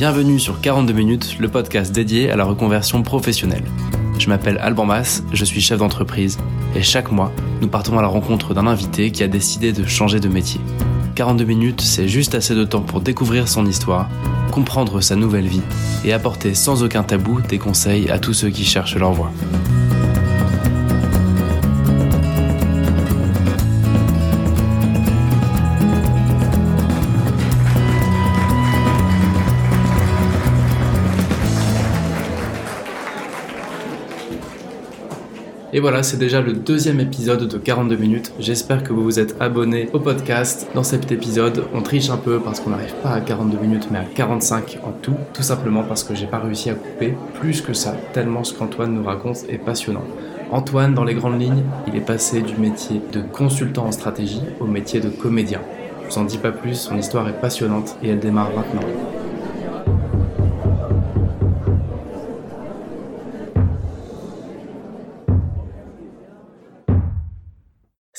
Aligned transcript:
Bienvenue 0.00 0.40
sur 0.40 0.62
42 0.62 0.94
minutes, 0.94 1.36
le 1.40 1.48
podcast 1.48 1.92
dédié 1.92 2.30
à 2.30 2.36
la 2.36 2.44
reconversion 2.44 3.02
professionnelle. 3.02 3.64
Je 4.18 4.30
m'appelle 4.30 4.56
Alban 4.56 4.86
Mas, 4.86 5.22
je 5.30 5.44
suis 5.44 5.60
chef 5.60 5.80
d'entreprise 5.80 6.38
et 6.74 6.82
chaque 6.82 7.12
mois, 7.12 7.30
nous 7.60 7.68
partons 7.68 7.98
à 7.98 8.00
la 8.00 8.08
rencontre 8.08 8.54
d'un 8.54 8.66
invité 8.66 9.10
qui 9.10 9.22
a 9.22 9.28
décidé 9.28 9.74
de 9.74 9.84
changer 9.84 10.18
de 10.18 10.28
métier. 10.28 10.58
42 11.16 11.44
minutes, 11.44 11.82
c'est 11.82 12.08
juste 12.08 12.34
assez 12.34 12.54
de 12.54 12.64
temps 12.64 12.80
pour 12.80 13.02
découvrir 13.02 13.46
son 13.46 13.66
histoire, 13.66 14.08
comprendre 14.50 15.02
sa 15.02 15.16
nouvelle 15.16 15.48
vie 15.48 15.60
et 16.02 16.14
apporter 16.14 16.54
sans 16.54 16.82
aucun 16.82 17.02
tabou 17.02 17.42
des 17.42 17.58
conseils 17.58 18.10
à 18.10 18.18
tous 18.18 18.32
ceux 18.32 18.48
qui 18.48 18.64
cherchent 18.64 18.96
leur 18.96 19.12
voie. 19.12 19.30
Et 35.80 35.82
voilà, 35.82 36.02
c'est 36.02 36.18
déjà 36.18 36.42
le 36.42 36.52
deuxième 36.52 37.00
épisode 37.00 37.48
de 37.48 37.56
42 37.56 37.96
minutes. 37.96 38.34
J'espère 38.38 38.84
que 38.84 38.92
vous 38.92 39.02
vous 39.02 39.18
êtes 39.18 39.40
abonnés 39.40 39.88
au 39.94 39.98
podcast. 39.98 40.68
Dans 40.74 40.82
cet 40.82 41.10
épisode, 41.10 41.64
on 41.72 41.80
triche 41.80 42.10
un 42.10 42.18
peu 42.18 42.38
parce 42.38 42.60
qu'on 42.60 42.68
n'arrive 42.68 42.92
pas 43.02 43.12
à 43.12 43.22
42 43.22 43.56
minutes, 43.56 43.88
mais 43.90 43.96
à 43.96 44.04
45 44.04 44.76
en 44.84 44.92
tout. 44.92 45.14
Tout 45.32 45.42
simplement 45.42 45.82
parce 45.82 46.04
que 46.04 46.14
j'ai 46.14 46.26
pas 46.26 46.38
réussi 46.38 46.68
à 46.68 46.74
couper 46.74 47.14
plus 47.40 47.62
que 47.62 47.72
ça, 47.72 47.96
tellement 48.12 48.44
ce 48.44 48.52
qu'Antoine 48.52 48.92
nous 48.92 49.04
raconte 49.04 49.46
est 49.48 49.56
passionnant. 49.56 50.04
Antoine, 50.50 50.92
dans 50.92 51.04
les 51.04 51.14
grandes 51.14 51.40
lignes, 51.40 51.64
il 51.88 51.96
est 51.96 52.04
passé 52.04 52.42
du 52.42 52.56
métier 52.56 53.00
de 53.14 53.22
consultant 53.22 53.86
en 53.86 53.92
stratégie 53.92 54.42
au 54.60 54.66
métier 54.66 55.00
de 55.00 55.08
comédien. 55.08 55.62
Je 56.02 56.12
vous 56.12 56.18
en 56.18 56.24
dis 56.24 56.36
pas 56.36 56.52
plus, 56.52 56.74
son 56.74 56.98
histoire 56.98 57.26
est 57.26 57.40
passionnante 57.40 57.96
et 58.02 58.10
elle 58.10 58.20
démarre 58.20 58.50
maintenant. 58.54 58.86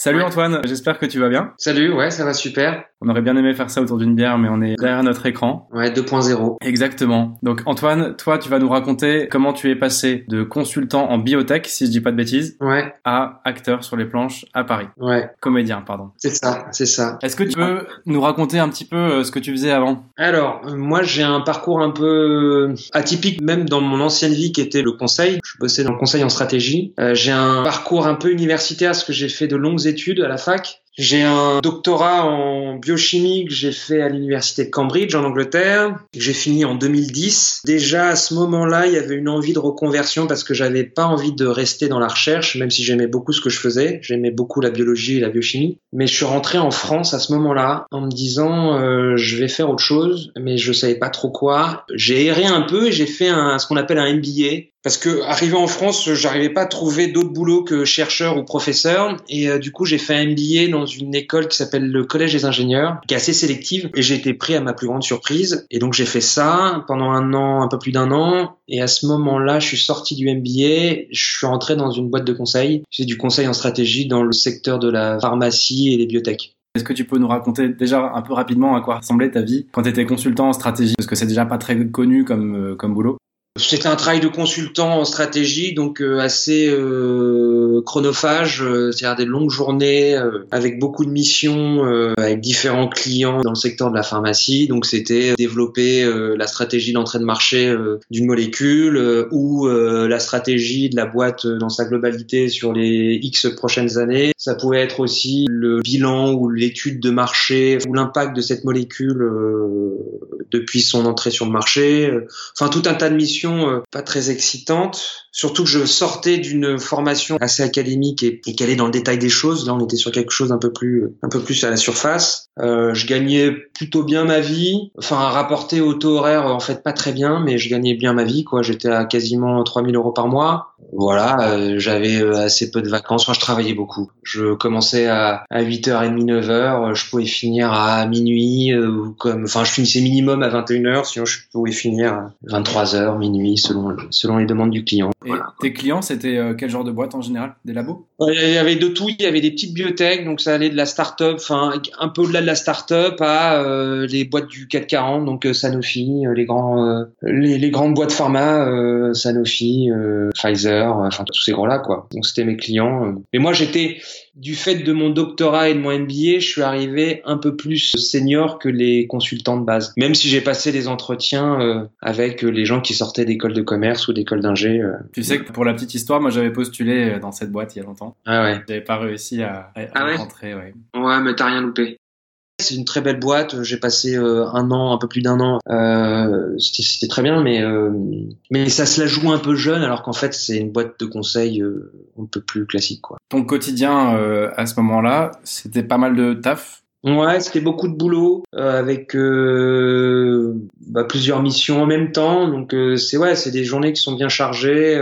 Salut 0.04 0.24
Antoine, 0.24 0.62
j'espère 0.64 0.98
que 0.98 1.06
tu 1.06 1.20
vas 1.20 1.30
bien. 1.30 1.54
Salut, 1.58 1.94
ouais, 1.94 2.10
ça 2.10 2.26
va 2.26 2.34
super. 2.34 2.86
On 3.04 3.10
aurait 3.10 3.22
bien 3.22 3.36
aimé 3.38 3.54
faire 3.54 3.70
ça 3.70 3.82
autour 3.82 3.98
d'une 4.00 4.16
bière, 4.16 4.40
mais 4.40 4.48
on 4.50 4.60
est 4.62 4.76
derrière 4.80 5.04
notre 5.04 5.28
écran. 5.28 5.68
Ouais, 5.72 5.92
2.0. 5.92 6.58
Exactement. 6.62 7.38
Donc 7.44 7.62
Antoine, 7.68 8.16
toi, 8.16 8.40
tu 8.40 8.50
vas 8.50 8.58
nous 8.58 8.70
raconter 8.70 9.28
comment 9.30 9.54
tu 9.54 9.70
es 9.70 9.76
passé 9.76 10.26
de 10.28 10.42
consultant 10.42 11.12
en 11.12 11.20
biotech, 11.20 11.68
si 11.68 11.86
je 11.86 11.92
dis 11.92 12.02
pas 12.02 12.10
de 12.12 12.16
bêtises, 12.16 12.58
Ouais, 12.62 12.92
à 13.06 13.42
acteur 13.46 13.84
sur 13.84 13.96
les 13.96 14.06
planches 14.06 14.46
à 14.56 14.64
Paris. 14.64 14.88
ouais, 14.98 15.30
Comédien, 15.40 15.82
pardon. 15.86 16.10
c'est 16.18 16.34
ça, 16.36 16.66
c'est 16.72 16.88
ça. 16.88 17.20
Est-ce 17.22 17.36
que 17.36 17.44
tu 17.44 17.56
peux 17.56 17.86
nous 18.08 18.22
raconter 18.22 18.58
un 18.58 18.70
petit 18.70 18.86
peu 18.86 18.96
euh, 18.98 19.24
ce 19.24 19.32
que 19.32 19.40
tu 19.40 19.52
faisais 19.52 19.72
avant? 19.72 20.06
Alors, 20.18 20.62
euh, 20.68 20.76
moi, 20.76 21.04
j'ai 21.04 21.24
un 21.24 21.42
parcours 21.42 21.80
un 21.80 21.92
peu 21.92 22.70
euh, 22.72 22.76
atypique, 22.94 23.40
même 23.42 23.70
dans 23.70 23.82
mon 23.82 24.00
ancienne 24.02 24.34
vie 24.34 24.52
qui 24.52 24.62
était 24.62 24.82
le 24.82 24.94
conseil. 24.94 25.38
Je 25.44 25.60
bossais 25.60 25.84
dans 25.84 25.92
le 25.92 26.00
conseil 26.00 26.24
en 26.24 26.30
stratégie. 26.30 26.94
Euh, 27.00 27.14
j'ai 27.14 27.32
un 27.32 27.62
parcours 27.64 28.08
un 28.08 28.16
peu 28.16 28.32
universitaire, 28.32 28.90
parce 28.92 29.04
que 29.04 29.14
j'ai 29.14 29.30
fait 29.30 29.48
de 29.48 29.56
longues 29.56 29.86
études 29.92 30.22
à 30.22 30.28
la 30.28 30.38
fac. 30.38 30.82
J'ai 30.98 31.22
un 31.22 31.62
doctorat 31.62 32.26
en 32.26 32.76
biochimie 32.76 33.46
que 33.46 33.54
j'ai 33.54 33.72
fait 33.72 34.02
à 34.02 34.10
l'université 34.10 34.66
de 34.66 34.70
Cambridge 34.70 35.16
en 35.16 35.24
Angleterre, 35.24 35.98
que 36.14 36.20
j'ai 36.20 36.34
fini 36.34 36.66
en 36.66 36.76
2010. 36.76 37.62
Déjà 37.66 38.10
à 38.10 38.16
ce 38.18 38.34
moment-là, 38.34 38.88
il 38.88 38.94
y 38.94 38.98
avait 38.98 39.16
une 39.16 39.30
envie 39.30 39.54
de 39.54 39.60
reconversion 39.60 40.28
parce 40.28 40.44
que 40.44 40.54
j'avais 40.54 40.84
pas 40.84 41.06
envie 41.06 41.32
de 41.32 41.46
rester 41.46 41.88
dans 41.88 42.00
la 42.00 42.10
recherche, 42.10 42.58
même 42.58 42.72
si 42.72 42.84
j'aimais 42.84 43.08
beaucoup 43.08 43.32
ce 43.32 43.40
que 43.40 43.50
je 43.50 43.60
faisais. 43.60 44.00
J'aimais 44.02 44.32
beaucoup 44.32 44.60
la 44.60 44.70
biologie 44.70 45.18
et 45.18 45.20
la 45.22 45.30
biochimie. 45.30 45.78
Mais 45.94 46.08
je 46.08 46.14
suis 46.14 46.26
rentré 46.26 46.58
en 46.58 46.72
France 46.72 47.14
à 47.14 47.20
ce 47.20 47.32
moment-là 47.34 47.86
en 47.92 48.02
me 48.02 48.10
disant 48.10 48.78
euh, 48.78 49.16
je 49.16 49.38
vais 49.38 49.48
faire 49.48 49.70
autre 49.70 49.84
chose, 49.84 50.34
mais 50.38 50.58
je 50.58 50.74
savais 50.74 50.96
pas 50.96 51.10
trop 51.10 51.30
quoi. 51.30 51.86
J'ai 51.94 52.26
erré 52.26 52.46
un 52.46 52.64
peu 52.64 52.88
et 52.88 52.92
j'ai 52.92 53.06
fait 53.06 53.30
ce 53.30 53.66
qu'on 53.66 53.78
appelle 53.78 53.98
un 53.98 54.14
MBA. 54.14 54.72
Parce 54.84 54.98
que 54.98 55.22
arrivé 55.24 55.56
en 55.56 55.68
France, 55.68 56.12
j'arrivais 56.14 56.50
pas 56.50 56.62
à 56.62 56.66
trouver 56.66 57.08
d'autres 57.08 57.30
boulots 57.30 57.64
que 57.64 57.86
chercheur 57.86 58.38
ou 58.38 58.44
professeur, 58.44 59.16
et 59.30 59.48
euh, 59.48 59.60
du 59.60 59.72
coup 59.72 59.86
j'ai 59.86 60.00
fait 60.00 60.16
un 60.16 60.26
MBA 60.26 60.72
dans 60.72 60.88
une 60.88 61.14
école 61.14 61.48
qui 61.48 61.58
s'appelle 61.58 61.92
le 61.92 62.04
Collège 62.04 62.34
des 62.34 62.46
ingénieurs, 62.46 63.00
qui 63.08 63.14
est 63.14 63.18
assez 63.18 63.34
sélective, 63.34 63.92
et 63.96 64.02
j'ai 64.02 64.16
été 64.16 64.34
pris 64.34 64.56
à 64.56 64.62
ma 64.62 64.74
plus 64.74 64.88
grande 64.88 65.04
surprise. 65.04 65.68
Et 65.70 65.78
donc 65.78 65.94
j'ai 65.94 66.06
fait 66.06 66.22
ça 66.22 66.84
pendant 66.88 67.12
un 67.12 67.34
an, 67.34 67.62
un 67.62 67.68
peu 67.68 67.78
plus 67.78 67.92
d'un 67.92 68.12
an, 68.12 68.58
et 68.68 68.82
à 68.82 68.88
ce 68.88 69.06
moment-là, 69.06 69.60
je 69.60 69.68
suis 69.68 69.78
sorti 69.78 70.16
du 70.16 70.26
MBA, 70.26 71.08
je 71.12 71.38
suis 71.38 71.46
rentré 71.46 71.76
dans 71.76 71.92
une 71.92 72.10
boîte 72.10 72.26
de 72.26 72.34
conseil. 72.34 72.84
C'est 72.90 73.06
du 73.06 73.18
conseil 73.18 73.48
en 73.48 73.54
stratégie 73.54 74.08
dans 74.08 74.24
le 74.24 74.32
secteur 74.32 74.80
de 74.80 74.90
la 74.90 75.20
pharmacie 75.20 75.94
et 75.94 75.98
les 75.98 76.08
biotech. 76.08 76.56
Est-ce 76.74 76.86
que 76.86 76.94
tu 76.94 77.06
peux 77.06 77.18
nous 77.18 77.28
raconter 77.28 77.68
déjà 77.68 78.14
un 78.16 78.22
peu 78.22 78.34
rapidement 78.34 78.76
à 78.76 78.82
quoi 78.82 79.00
ressemblait 79.00 79.30
ta 79.30 79.42
vie 79.42 79.68
quand 79.74 79.84
tu 79.84 79.90
étais 79.90 80.06
consultant 80.06 80.48
en 80.48 80.54
stratégie? 80.54 80.96
Parce 80.98 81.08
que 81.08 81.16
c'est 81.16 81.26
déjà 81.28 81.46
pas 81.46 81.58
très 81.58 81.78
connu 81.88 82.24
comme, 82.24 82.56
euh, 82.56 82.76
comme 82.76 82.94
boulot. 82.94 83.18
C'était 83.58 83.88
un 83.88 83.98
travail 83.98 84.22
de 84.22 84.30
consultant 84.30 85.00
en 85.02 85.04
stratégie, 85.04 85.74
donc 85.74 86.02
euh, 86.02 86.20
assez 86.20 86.70
euh, 86.70 87.82
chronophage, 87.86 88.64
euh, 88.64 88.94
c'est-à-dire 88.94 89.18
des 89.18 89.26
longues 89.26 89.50
journées 89.50 90.18
avec 90.52 90.80
beaucoup 90.80 91.04
de 91.04 91.10
missions, 91.10 91.86
euh, 91.86 92.14
avec 92.18 92.40
différents 92.40 92.88
clients 92.88 93.42
dans 93.42 93.50
le 93.50 93.56
secteur 93.58 93.90
de 93.90 93.96
la 93.96 94.04
pharmacie. 94.04 94.70
Donc 94.70 94.86
c'était 94.86 95.34
développer 95.38 96.10
la 96.38 96.48
stratégie 96.48 96.94
d'entrée 96.94 97.20
de 97.20 97.26
marché 97.26 97.76
d'une 98.10 98.26
molécule 98.26 99.28
ou 99.32 99.68
la 99.68 100.20
stratégie 100.20 100.90
de 100.90 100.96
la 100.96 101.06
boîte 101.06 101.46
dans 101.46 101.70
sa 101.70 101.84
globalité 101.84 102.48
sur 102.48 102.72
les 102.72 103.20
X 103.22 103.48
prochaines 103.56 103.98
années. 103.98 104.32
Ça 104.38 104.56
pouvait 104.56 104.80
être 104.80 105.02
aussi 105.02 105.46
le 105.50 105.82
bilan 105.82 106.34
ou 106.34 106.50
l'étude 106.50 107.02
de 107.02 107.10
marché 107.10 107.80
ou 107.88 107.94
l'impact 107.94 108.36
de 108.36 108.42
cette 108.42 108.64
molécule 108.64 109.30
depuis 110.52 110.82
son 110.82 111.06
entrée 111.06 111.32
sur 111.32 111.46
le 111.46 111.52
marché. 111.52 112.12
Enfin, 112.58 112.70
tout 112.70 112.84
un 112.86 112.94
tas 112.94 113.10
de 113.10 113.16
missions 113.16 113.41
euh, 113.50 113.84
pas 113.92 114.04
très 114.04 114.30
excitantes. 114.30 115.28
Surtout 115.32 115.64
que 115.64 115.70
je 115.70 115.86
sortais 115.86 116.38
d'une 116.38 116.78
formation 116.78 117.38
assez 117.40 117.64
académique 117.64 118.24
et, 118.24 118.42
et 118.46 118.64
est 118.64 118.76
dans 118.76 118.86
le 118.86 118.92
détail 118.92 119.18
des 119.18 119.30
choses. 119.30 119.66
Là, 119.66 119.74
on 119.74 119.84
était 119.84 119.96
sur 119.96 120.12
quelque 120.12 120.32
chose 120.32 120.50
d'un 120.50 120.58
peu 120.58 120.74
plus, 120.74 121.10
un 121.24 121.30
peu 121.30 121.40
plus 121.40 121.64
à 121.64 121.70
la 121.70 121.78
surface. 121.78 122.50
Euh, 122.60 122.94
je 122.94 123.08
gagnais 123.08 123.52
plutôt 123.52 124.04
bien 124.04 124.26
ma 124.26 124.40
vie. 124.40 124.92
Enfin, 124.98 125.16
rapporté 125.16 125.80
au 125.82 125.94
taux 125.94 126.18
horaire, 126.18 126.46
en 126.46 126.60
fait, 126.60 126.84
pas 126.84 126.94
très 126.94 127.14
bien, 127.14 127.40
mais 127.40 127.58
je 127.58 127.70
gagnais 127.70 127.94
bien 127.94 128.14
ma 128.14 128.24
vie, 128.24 128.44
quoi. 128.44 128.62
J'étais 128.62 128.90
à 128.90 129.06
quasiment 129.06 129.64
3000 129.64 129.96
euros 129.96 130.12
par 130.12 130.28
mois. 130.28 130.76
Voilà, 130.94 131.52
euh, 131.52 131.76
j'avais 131.80 132.22
euh, 132.22 132.44
assez 132.44 132.70
peu 132.70 132.82
de 132.82 132.90
vacances. 132.90 133.24
Enfin, 133.24 133.34
je 133.34 133.40
travaillais 133.40 133.74
beaucoup. 133.74 134.12
Je 134.24 134.54
commençais 134.54 135.08
à, 135.08 135.46
à 135.50 135.64
8h30, 135.64 136.26
9h. 136.26 136.94
Je 136.94 137.10
pouvais 137.10 137.26
finir 137.26 137.72
à 137.72 138.06
minuit, 138.06 138.74
euh, 138.74 138.90
ou 138.90 139.14
comme, 139.14 139.46
enfin, 139.46 139.64
je 139.64 139.72
finissais 139.72 140.02
minimum 140.02 140.44
à 140.44 140.50
21h, 140.50 141.06
sinon 141.06 141.26
je 141.26 141.40
pouvais 141.52 141.72
finir 141.72 142.14
à 142.14 142.34
23h, 142.50 143.18
minuit, 143.18 143.58
selon, 143.58 143.96
selon 144.10 144.38
les 144.38 144.46
demandes 144.46 144.72
du 144.72 144.84
client. 144.84 145.12
Et 145.26 145.32
tes 145.60 145.72
clients, 145.74 146.02
c'était 146.02 146.38
euh, 146.38 146.54
quel 146.56 146.70
genre 146.70 146.84
de 146.84 146.92
boîte 146.92 147.14
en 147.14 147.22
général? 147.22 147.56
Des 147.64 147.74
labos? 147.74 148.08
Ouais, 148.20 148.34
Il 148.36 148.54
y 148.54 148.58
avait 148.58 148.76
de 148.76 148.88
tout. 148.88 149.08
Il 149.10 149.22
y 149.22 149.26
avait 149.28 149.42
des 149.42 149.52
petites 149.52 149.74
biotech, 149.74 150.26
donc 150.26 150.42
ça 150.42 150.54
allait 150.56 150.70
de 150.70 150.76
la 150.76 150.86
start-up, 150.88 151.36
enfin 151.40 151.74
un 152.00 152.10
peu 152.10 152.22
au-delà 152.22 152.42
de 152.42 152.48
la 152.48 152.56
start-up 152.56 153.18
à 153.22 153.56
euh, 153.62 154.08
les 154.08 154.26
boîtes 154.26 154.48
du 154.48 154.68
440, 154.68 155.26
donc 155.26 155.46
euh, 155.46 155.54
Sanofi, 155.54 156.26
euh, 156.26 156.34
les 156.34 156.46
grands, 156.46 156.84
euh, 156.88 157.04
les, 157.22 157.58
les 157.60 157.70
grandes 157.70 157.94
boîtes 157.94 158.12
pharma, 158.12 158.66
euh, 158.68 159.14
Sanofi, 159.14 159.92
euh, 159.92 160.30
Pfizer, 160.34 160.98
euh, 161.00 161.08
enfin 161.08 161.24
tous 161.32 161.42
ces 161.42 161.52
grands-là 161.52 161.80
quoi. 161.80 162.08
Donc 162.14 162.26
c'était 162.26 162.44
mes 162.46 162.58
clients. 162.58 163.06
euh. 163.06 163.12
Et 163.34 163.38
moi 163.40 163.54
j'étais 163.54 163.98
du 164.42 164.56
fait 164.56 164.76
de 164.76 164.92
mon 164.92 165.10
doctorat 165.10 165.70
et 165.70 165.74
de 165.74 165.80
mon 165.80 165.92
MBA, 165.98 166.40
je 166.40 166.48
suis 166.48 166.62
arrivé 166.62 167.22
un 167.26 167.38
peu 167.38 167.56
plus 167.56 167.92
senior 167.98 168.60
que 168.60 168.68
les 168.70 169.08
consultants 169.08 169.58
de 169.58 169.64
base. 169.64 169.94
Même 169.98 170.16
si 170.16 170.28
j'ai 170.30 170.42
passé 170.42 170.72
des 170.72 170.88
entretiens 170.88 171.62
euh, 171.62 171.86
avec 172.02 172.44
euh, 172.44 172.50
les 172.50 172.66
gens 172.66 172.82
qui 172.82 172.94
sortaient 172.94 173.26
d'école 173.26 173.54
de 173.54 173.62
commerce 173.62 174.08
ou 174.08 174.14
d'école 174.14 174.42
d'ingé. 174.42 174.82
euh. 174.82 174.94
Tu 175.14 175.24
sais 175.24 175.40
que 175.40 175.52
pour 175.52 175.64
la 175.64 175.74
petite 175.74 175.94
histoire, 175.94 176.20
moi 176.20 176.32
j'avais 176.32 176.52
postulé 176.52 177.20
dans 177.22 177.32
cette 177.32 177.52
boîte 177.52 177.76
il 177.76 177.80
y 177.80 177.82
a 177.82 177.86
longtemps. 177.86 178.16
Ah 178.26 178.44
ouais. 178.44 178.62
J'avais 178.68 178.82
pas 178.82 178.98
réussi 178.98 179.44
à, 179.44 179.72
à 179.76 179.82
Ah 179.94 180.06
ouais? 180.06 180.16
rentrer, 180.16 180.56
ouais. 180.56 180.74
Ouais, 180.96 181.20
mais 181.22 181.36
t'as 181.36 181.46
rien 181.46 181.62
loupé. 181.62 181.98
C'est 182.62 182.76
une 182.76 182.86
très 182.86 183.02
belle 183.02 183.20
boîte. 183.20 183.62
J'ai 183.64 183.78
passé 183.78 184.16
euh, 184.16 184.46
un 184.54 184.72
an, 184.72 184.94
un 184.94 184.98
peu 184.98 185.08
plus 185.08 185.22
d'un 185.22 185.40
an. 185.40 185.60
Euh, 185.70 186.58
C'était 186.58 187.08
très 187.08 187.22
bien, 187.22 187.42
mais 187.42 187.62
euh, 187.62 187.90
mais 188.50 188.70
ça 188.70 188.86
se 188.86 189.02
la 189.02 189.08
joue 189.08 189.32
un 189.32 189.40
peu 189.40 189.56
jeune, 189.56 189.84
alors 189.84 190.04
qu'en 190.04 190.14
fait 190.14 190.34
c'est 190.34 190.58
une 190.58 190.72
boîte 190.72 191.00
de 191.00 191.06
conseil 191.06 191.64
un 192.20 192.26
peu 192.26 192.42
plus 192.42 192.66
classique, 192.66 193.02
quoi. 193.02 193.18
Ton 193.30 193.44
quotidien 193.44 194.18
à 194.56 194.66
ce 194.66 194.80
moment-là, 194.80 195.32
c'était 195.44 195.84
pas 195.84 195.98
mal 195.98 196.16
de 196.16 196.34
taf? 196.34 196.82
Ouais, 197.04 197.40
c'était 197.40 197.62
beaucoup 197.62 197.88
de 197.88 197.96
boulot 197.96 198.44
euh, 198.54 198.78
avec 198.78 199.16
euh, 199.16 200.54
bah, 200.86 201.04
plusieurs 201.04 201.42
missions 201.42 201.82
en 201.82 201.88
même 201.88 202.12
temps. 202.12 202.48
Donc 202.48 202.76
euh, 202.76 202.96
c'est 202.96 203.18
ouais, 203.18 203.36
c'est 203.36 203.50
des 203.50 203.64
journées 203.64 203.92
qui 203.94 204.02
sont 204.02 204.14
bien 204.14 204.30
chargées. 204.30 204.96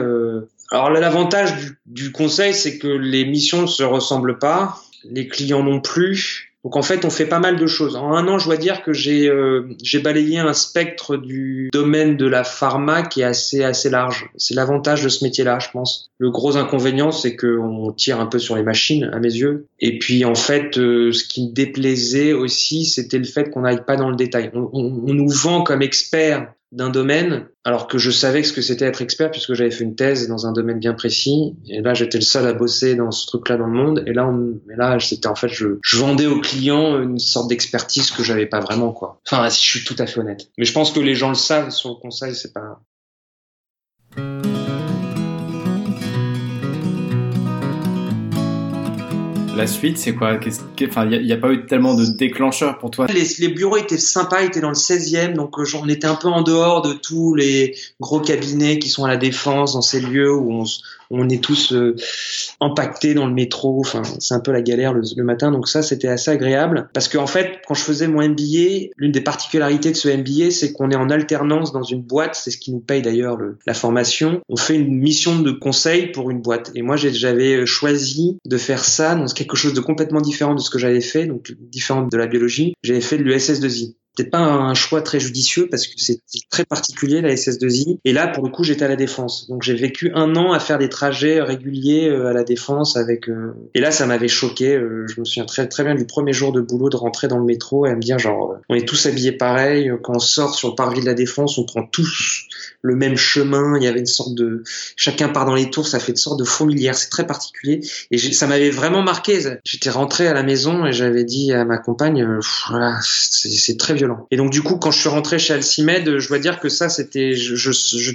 Alors 0.72 0.92
là, 0.92 1.00
l'avantage 1.00 1.58
du, 1.58 1.78
du 1.88 2.12
conseil, 2.12 2.54
c'est 2.54 2.78
que 2.78 2.88
les 2.88 3.26
missions 3.26 3.64
ne 3.64 3.68
se 3.68 3.84
ressemblent 3.84 4.38
pas, 4.40 4.78
les 5.04 5.28
clients 5.28 5.64
non 5.64 5.82
plus. 5.82 6.49
Donc 6.66 6.76
en 6.76 6.82
fait, 6.82 7.06
on 7.06 7.10
fait 7.10 7.26
pas 7.26 7.40
mal 7.40 7.58
de 7.58 7.68
choses. 7.68 7.96
En 7.96 8.14
un 8.14 8.28
an, 8.28 8.38
je 8.38 8.46
dois 8.46 8.58
dire 8.58 8.82
que 8.84 8.92
j'ai 8.92 9.30
euh, 9.30 9.64
j'ai 9.82 10.00
balayé 10.00 10.40
un 10.40 10.52
spectre 10.54 11.16
du 11.16 11.70
domaine 11.72 12.18
de 12.18 12.26
la 12.28 12.44
pharma 12.44 13.02
qui 13.04 13.22
est 13.22 13.24
assez 13.24 13.64
assez 13.64 13.90
large. 13.90 14.30
C'est 14.36 14.56
l'avantage 14.56 15.02
de 15.04 15.08
ce 15.10 15.24
métier-là, 15.24 15.60
je 15.60 15.70
pense. 15.72 16.12
Le 16.18 16.30
gros 16.32 16.58
inconvénient, 16.58 17.12
c'est 17.12 17.38
qu'on 17.38 17.94
tire 17.94 18.20
un 18.20 18.26
peu 18.26 18.40
sur 18.40 18.58
les 18.58 18.64
machines, 18.64 19.10
à 19.14 19.20
mes 19.20 19.34
yeux. 19.34 19.68
Et 19.80 20.00
puis 20.00 20.26
en 20.26 20.36
fait, 20.36 20.78
euh, 20.78 21.14
ce 21.14 21.24
qui 21.24 21.48
me 21.48 21.54
déplaisait 21.54 22.34
aussi, 22.34 22.84
c'était 22.86 23.20
le 23.20 23.24
fait 23.24 23.50
qu'on 23.50 23.62
n'aille 23.62 23.86
pas 23.86 23.96
dans 23.96 24.10
le 24.10 24.18
détail. 24.18 24.52
On, 24.54 24.70
on- 24.74 25.04
on 25.08 25.14
nous 25.14 25.30
vend 25.30 25.64
comme 25.64 25.82
experts 25.82 26.52
d'un 26.72 26.90
domaine, 26.90 27.48
alors 27.64 27.88
que 27.88 27.98
je 27.98 28.12
savais 28.12 28.44
ce 28.44 28.54
que 28.54 28.62
c'était 28.62 28.86
être 28.86 29.02
expert 29.02 29.32
puisque 29.32 29.54
j'avais 29.54 29.72
fait 29.72 29.84
une 29.84 29.96
thèse 29.96 30.28
dans 30.28 30.46
un 30.46 30.52
domaine 30.52 30.80
bien 30.80 30.94
précis. 30.94 31.56
Et 31.68 31.82
là, 31.82 31.94
j'étais 31.94 32.20
le 32.20 32.24
seul 32.24 32.46
à 32.48 32.54
bosser 32.54 32.96
dans 32.96 33.12
ce 33.12 33.26
truc-là 33.26 33.58
dans 33.58 33.66
le 33.66 33.74
monde. 33.74 34.04
Et 34.06 34.14
là, 34.14 34.28
on, 34.28 34.60
là, 34.68 35.00
c'était 35.00 35.28
en 35.28 35.36
fait, 35.36 35.48
je, 35.48 35.80
je 35.82 35.98
vendais 35.98 36.28
aux 36.28 36.42
clients 36.42 37.02
une 37.02 37.20
sorte 37.20 37.50
d'expertise 37.50 38.12
que 38.12 38.24
j'avais 38.24 38.46
pas 38.46 38.60
vraiment, 38.60 38.92
quoi. 38.92 39.20
Enfin, 39.26 39.50
si 39.50 39.64
je 39.66 39.78
suis 39.78 39.84
tout 39.84 39.96
à 39.98 40.06
fait 40.06 40.20
honnête. 40.20 40.50
Mais 40.58 40.66
je 40.66 40.74
pense 40.74 40.92
que 40.92 41.00
les 41.00 41.16
gens 41.16 41.30
le 41.30 41.36
savent 41.36 41.72
sur 41.72 41.90
le 41.90 41.96
conseil, 41.96 42.36
c'est 42.36 42.54
pas. 42.54 42.82
La 49.60 49.68
suite, 49.68 49.98
c'est 49.98 50.16
quoi? 50.16 50.40
Enfin, 50.88 51.08
il 51.10 51.26
n'y 51.26 51.32
a, 51.32 51.38
pas 51.38 51.52
eu 51.52 51.66
tellement 51.66 51.94
de 51.94 52.06
déclencheurs 52.06 52.78
pour 52.80 52.92
toi? 52.92 53.08
Les, 53.08 53.48
bureaux 53.50 53.78
étaient 53.78 53.98
sympas, 53.98 54.42
étaient 54.42 54.62
dans 54.62 54.70
le 54.70 54.76
16e, 54.76 55.34
donc 55.34 55.60
euh, 55.60 55.66
on 55.82 55.88
était 55.88 56.08
un 56.08 56.16
peu 56.16 56.28
en 56.28 56.42
dehors 56.42 56.82
de 56.82 56.94
tous 56.94 57.36
les 57.36 57.76
gros 58.00 58.20
cabinets 58.20 58.80
qui 58.80 58.90
sont 58.90 59.06
à 59.06 59.08
la 59.08 59.18
défense, 59.18 59.74
dans 59.74 59.82
ces 59.82 60.00
lieux 60.00 60.34
où 60.34 60.54
on, 60.54 60.64
on 61.10 61.30
est 61.30 61.44
tous 61.44 61.74
euh, 61.74 61.96
empaquetés 62.60 63.14
dans 63.14 63.26
le 63.26 63.34
métro. 63.34 63.80
Enfin, 63.80 64.02
c'est 64.20 64.34
un 64.34 64.40
peu 64.40 64.52
la 64.52 64.62
galère 64.62 64.94
le, 64.94 65.24
matin. 65.24 65.52
Donc 65.52 65.68
ça, 65.68 65.82
c'était 65.82 66.08
assez 66.08 66.32
agréable 66.32 66.90
parce 66.94 67.08
qu'en 67.08 67.24
en 67.24 67.28
fait, 67.28 67.62
quand 67.68 67.74
je 67.74 67.84
faisais 67.84 68.08
mon 68.08 68.28
MBA, 68.28 68.92
l'une 68.98 69.12
des 69.12 69.22
particularités 69.22 69.92
de 69.92 69.96
ce 69.96 70.10
MBA, 70.10 70.52
c'est 70.52 70.74
qu'on 70.74 70.92
est 70.92 70.96
en 70.96 71.10
alternance 71.10 71.72
dans 71.72 71.84
une 71.84 72.02
boîte. 72.02 72.36
C'est 72.36 72.52
ce 72.52 72.58
qui 72.58 72.72
nous 72.72 72.80
paye 72.80 73.02
d'ailleurs 73.02 73.38
la 73.66 73.74
formation. 73.74 74.42
On 74.50 74.58
fait 74.58 74.76
une 74.76 74.96
mission 74.96 75.40
de 75.40 75.52
conseil 75.52 76.08
pour 76.08 76.30
une 76.32 76.42
boîte. 76.42 76.72
Et 76.76 76.82
moi, 76.82 76.96
j'avais 76.96 77.66
choisi 77.66 78.38
de 78.46 78.58
faire 78.58 78.84
ça 78.84 79.16
dans 79.16 79.26
quelque 79.26 79.56
chose 79.56 79.74
de 79.74 79.82
complètement 79.82 80.22
différent 80.22 80.56
de 80.56 80.62
ce 80.62 80.70
que 80.70 80.80
j'avais 80.80 81.02
fait, 81.02 81.26
donc 81.26 81.54
différent 81.60 82.04
de 82.04 82.18
la 82.18 82.28
biologie. 82.28 82.74
J'avais 82.84 83.02
fait 83.02 83.18
de 83.18 83.24
l'USS2I 83.24 83.96
c'était 84.20 84.32
pas 84.32 84.40
un 84.40 84.74
choix 84.74 85.02
très 85.02 85.20
judicieux 85.20 85.70
parce 85.72 85.88
que 85.88 85.94
c'est 85.98 86.20
très 86.50 86.66
particulier 86.66 87.22
la 87.22 87.36
SS2I. 87.36 88.00
Et 88.04 88.12
là, 88.12 88.28
pour 88.28 88.44
le 88.44 88.52
coup, 88.52 88.66
j'étais 88.66 88.84
à 88.84 88.90
la 88.90 88.98
défense. 88.98 89.48
Donc 89.48 89.64
j'ai 89.64 89.76
vécu 89.76 90.12
un 90.14 90.36
an 90.36 90.52
à 90.52 90.60
faire 90.60 90.78
des 90.78 90.90
trajets 90.90 91.42
réguliers 91.42 92.10
euh, 92.10 92.28
à 92.28 92.34
la 92.34 92.44
défense 92.44 92.98
avec. 92.98 93.30
Euh, 93.30 93.54
et 93.74 93.80
là, 93.80 93.92
ça 93.92 94.06
m'avait 94.06 94.28
choqué. 94.28 94.76
Euh, 94.76 95.06
je 95.08 95.22
me 95.22 95.26
souviens 95.26 95.46
très 95.46 95.70
très 95.70 95.86
bien 95.86 95.96
du 95.96 96.06
premier 96.06 96.34
jour 96.34 96.52
de 96.52 96.60
boulot 96.60 96.90
de 96.90 96.98
rentrer 96.98 97.30
dans 97.30 97.38
le 97.38 97.46
métro 97.46 97.86
et 97.86 97.92
à 97.92 97.96
me 97.96 98.02
dire 98.02 98.20
genre, 98.20 98.58
on 98.68 98.76
est 98.76 98.86
tous 98.86 99.06
habillés 99.06 99.32
pareil. 99.32 99.90
Quand 100.04 100.18
on 100.18 100.20
sort 100.20 100.54
sur 100.54 100.70
le 100.70 100.76
parvis 100.76 101.00
de 101.00 101.06
la 101.06 101.14
défense, 101.14 101.58
on 101.58 101.64
prend 101.64 101.84
tous 101.84 102.50
le 102.82 102.96
même 102.96 103.16
chemin. 103.16 103.78
Il 103.78 103.84
y 103.84 103.88
avait 103.88 104.00
une 104.00 104.06
sorte 104.06 104.36
de, 104.36 104.64
chacun 104.98 105.30
part 105.30 105.46
dans 105.46 105.56
les 105.56 105.70
tours. 105.70 105.88
Ça 105.88 106.00
fait 106.00 106.12
une 106.12 106.18
sorte 106.18 106.40
de 106.40 106.46
fourmilière. 106.46 106.96
C'est 106.96 107.10
très 107.10 107.26
particulier. 107.26 107.80
Et 108.12 108.18
ça 108.18 108.48
m'avait 108.48 108.70
vraiment 108.70 109.02
marqué. 109.02 109.40
J'étais 109.64 109.90
rentré 109.90 110.28
à 110.28 110.34
la 110.34 110.44
maison 110.44 110.86
et 110.86 110.92
j'avais 110.92 111.24
dit 111.24 111.54
à 111.54 111.64
ma 111.64 111.78
compagne, 111.78 112.40
voilà, 112.70 113.00
c'est 113.02 113.78
très 113.78 113.94
violent 113.94 114.09
et 114.32 114.38
donc 114.38 114.52
du 114.52 114.62
coup, 114.62 114.78
quand 114.78 114.92
je 114.92 115.00
suis 115.00 115.10
rentré 115.10 115.40
chez 115.40 115.54
Alcimed, 115.54 116.20
je 116.20 116.28
dois 116.28 116.40
dire 116.40 116.60
que 116.60 116.70
ça, 116.70 116.90
c'était, 116.90 117.34
je, 117.34 117.56
je, 117.56 117.72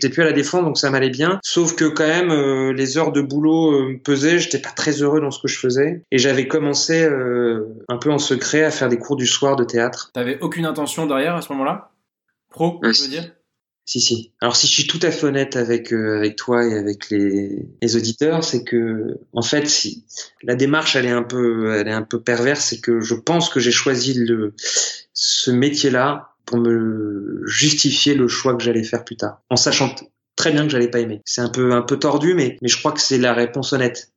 plus 0.08 0.22
à 0.22 0.26
la 0.26 0.32
défense, 0.32 0.64
donc 0.64 0.78
ça 0.78 0.90
m'allait 0.90 1.10
bien. 1.10 1.40
Sauf 1.42 1.74
que 1.74 1.84
quand 1.84 2.06
même, 2.06 2.30
euh, 2.30 2.72
les 2.72 2.98
heures 2.98 3.12
de 3.12 3.20
boulot 3.20 3.72
euh, 3.72 3.92
me 3.92 3.98
pesaient. 3.98 4.38
J'étais 4.38 4.58
pas 4.58 4.70
très 4.70 5.02
heureux 5.02 5.20
dans 5.20 5.30
ce 5.30 5.40
que 5.40 5.48
je 5.48 5.58
faisais. 5.58 6.02
Et 6.10 6.18
j'avais 6.18 6.48
commencé 6.48 7.02
euh, 7.02 7.66
un 7.88 7.96
peu 7.96 8.10
en 8.10 8.18
secret 8.18 8.64
à 8.64 8.70
faire 8.70 8.88
des 8.88 8.98
cours 8.98 9.16
du 9.16 9.26
soir 9.26 9.56
de 9.56 9.64
théâtre. 9.64 10.10
T'avais 10.14 10.38
aucune 10.40 10.66
intention 10.66 11.06
derrière 11.06 11.34
à 11.34 11.42
ce 11.42 11.52
moment-là? 11.52 11.90
Pro, 12.50 12.80
je 12.82 13.02
veux 13.02 13.08
dire? 13.08 13.32
Si, 13.86 14.00
si. 14.00 14.32
Alors, 14.40 14.56
si 14.56 14.66
je 14.66 14.72
suis 14.72 14.86
tout 14.86 15.00
à 15.02 15.10
fait 15.10 15.26
honnête 15.26 15.56
avec 15.56 15.92
avec 15.92 16.36
toi 16.36 16.64
et 16.64 16.72
avec 16.72 17.10
les, 17.10 17.66
les 17.82 17.96
auditeurs, 17.96 18.42
c'est 18.42 18.64
que 18.64 19.18
en 19.34 19.42
fait, 19.42 19.68
si 19.68 20.04
la 20.42 20.54
démarche 20.54 20.96
elle 20.96 21.04
est 21.04 21.10
un 21.10 21.22
peu 21.22 21.74
elle 21.74 21.88
est 21.88 21.92
un 21.92 22.02
peu 22.02 22.18
perverse, 22.18 22.64
c'est 22.64 22.80
que 22.80 23.00
je 23.00 23.14
pense 23.14 23.50
que 23.50 23.60
j'ai 23.60 23.72
choisi 23.72 24.14
le 24.14 24.54
ce 25.14 25.50
métier-là 25.50 26.34
pour 26.44 26.58
me 26.58 27.42
justifier 27.46 28.14
le 28.14 28.28
choix 28.28 28.54
que 28.54 28.62
j'allais 28.62 28.82
faire 28.82 29.04
plus 29.04 29.16
tard, 29.16 29.40
en 29.48 29.56
sachant 29.56 29.94
très 30.36 30.52
bien 30.52 30.64
que 30.64 30.70
j'allais 30.70 30.90
pas 30.90 31.00
aimer. 31.00 31.22
C'est 31.24 31.40
un 31.40 31.48
peu 31.48 31.72
un 31.72 31.82
peu 31.82 31.98
tordu, 31.98 32.34
mais 32.34 32.58
mais 32.60 32.68
je 32.68 32.76
crois 32.76 32.92
que 32.92 33.00
c'est 33.00 33.18
la 33.18 33.32
réponse 33.32 33.72
honnête. 33.72 34.10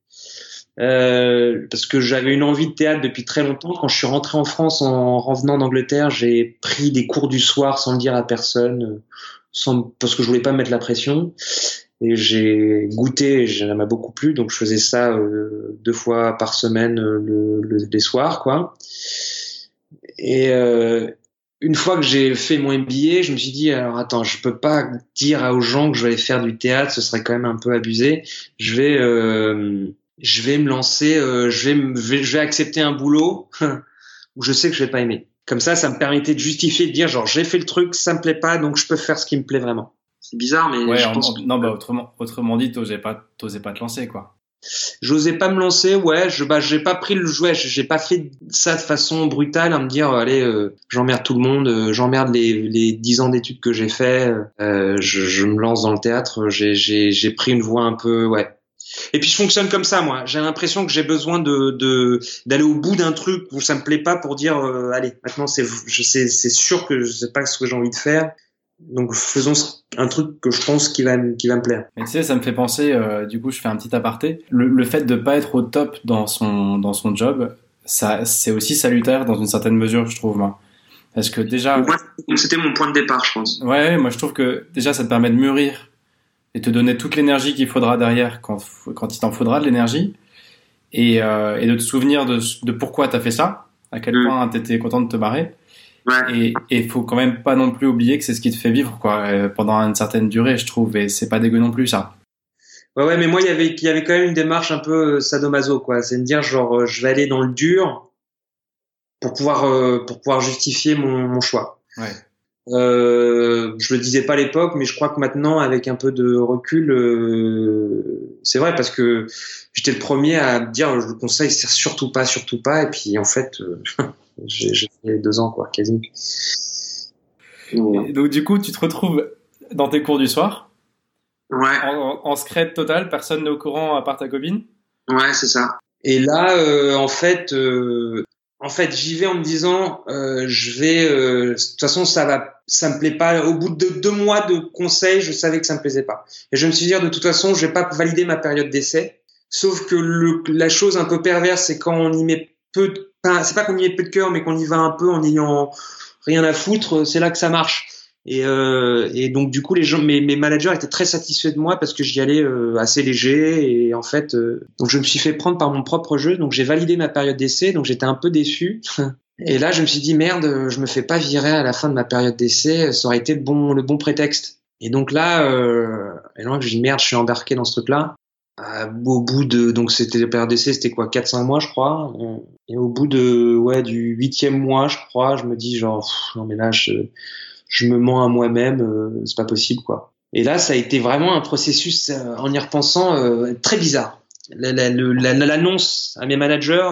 Euh, 0.79 1.65
parce 1.71 1.87
que 1.87 1.99
j'avais 1.99 2.33
une 2.33 2.43
envie 2.43 2.67
de 2.67 2.73
théâtre 2.73 3.01
depuis 3.01 3.25
très 3.25 3.43
longtemps. 3.43 3.73
Quand 3.73 3.87
je 3.87 3.97
suis 3.97 4.05
rentré 4.07 4.37
en 4.37 4.45
France 4.45 4.81
en 4.81 5.19
revenant 5.19 5.57
d'Angleterre, 5.57 6.09
j'ai 6.11 6.57
pris 6.61 6.91
des 6.91 7.07
cours 7.07 7.29
du 7.29 7.39
soir 7.39 7.79
sans 7.79 7.93
le 7.93 7.97
dire 7.97 8.13
à 8.13 8.25
personne, 8.25 9.01
sans, 9.51 9.81
parce 9.99 10.13
que 10.13 10.21
je 10.21 10.27
voulais 10.27 10.41
pas 10.41 10.51
mettre 10.51 10.69
la 10.69 10.77
pression. 10.77 11.33
Et 11.99 12.15
j'ai 12.15 12.89
goûté, 12.91 13.47
ça 13.47 13.73
m'a 13.73 13.87
beaucoup 13.87 14.11
plu, 14.11 14.35
donc 14.35 14.51
je 14.51 14.57
faisais 14.57 14.77
ça 14.77 15.13
euh, 15.13 15.79
deux 15.83 15.93
fois 15.93 16.37
par 16.37 16.53
semaine 16.53 16.99
euh, 16.99 17.17
le, 17.17 17.61
le, 17.61 17.77
les 17.91 17.99
soirs, 17.99 18.43
quoi. 18.43 18.75
Et 20.17 20.49
euh, 20.49 21.11
une 21.61 21.75
fois 21.75 21.95
que 21.95 22.03
j'ai 22.03 22.35
fait 22.35 22.57
mon 22.57 22.77
MBA, 22.77 23.21
je 23.21 23.31
me 23.31 23.37
suis 23.37 23.51
dit 23.51 23.71
alors 23.71 23.97
attends, 23.97 24.23
je 24.23 24.41
peux 24.41 24.57
pas 24.57 24.89
dire 25.15 25.41
aux 25.51 25.61
gens 25.61 25.91
que 25.91 25.97
je 25.97 26.03
vais 26.03 26.09
aller 26.09 26.17
faire 26.17 26.43
du 26.43 26.57
théâtre, 26.57 26.91
ce 26.91 27.01
serait 27.01 27.23
quand 27.23 27.33
même 27.33 27.45
un 27.45 27.57
peu 27.57 27.73
abusé. 27.73 28.23
Je 28.57 28.75
vais 28.75 28.97
euh, 28.97 29.87
je 30.19 30.41
vais 30.41 30.57
me 30.57 30.69
lancer, 30.69 31.17
euh, 31.17 31.49
je, 31.49 31.69
vais, 31.69 32.23
je 32.23 32.33
vais 32.33 32.39
accepter 32.39 32.81
un 32.81 32.91
boulot 32.91 33.49
où 34.35 34.43
je 34.43 34.53
sais 34.53 34.69
que 34.69 34.75
je 34.75 34.83
vais 34.83 34.89
pas 34.89 35.01
aimer. 35.01 35.27
Comme 35.45 35.59
ça, 35.59 35.75
ça 35.75 35.89
me 35.89 35.97
permettait 35.97 36.33
de 36.33 36.39
justifier, 36.39 36.87
de 36.87 36.91
dire 36.91 37.07
genre 37.07 37.25
j'ai 37.25 37.43
fait 37.43 37.57
le 37.57 37.65
truc, 37.65 37.95
ça 37.95 38.13
me 38.13 38.21
plaît 38.21 38.39
pas, 38.39 38.57
donc 38.57 38.77
je 38.77 38.87
peux 38.87 38.97
faire 38.97 39.17
ce 39.17 39.25
qui 39.25 39.37
me 39.37 39.43
plaît 39.43 39.59
vraiment. 39.59 39.93
C'est 40.19 40.37
bizarre, 40.37 40.69
mais 40.69 40.97
je 40.97 41.09
pense 41.09 41.39
non, 41.39 41.57
bah 41.57 41.71
autrement, 41.71 42.13
autrement 42.19 42.57
dit, 42.57 42.71
t'osais 42.71 42.97
pas, 42.97 43.27
t'osais 43.37 43.61
pas 43.61 43.71
te 43.71 43.79
lancer 43.79 44.07
quoi. 44.07 44.36
J'osais 45.01 45.33
pas 45.33 45.49
me 45.49 45.59
lancer, 45.59 45.95
ouais, 45.95 46.29
je 46.29 46.43
bah 46.43 46.59
j'ai 46.59 46.79
pas 46.79 46.95
pris 46.95 47.15
le 47.15 47.25
jouet, 47.25 47.53
j'ai 47.53 47.83
pas 47.83 47.97
fait 47.97 48.31
ça 48.49 48.75
de 48.75 48.81
façon 48.81 49.27
brutale 49.27 49.73
à 49.73 49.79
me 49.79 49.87
dire 49.87 50.11
allez 50.11 50.41
euh, 50.41 50.75
j'emmerde 50.89 51.23
tout 51.23 51.33
le 51.33 51.39
monde, 51.39 51.67
euh, 51.67 51.93
j'emmerde 51.93 52.33
les 52.33 52.53
les 52.53 52.91
dix 52.93 53.21
ans 53.21 53.29
d'études 53.29 53.59
que 53.59 53.73
j'ai 53.73 53.89
fait, 53.89 54.33
euh, 54.59 54.97
je, 54.99 55.21
je, 55.21 55.45
me 55.45 55.59
lance 55.61 55.83
dans 55.83 55.91
le 55.91 55.99
théâtre, 55.99 56.49
j'ai 56.49 56.75
j'ai 56.75 57.11
j'ai 57.11 57.31
pris 57.31 57.51
une 57.51 57.61
voie 57.61 57.83
un 57.83 57.93
peu 57.93 58.25
ouais. 58.25 58.49
Et 59.13 59.19
puis 59.19 59.29
je 59.29 59.35
fonctionne 59.35 59.69
comme 59.69 59.83
ça 59.83 60.01
moi, 60.01 60.23
j'ai 60.25 60.39
l'impression 60.39 60.85
que 60.85 60.91
j'ai 60.91 61.03
besoin 61.03 61.39
de 61.39 61.71
de 61.71 62.19
d'aller 62.45 62.63
au 62.63 62.75
bout 62.75 62.95
d'un 62.95 63.11
truc 63.11 63.47
où 63.51 63.61
ça 63.61 63.75
me 63.75 63.81
plaît 63.81 64.01
pas 64.01 64.17
pour 64.17 64.35
dire 64.35 64.57
allez 64.93 65.13
maintenant 65.23 65.47
c'est 65.47 65.65
je 65.85 66.03
sais 66.03 66.27
c'est 66.27 66.49
sûr 66.49 66.85
que 66.85 67.01
je 67.01 67.11
sais 67.11 67.31
pas 67.31 67.45
ce 67.45 67.57
que 67.57 67.65
j'ai 67.65 67.75
envie 67.75 67.89
de 67.89 67.95
faire 67.95 68.31
donc 68.79 69.13
faisons 69.15 69.53
un 69.97 70.07
truc 70.07 70.39
que 70.39 70.51
je 70.51 70.63
pense 70.65 70.89
qui 70.89 71.03
va, 71.03 71.17
qui 71.17 71.47
va 71.47 71.55
me 71.55 71.61
plaire. 71.61 71.85
tu 71.97 72.07
sais, 72.07 72.23
ça 72.23 72.35
me 72.35 72.41
fait 72.41 72.53
penser, 72.53 72.91
euh, 72.91 73.25
du 73.25 73.41
coup 73.41 73.51
je 73.51 73.59
fais 73.59 73.67
un 73.67 73.75
petit 73.75 73.95
aparté, 73.95 74.43
le, 74.49 74.67
le, 74.67 74.85
fait 74.85 75.05
de 75.05 75.15
pas 75.15 75.35
être 75.35 75.55
au 75.55 75.61
top 75.61 75.97
dans 76.03 76.27
son, 76.27 76.77
dans 76.77 76.93
son 76.93 77.15
job, 77.15 77.55
ça, 77.85 78.25
c'est 78.25 78.51
aussi 78.51 78.75
salutaire 78.75 79.25
dans 79.25 79.35
une 79.35 79.47
certaine 79.47 79.75
mesure, 79.75 80.05
je 80.07 80.15
trouve, 80.15 80.37
moi. 80.37 80.59
Parce 81.15 81.29
que 81.29 81.41
déjà... 81.41 81.83
c'était 82.35 82.57
mon 82.57 82.73
point 82.73 82.87
de 82.89 82.93
départ, 82.93 83.23
je 83.25 83.31
pense. 83.33 83.59
Ouais, 83.61 83.97
moi 83.97 84.11
je 84.11 84.17
trouve 84.17 84.33
que 84.33 84.67
déjà 84.73 84.93
ça 84.93 85.03
te 85.03 85.09
permet 85.09 85.31
de 85.31 85.35
mûrir 85.35 85.89
et 86.53 86.61
te 86.61 86.69
donner 86.69 86.95
toute 86.97 87.15
l'énergie 87.15 87.55
qu'il 87.55 87.67
faudra 87.67 87.97
derrière 87.97 88.41
quand, 88.41 88.63
quand 88.93 89.15
il 89.15 89.19
t'en 89.19 89.31
faudra 89.31 89.59
de 89.59 89.65
l'énergie 89.65 90.13
et, 90.93 91.23
euh, 91.23 91.59
et 91.59 91.65
de 91.65 91.75
te 91.75 91.81
souvenir 91.81 92.25
de, 92.25 92.39
de 92.63 92.71
pourquoi 92.71 93.07
t'as 93.07 93.19
fait 93.19 93.31
ça, 93.31 93.67
à 93.91 93.99
quel 93.99 94.15
mm. 94.15 94.25
point 94.25 94.47
t'étais 94.49 94.77
content 94.77 95.01
de 95.01 95.07
te 95.07 95.17
barrer 95.17 95.55
et 96.29 96.53
il 96.69 96.89
faut 96.89 97.01
quand 97.01 97.15
même 97.15 97.43
pas 97.43 97.55
non 97.55 97.71
plus 97.71 97.87
oublier 97.87 98.17
que 98.17 98.23
c'est 98.23 98.33
ce 98.33 98.41
qui 98.41 98.51
te 98.51 98.57
fait 98.57 98.71
vivre 98.71 98.97
quoi 99.01 99.25
euh, 99.27 99.49
pendant 99.49 99.75
une 99.79 99.95
certaine 99.95 100.29
durée, 100.29 100.57
je 100.57 100.65
trouve. 100.65 100.95
Et 100.95 101.09
c'est 101.09 101.29
pas 101.29 101.39
dégueu 101.39 101.59
non 101.59 101.71
plus 101.71 101.87
ça. 101.87 102.15
Ouais, 102.95 103.05
ouais, 103.05 103.17
mais 103.17 103.27
moi, 103.27 103.41
il 103.41 103.47
y 103.47 103.49
avait, 103.49 103.67
il 103.67 103.83
y 103.83 103.87
avait 103.87 104.03
quand 104.03 104.13
même 104.13 104.29
une 104.29 104.33
démarche 104.33 104.71
un 104.71 104.79
peu 104.79 105.15
euh, 105.15 105.19
sadomaso, 105.19 105.79
quoi. 105.79 106.01
C'est 106.01 106.17
de 106.17 106.23
dire, 106.23 106.41
genre, 106.41 106.81
euh, 106.81 106.85
je 106.85 107.01
vais 107.01 107.09
aller 107.09 107.27
dans 107.27 107.41
le 107.41 107.53
dur 107.53 108.09
pour 109.19 109.33
pouvoir, 109.33 110.05
pour 110.05 110.21
pouvoir 110.21 110.41
justifier 110.41 110.95
mon, 110.95 111.27
mon 111.27 111.41
choix. 111.41 111.81
Ouais. 111.97 112.13
Euh, 112.69 113.75
je 113.77 113.93
le 113.93 113.99
disais 113.99 114.23
pas 114.23 114.33
à 114.33 114.35
l'époque, 114.35 114.73
mais 114.75 114.85
je 114.85 114.93
crois 114.93 115.09
que 115.09 115.19
maintenant, 115.19 115.59
avec 115.59 115.87
un 115.87 115.95
peu 115.95 116.11
de 116.11 116.35
recul, 116.35 116.91
euh, 116.91 118.39
c'est 118.43 118.59
vrai 118.59 118.75
parce 118.75 118.89
que 118.89 119.27
j'étais 119.73 119.91
le 119.93 119.99
premier 119.99 120.35
à 120.35 120.59
dire 120.59 120.95
le 120.95 121.13
conseil 121.13 121.49
sert 121.49 121.69
surtout 121.69 122.11
pas, 122.11 122.25
surtout 122.25 122.61
pas, 122.61 122.83
et 122.83 122.89
puis 122.89 123.17
en 123.17 123.23
fait, 123.23 123.61
J'ai 124.45 124.89
fait 125.03 125.19
deux 125.19 125.39
ans, 125.39 125.51
quoi, 125.51 125.69
quasi. 125.73 125.99
donc, 127.73 128.29
du 128.29 128.43
coup, 128.43 128.57
tu 128.59 128.71
te 128.71 128.79
retrouves 128.79 129.29
dans 129.71 129.89
tes 129.89 130.03
cours 130.03 130.19
du 130.19 130.27
soir? 130.27 130.71
Ouais. 131.49 131.77
En, 131.83 132.21
en 132.23 132.35
secret 132.35 132.73
total, 132.73 133.09
personne 133.09 133.43
n'est 133.43 133.49
au 133.49 133.57
courant 133.57 133.95
à 133.95 134.01
part 134.01 134.17
ta 134.17 134.27
copine? 134.27 134.63
Ouais, 135.09 135.33
c'est 135.33 135.47
ça. 135.47 135.79
Et 136.03 136.19
là, 136.19 136.55
euh, 136.55 136.95
en 136.95 137.07
fait, 137.07 137.53
euh, 137.53 138.23
en 138.59 138.69
fait, 138.69 138.95
j'y 138.95 139.15
vais 139.15 139.27
en 139.27 139.35
me 139.35 139.43
disant, 139.43 140.03
euh, 140.07 140.45
je 140.47 140.79
vais, 140.79 141.05
euh, 141.09 141.49
de 141.49 141.53
toute 141.53 141.79
façon, 141.79 142.05
ça 142.05 142.25
va, 142.25 142.61
ça 142.65 142.89
me 142.89 142.99
plaît 142.99 143.17
pas. 143.17 143.45
Au 143.45 143.53
bout 143.53 143.69
de 143.69 143.87
deux 143.99 144.11
mois 144.11 144.41
de 144.41 144.57
conseils, 144.57 145.21
je 145.21 145.31
savais 145.31 145.59
que 145.59 145.65
ça 145.65 145.75
me 145.75 145.81
plaisait 145.81 146.03
pas. 146.03 146.25
Et 146.51 146.57
je 146.57 146.65
me 146.65 146.71
suis 146.71 146.87
dit, 146.87 146.93
de 146.93 147.09
toute 147.09 147.23
façon, 147.23 147.53
je 147.53 147.65
vais 147.65 147.73
pas 147.73 147.87
valider 147.93 148.25
ma 148.25 148.37
période 148.37 148.69
d'essai. 148.69 149.21
Sauf 149.49 149.85
que 149.85 149.95
le, 149.95 150.43
la 150.47 150.69
chose 150.69 150.97
un 150.97 151.05
peu 151.05 151.21
perverse, 151.21 151.65
c'est 151.65 151.77
quand 151.77 151.95
on 151.95 152.11
y 152.13 152.23
met 152.23 152.55
peu 152.73 152.89
de 152.89 153.13
c'est 153.43 153.55
pas 153.55 153.65
qu'on 153.65 153.77
y 153.77 153.85
ait 153.85 153.95
peu 153.95 154.03
de 154.03 154.09
cœur, 154.09 154.31
mais 154.31 154.43
qu'on 154.43 154.57
y 154.57 154.65
va 154.65 154.77
un 154.77 154.91
peu 154.91 155.09
en 155.11 155.23
ayant 155.23 155.71
rien 156.25 156.43
à 156.43 156.53
foutre, 156.53 157.05
c'est 157.05 157.19
là 157.19 157.31
que 157.31 157.37
ça 157.37 157.49
marche. 157.49 157.87
Et, 158.25 158.43
euh, 158.43 159.09
et 159.13 159.29
donc 159.29 159.51
du 159.51 159.61
coup, 159.61 159.73
les 159.73 159.83
gens, 159.83 160.01
mes, 160.01 160.19
mes, 160.19 160.35
managers 160.35 160.73
étaient 160.75 160.87
très 160.87 161.05
satisfaits 161.05 161.53
de 161.53 161.59
moi 161.59 161.79
parce 161.79 161.93
que 161.93 162.03
j'y 162.03 162.19
allais 162.19 162.41
euh, 162.41 162.75
assez 162.77 163.01
léger 163.01 163.87
et 163.87 163.93
en 163.93 164.03
fait, 164.03 164.35
euh, 164.35 164.67
donc 164.79 164.89
je 164.89 164.97
me 164.97 165.03
suis 165.03 165.17
fait 165.17 165.31
prendre 165.31 165.57
par 165.57 165.71
mon 165.71 165.81
propre 165.81 166.17
jeu. 166.17 166.35
Donc 166.35 166.51
j'ai 166.51 166.65
validé 166.65 166.97
ma 166.97 167.07
période 167.07 167.37
d'essai, 167.37 167.71
donc 167.71 167.85
j'étais 167.85 168.05
un 168.05 168.15
peu 168.15 168.29
déçu. 168.29 168.81
Et 169.39 169.59
là, 169.59 169.71
je 169.71 169.81
me 169.81 169.85
suis 169.85 169.99
dit 169.99 170.15
merde, 170.15 170.67
je 170.67 170.79
me 170.79 170.87
fais 170.87 171.03
pas 171.03 171.19
virer 171.19 171.51
à 171.51 171.61
la 171.61 171.71
fin 171.71 171.89
de 171.89 171.93
ma 171.93 172.03
période 172.03 172.35
d'essai, 172.35 172.91
ça 172.91 173.07
aurait 173.07 173.19
été 173.19 173.35
le 173.35 173.41
bon, 173.41 173.71
le 173.71 173.83
bon 173.83 173.97
prétexte. 173.97 174.57
Et 174.81 174.89
donc 174.89 175.11
là, 175.11 175.43
euh, 175.43 176.13
et 176.37 176.43
là, 176.43 176.57
je 176.59 176.69
dis 176.69 176.81
merde, 176.81 176.99
je 176.99 177.05
suis 177.05 177.15
embarqué 177.15 177.55
dans 177.55 177.63
ce 177.63 177.73
truc-là. 177.73 178.15
Euh, 178.59 178.87
au 179.05 179.21
bout 179.21 179.45
de 179.45 179.71
donc 179.71 179.91
c'était 179.91 180.17
la 180.17 180.27
période 180.27 180.49
d'essai, 180.49 180.73
c'était 180.73 180.89
quoi 180.89 181.07
4-5 181.07 181.43
mois, 181.45 181.59
je 181.59 181.67
crois. 181.67 182.11
Et 182.67 182.75
au 182.75 182.89
bout 182.89 183.05
de 183.05 183.55
ouais 183.55 183.83
du 183.83 184.15
huitième 184.15 184.57
mois, 184.57 184.87
je 184.87 184.97
crois, 185.09 185.37
je 185.37 185.43
me 185.43 185.55
dis 185.55 185.77
genre 185.77 186.09
non 186.35 186.45
mais 186.45 186.55
là 186.55 186.71
je, 186.71 186.91
je 187.69 187.87
me 187.87 187.97
mens 187.97 188.23
à 188.23 188.27
moi-même, 188.27 188.81
euh, 188.81 189.21
c'est 189.25 189.37
pas 189.37 189.45
possible 189.45 189.83
quoi. 189.83 190.13
Et 190.33 190.43
là, 190.43 190.57
ça 190.57 190.73
a 190.73 190.75
été 190.75 190.99
vraiment 190.99 191.35
un 191.35 191.41
processus 191.41 192.09
euh, 192.09 192.35
en 192.35 192.51
y 192.51 192.59
repensant 192.59 193.15
euh, 193.15 193.53
très 193.61 193.77
bizarre. 193.77 194.21
L'annonce 194.49 196.17
à 196.19 196.25
mes 196.25 196.37
managers, 196.37 196.89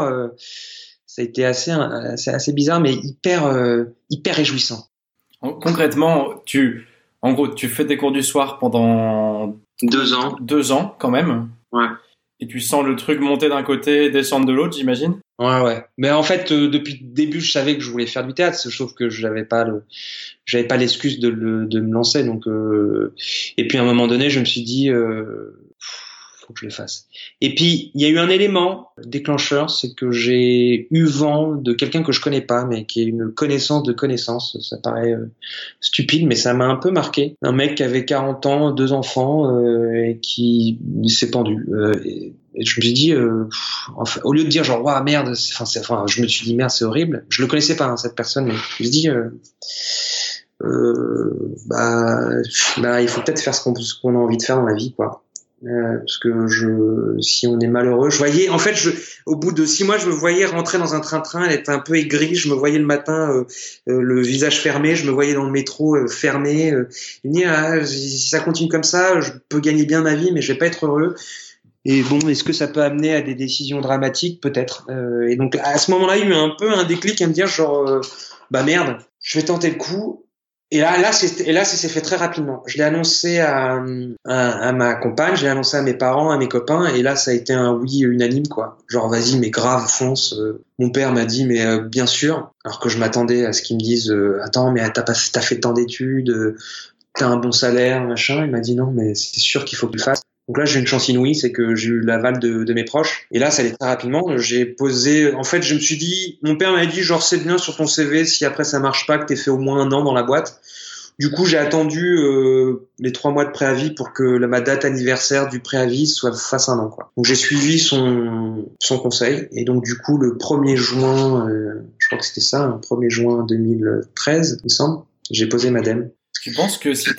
ça 1.05 1.21
a 1.21 1.25
été 1.25 1.45
assez, 1.45 1.71
assez, 1.71 2.29
assez 2.29 2.51
bizarre, 2.51 2.81
mais 2.81 2.93
hyper, 2.93 3.49
hyper 4.09 4.35
réjouissant. 4.35 4.87
Concrètement, 5.39 6.41
tu, 6.45 6.85
en 7.21 7.31
gros, 7.31 7.47
tu 7.47 7.69
fais 7.69 7.85
des 7.85 7.95
cours 7.95 8.11
du 8.11 8.23
soir 8.23 8.59
pendant 8.59 9.57
deux 9.81 10.13
ans. 10.13 10.37
Deux 10.41 10.71
ans, 10.71 10.95
quand 10.99 11.11
même. 11.11 11.49
Ouais. 11.71 11.87
Et 12.41 12.47
tu 12.47 12.59
sens 12.59 12.85
le 12.85 12.95
truc 12.95 13.21
monter 13.21 13.47
d'un 13.47 13.63
côté, 13.63 14.09
descendre 14.09 14.45
de 14.45 14.51
l'autre, 14.51 14.75
j'imagine. 14.75 15.19
Ouais, 15.39 15.61
ouais. 15.61 15.85
Mais 15.97 16.11
en 16.11 16.23
fait, 16.23 16.51
euh, 16.51 16.69
depuis 16.69 16.99
le 17.01 17.07
début, 17.07 17.39
je 17.39 17.51
savais 17.51 17.75
que 17.75 17.81
je 17.81 17.89
voulais 17.89 18.07
faire 18.07 18.25
du 18.25 18.33
théâtre, 18.33 18.57
sauf 18.57 18.93
que 18.93 19.09
j'avais 19.09 19.45
pas 19.45 19.63
le, 19.63 19.83
j'avais 20.45 20.65
pas 20.65 20.77
l'excuse 20.77 21.19
de, 21.19 21.29
de 21.29 21.79
me 21.79 21.93
lancer. 21.93 22.23
Donc, 22.23 22.45
euh... 22.47 23.13
et 23.57 23.67
puis 23.67 23.77
à 23.77 23.81
un 23.81 23.85
moment 23.85 24.07
donné, 24.07 24.29
je 24.29 24.39
me 24.39 24.45
suis 24.45 24.63
dit, 24.63 24.89
euh, 24.89 25.57
faut 26.45 26.53
que 26.53 26.59
je 26.59 26.65
le 26.65 26.71
fasse. 26.71 27.07
Et 27.41 27.55
puis 27.55 27.91
il 27.93 28.01
y 28.01 28.05
a 28.05 28.09
eu 28.09 28.19
un 28.19 28.29
élément 28.29 28.91
déclencheur, 29.03 29.69
c'est 29.69 29.93
que 29.93 30.11
j'ai 30.11 30.87
eu 30.91 31.05
vent 31.05 31.55
de 31.55 31.73
quelqu'un 31.73 32.03
que 32.03 32.11
je 32.11 32.21
connais 32.21 32.41
pas, 32.41 32.65
mais 32.65 32.85
qui 32.85 33.01
est 33.01 33.05
une 33.05 33.31
connaissance 33.31 33.83
de 33.83 33.93
connaissance. 33.93 34.57
Ça 34.61 34.77
paraît 34.77 35.13
euh, 35.13 35.31
stupide, 35.81 36.27
mais 36.27 36.35
ça 36.35 36.53
m'a 36.53 36.65
un 36.65 36.75
peu 36.75 36.91
marqué. 36.91 37.35
Un 37.41 37.51
mec 37.51 37.75
qui 37.75 37.83
avait 37.83 38.05
40 38.05 38.45
ans, 38.45 38.71
deux 38.71 38.93
enfants, 38.93 39.51
euh, 39.51 40.05
et 40.05 40.19
qui 40.21 40.79
s'est 41.07 41.31
pendu. 41.31 41.67
Euh, 41.71 41.93
et, 42.05 42.33
je 42.57 42.79
me 42.79 42.83
suis 42.83 42.93
dit, 42.93 43.13
enfin, 43.97 44.21
au 44.23 44.31
lieu 44.31 44.45
de 44.45 44.47
dire 44.47 44.63
genre 44.63 44.81
waouh 44.81 45.03
merde, 45.03 45.27
enfin, 45.27 45.65
enfin, 45.77 46.05
je 46.07 46.21
me 46.21 46.27
suis 46.27 46.45
dit 46.45 46.55
merde, 46.55 46.69
c'est 46.69 46.85
horrible. 46.85 47.25
Je 47.27 47.41
le 47.41 47.49
connaissais 47.49 47.75
pas 47.75 47.87
hein, 47.87 47.97
cette 47.97 48.15
personne, 48.15 48.45
mais 48.45 48.53
je 48.53 48.55
me 48.55 48.89
suis 48.89 48.89
dit. 48.89 49.09
bah, 50.61 52.29
bah, 52.77 53.01
il 53.01 53.09
faut 53.09 53.19
peut-être 53.19 53.41
faire 53.41 53.53
ce 53.53 53.61
qu'on 53.61 54.15
a 54.15 54.17
envie 54.17 54.37
de 54.37 54.41
faire 54.41 54.55
dans 54.55 54.65
la 54.65 54.73
vie, 54.73 54.93
quoi. 54.93 55.24
Euh, 55.65 55.97
parce 55.97 56.17
que 56.17 56.47
je, 56.47 57.19
si 57.21 57.47
on 57.47 57.59
est 57.59 57.67
malheureux, 57.67 58.11
je 58.11 58.19
voyais, 58.19 58.49
en 58.49 58.59
fait, 58.59 58.75
je, 58.75 58.91
au 59.25 59.35
bout 59.35 59.51
de 59.51 59.65
six 59.65 59.83
mois, 59.83 59.97
je 59.97 60.05
me 60.05 60.11
voyais 60.11 60.45
rentrer 60.45 60.77
dans 60.77 60.93
un 60.93 60.99
train-train, 60.99 61.45
elle 61.45 61.53
était 61.53 61.71
un 61.71 61.79
peu 61.79 61.95
aigrie, 61.95 62.35
je 62.35 62.49
me 62.49 62.53
voyais 62.53 62.77
le 62.77 62.85
matin, 62.85 63.31
euh, 63.31 63.45
euh, 63.89 63.99
le 63.99 64.21
visage 64.21 64.61
fermé, 64.61 64.95
je 64.95 65.07
me 65.07 65.11
voyais 65.11 65.33
dans 65.33 65.45
le 65.45 65.51
métro 65.51 66.07
fermé. 66.07 66.71
il 67.23 67.31
me 67.31 67.47
ah, 67.47 67.83
si 67.83 68.19
ça 68.29 68.41
continue 68.41 68.69
comme 68.69 68.83
ça, 68.83 69.19
je 69.21 69.31
peux 69.49 69.59
gagner 69.59 69.85
bien 69.85 70.01
ma 70.01 70.13
vie, 70.13 70.31
mais 70.31 70.41
je 70.41 70.51
vais 70.51 70.57
pas 70.59 70.67
être 70.67 70.85
heureux. 70.85 71.15
Et 71.83 72.03
bon, 72.03 72.19
est-ce 72.27 72.43
que 72.43 72.53
ça 72.53 72.67
peut 72.67 72.81
amener 72.81 73.15
à 73.15 73.21
des 73.21 73.35
décisions 73.35 73.81
dramatiques? 73.81 74.41
Peut-être. 74.41 74.87
et 75.27 75.35
donc, 75.35 75.55
à 75.63 75.77
ce 75.77 75.91
moment-là, 75.91 76.17
il 76.17 76.23
y 76.23 76.25
a 76.25 76.29
eu 76.29 76.33
un 76.33 76.55
peu 76.57 76.71
un 76.71 76.83
déclic 76.83 77.21
à 77.21 77.27
me 77.27 77.33
dire, 77.33 77.47
genre, 77.47 78.01
bah 78.51 78.63
merde, 78.63 78.97
je 79.21 79.39
vais 79.39 79.45
tenter 79.45 79.69
le 79.69 79.77
coup. 79.77 80.24
Et 80.71 80.79
là, 80.79 80.97
là, 80.97 81.11
et 81.45 81.51
là, 81.51 81.63
ça 81.63 81.77
s'est 81.77 81.89
fait 81.89 82.01
très 82.01 82.15
rapidement. 82.15 82.63
Je 82.65 82.77
l'ai 82.77 82.83
annoncé 82.83 83.39
à, 83.39 83.79
ma 84.25 84.95
compagne, 84.95 85.35
j'ai 85.35 85.47
annoncé 85.47 85.77
à 85.77 85.83
mes 85.83 85.93
parents, 85.93 86.31
à 86.31 86.37
mes 86.37 86.47
copains, 86.47 86.87
et 86.87 87.03
là, 87.03 87.15
ça 87.15 87.31
a 87.31 87.33
été 87.35 87.53
un 87.53 87.73
oui 87.73 87.99
unanime, 87.99 88.47
quoi. 88.47 88.77
Genre, 88.87 89.07
vas-y, 89.07 89.37
mais 89.37 89.51
grave, 89.51 89.87
fonce. 89.87 90.33
Euh. 90.33 90.63
Mon 90.79 90.89
père 90.89 91.13
m'a 91.13 91.25
dit, 91.25 91.45
mais 91.45 91.63
euh, 91.63 91.79
bien 91.81 92.07
sûr, 92.07 92.51
alors 92.63 92.79
que 92.79 92.89
je 92.89 92.97
m'attendais 92.97 93.45
à 93.45 93.53
ce 93.53 93.61
qu'ils 93.61 93.77
me 93.77 93.81
disent, 93.81 94.11
euh, 94.11 94.39
attends, 94.43 94.71
mais 94.71 94.81
t'as 94.91 95.03
pas, 95.03 95.13
t'as 95.31 95.41
fait 95.41 95.59
tant 95.59 95.71
d'études, 95.71 96.55
t'as 97.13 97.27
un 97.27 97.37
bon 97.37 97.51
salaire, 97.51 98.03
machin. 98.03 98.43
Il 98.43 98.51
m'a 98.51 98.59
dit 98.59 98.75
non, 98.75 98.91
mais 98.91 99.13
c'est 99.13 99.39
sûr 99.39 99.65
qu'il 99.65 99.77
faut 99.77 99.87
que 99.87 99.97
tu 99.97 100.09
le. 100.09 100.15
Donc 100.47 100.59
là, 100.59 100.65
j'ai 100.65 100.79
une 100.79 100.85
chance 100.85 101.09
inouïe, 101.09 101.33
c'est 101.33 101.51
que 101.51 101.75
j'ai 101.75 101.89
eu 101.89 102.01
l'aval 102.01 102.39
de, 102.39 102.63
de, 102.63 102.73
mes 102.73 102.83
proches. 102.83 103.27
Et 103.31 103.39
là, 103.39 103.49
ça 103.49 103.61
allait 103.61 103.71
très 103.71 103.87
rapidement. 103.87 104.37
J'ai 104.37 104.65
posé, 104.65 105.33
en 105.33 105.43
fait, 105.43 105.63
je 105.63 105.73
me 105.73 105.79
suis 105.79 105.97
dit, 105.97 106.37
mon 106.43 106.55
père 106.55 106.71
m'a 106.71 106.85
dit, 106.85 107.01
genre, 107.01 107.23
c'est 107.23 107.39
bien 107.39 107.57
sur 107.57 107.75
ton 107.75 107.87
CV, 107.87 108.25
si 108.25 108.45
après 108.45 108.63
ça 108.63 108.79
marche 108.79 109.07
pas, 109.07 109.17
que 109.17 109.25
t'aies 109.25 109.35
fait 109.35 109.49
au 109.49 109.57
moins 109.57 109.81
un 109.81 109.91
an 109.91 110.03
dans 110.03 110.13
la 110.13 110.23
boîte. 110.23 110.61
Du 111.17 111.31
coup, 111.31 111.45
j'ai 111.45 111.57
attendu 111.57 112.17
euh, 112.17 112.89
les 112.99 113.13
trois 113.13 113.31
mois 113.31 113.45
de 113.45 113.51
préavis 113.51 113.91
pour 113.91 114.11
que 114.11 114.23
la, 114.23 114.47
ma 114.47 114.59
date 114.59 114.83
anniversaire 114.83 115.47
du 115.47 115.61
préavis 115.61 116.07
soit 116.07 116.33
face 116.33 116.67
un 116.67 116.77
an. 116.77 116.89
Quoi. 116.89 117.11
Donc 117.15 117.25
j'ai 117.25 117.35
suivi 117.35 117.79
son, 117.79 118.65
son 118.79 118.99
conseil 118.99 119.47
et 119.53 119.63
donc 119.63 119.83
du 119.85 119.97
coup 119.97 120.17
le 120.17 120.33
1er 120.33 120.75
juin, 120.75 121.47
euh, 121.49 121.85
je 121.99 122.07
crois 122.07 122.19
que 122.19 122.25
c'était 122.25 122.41
ça, 122.41 122.67
le 122.67 122.73
1er 122.81 123.09
juin 123.09 123.45
2013, 123.47 124.57
il 124.59 124.65
me 124.65 124.69
semble, 124.69 125.03
j'ai 125.31 125.47
posé 125.47 125.71
ma 125.71 125.79
dème. 125.79 126.09
Tu 126.41 126.51
penses 126.51 126.77
que 126.77 126.93
si, 126.93 127.09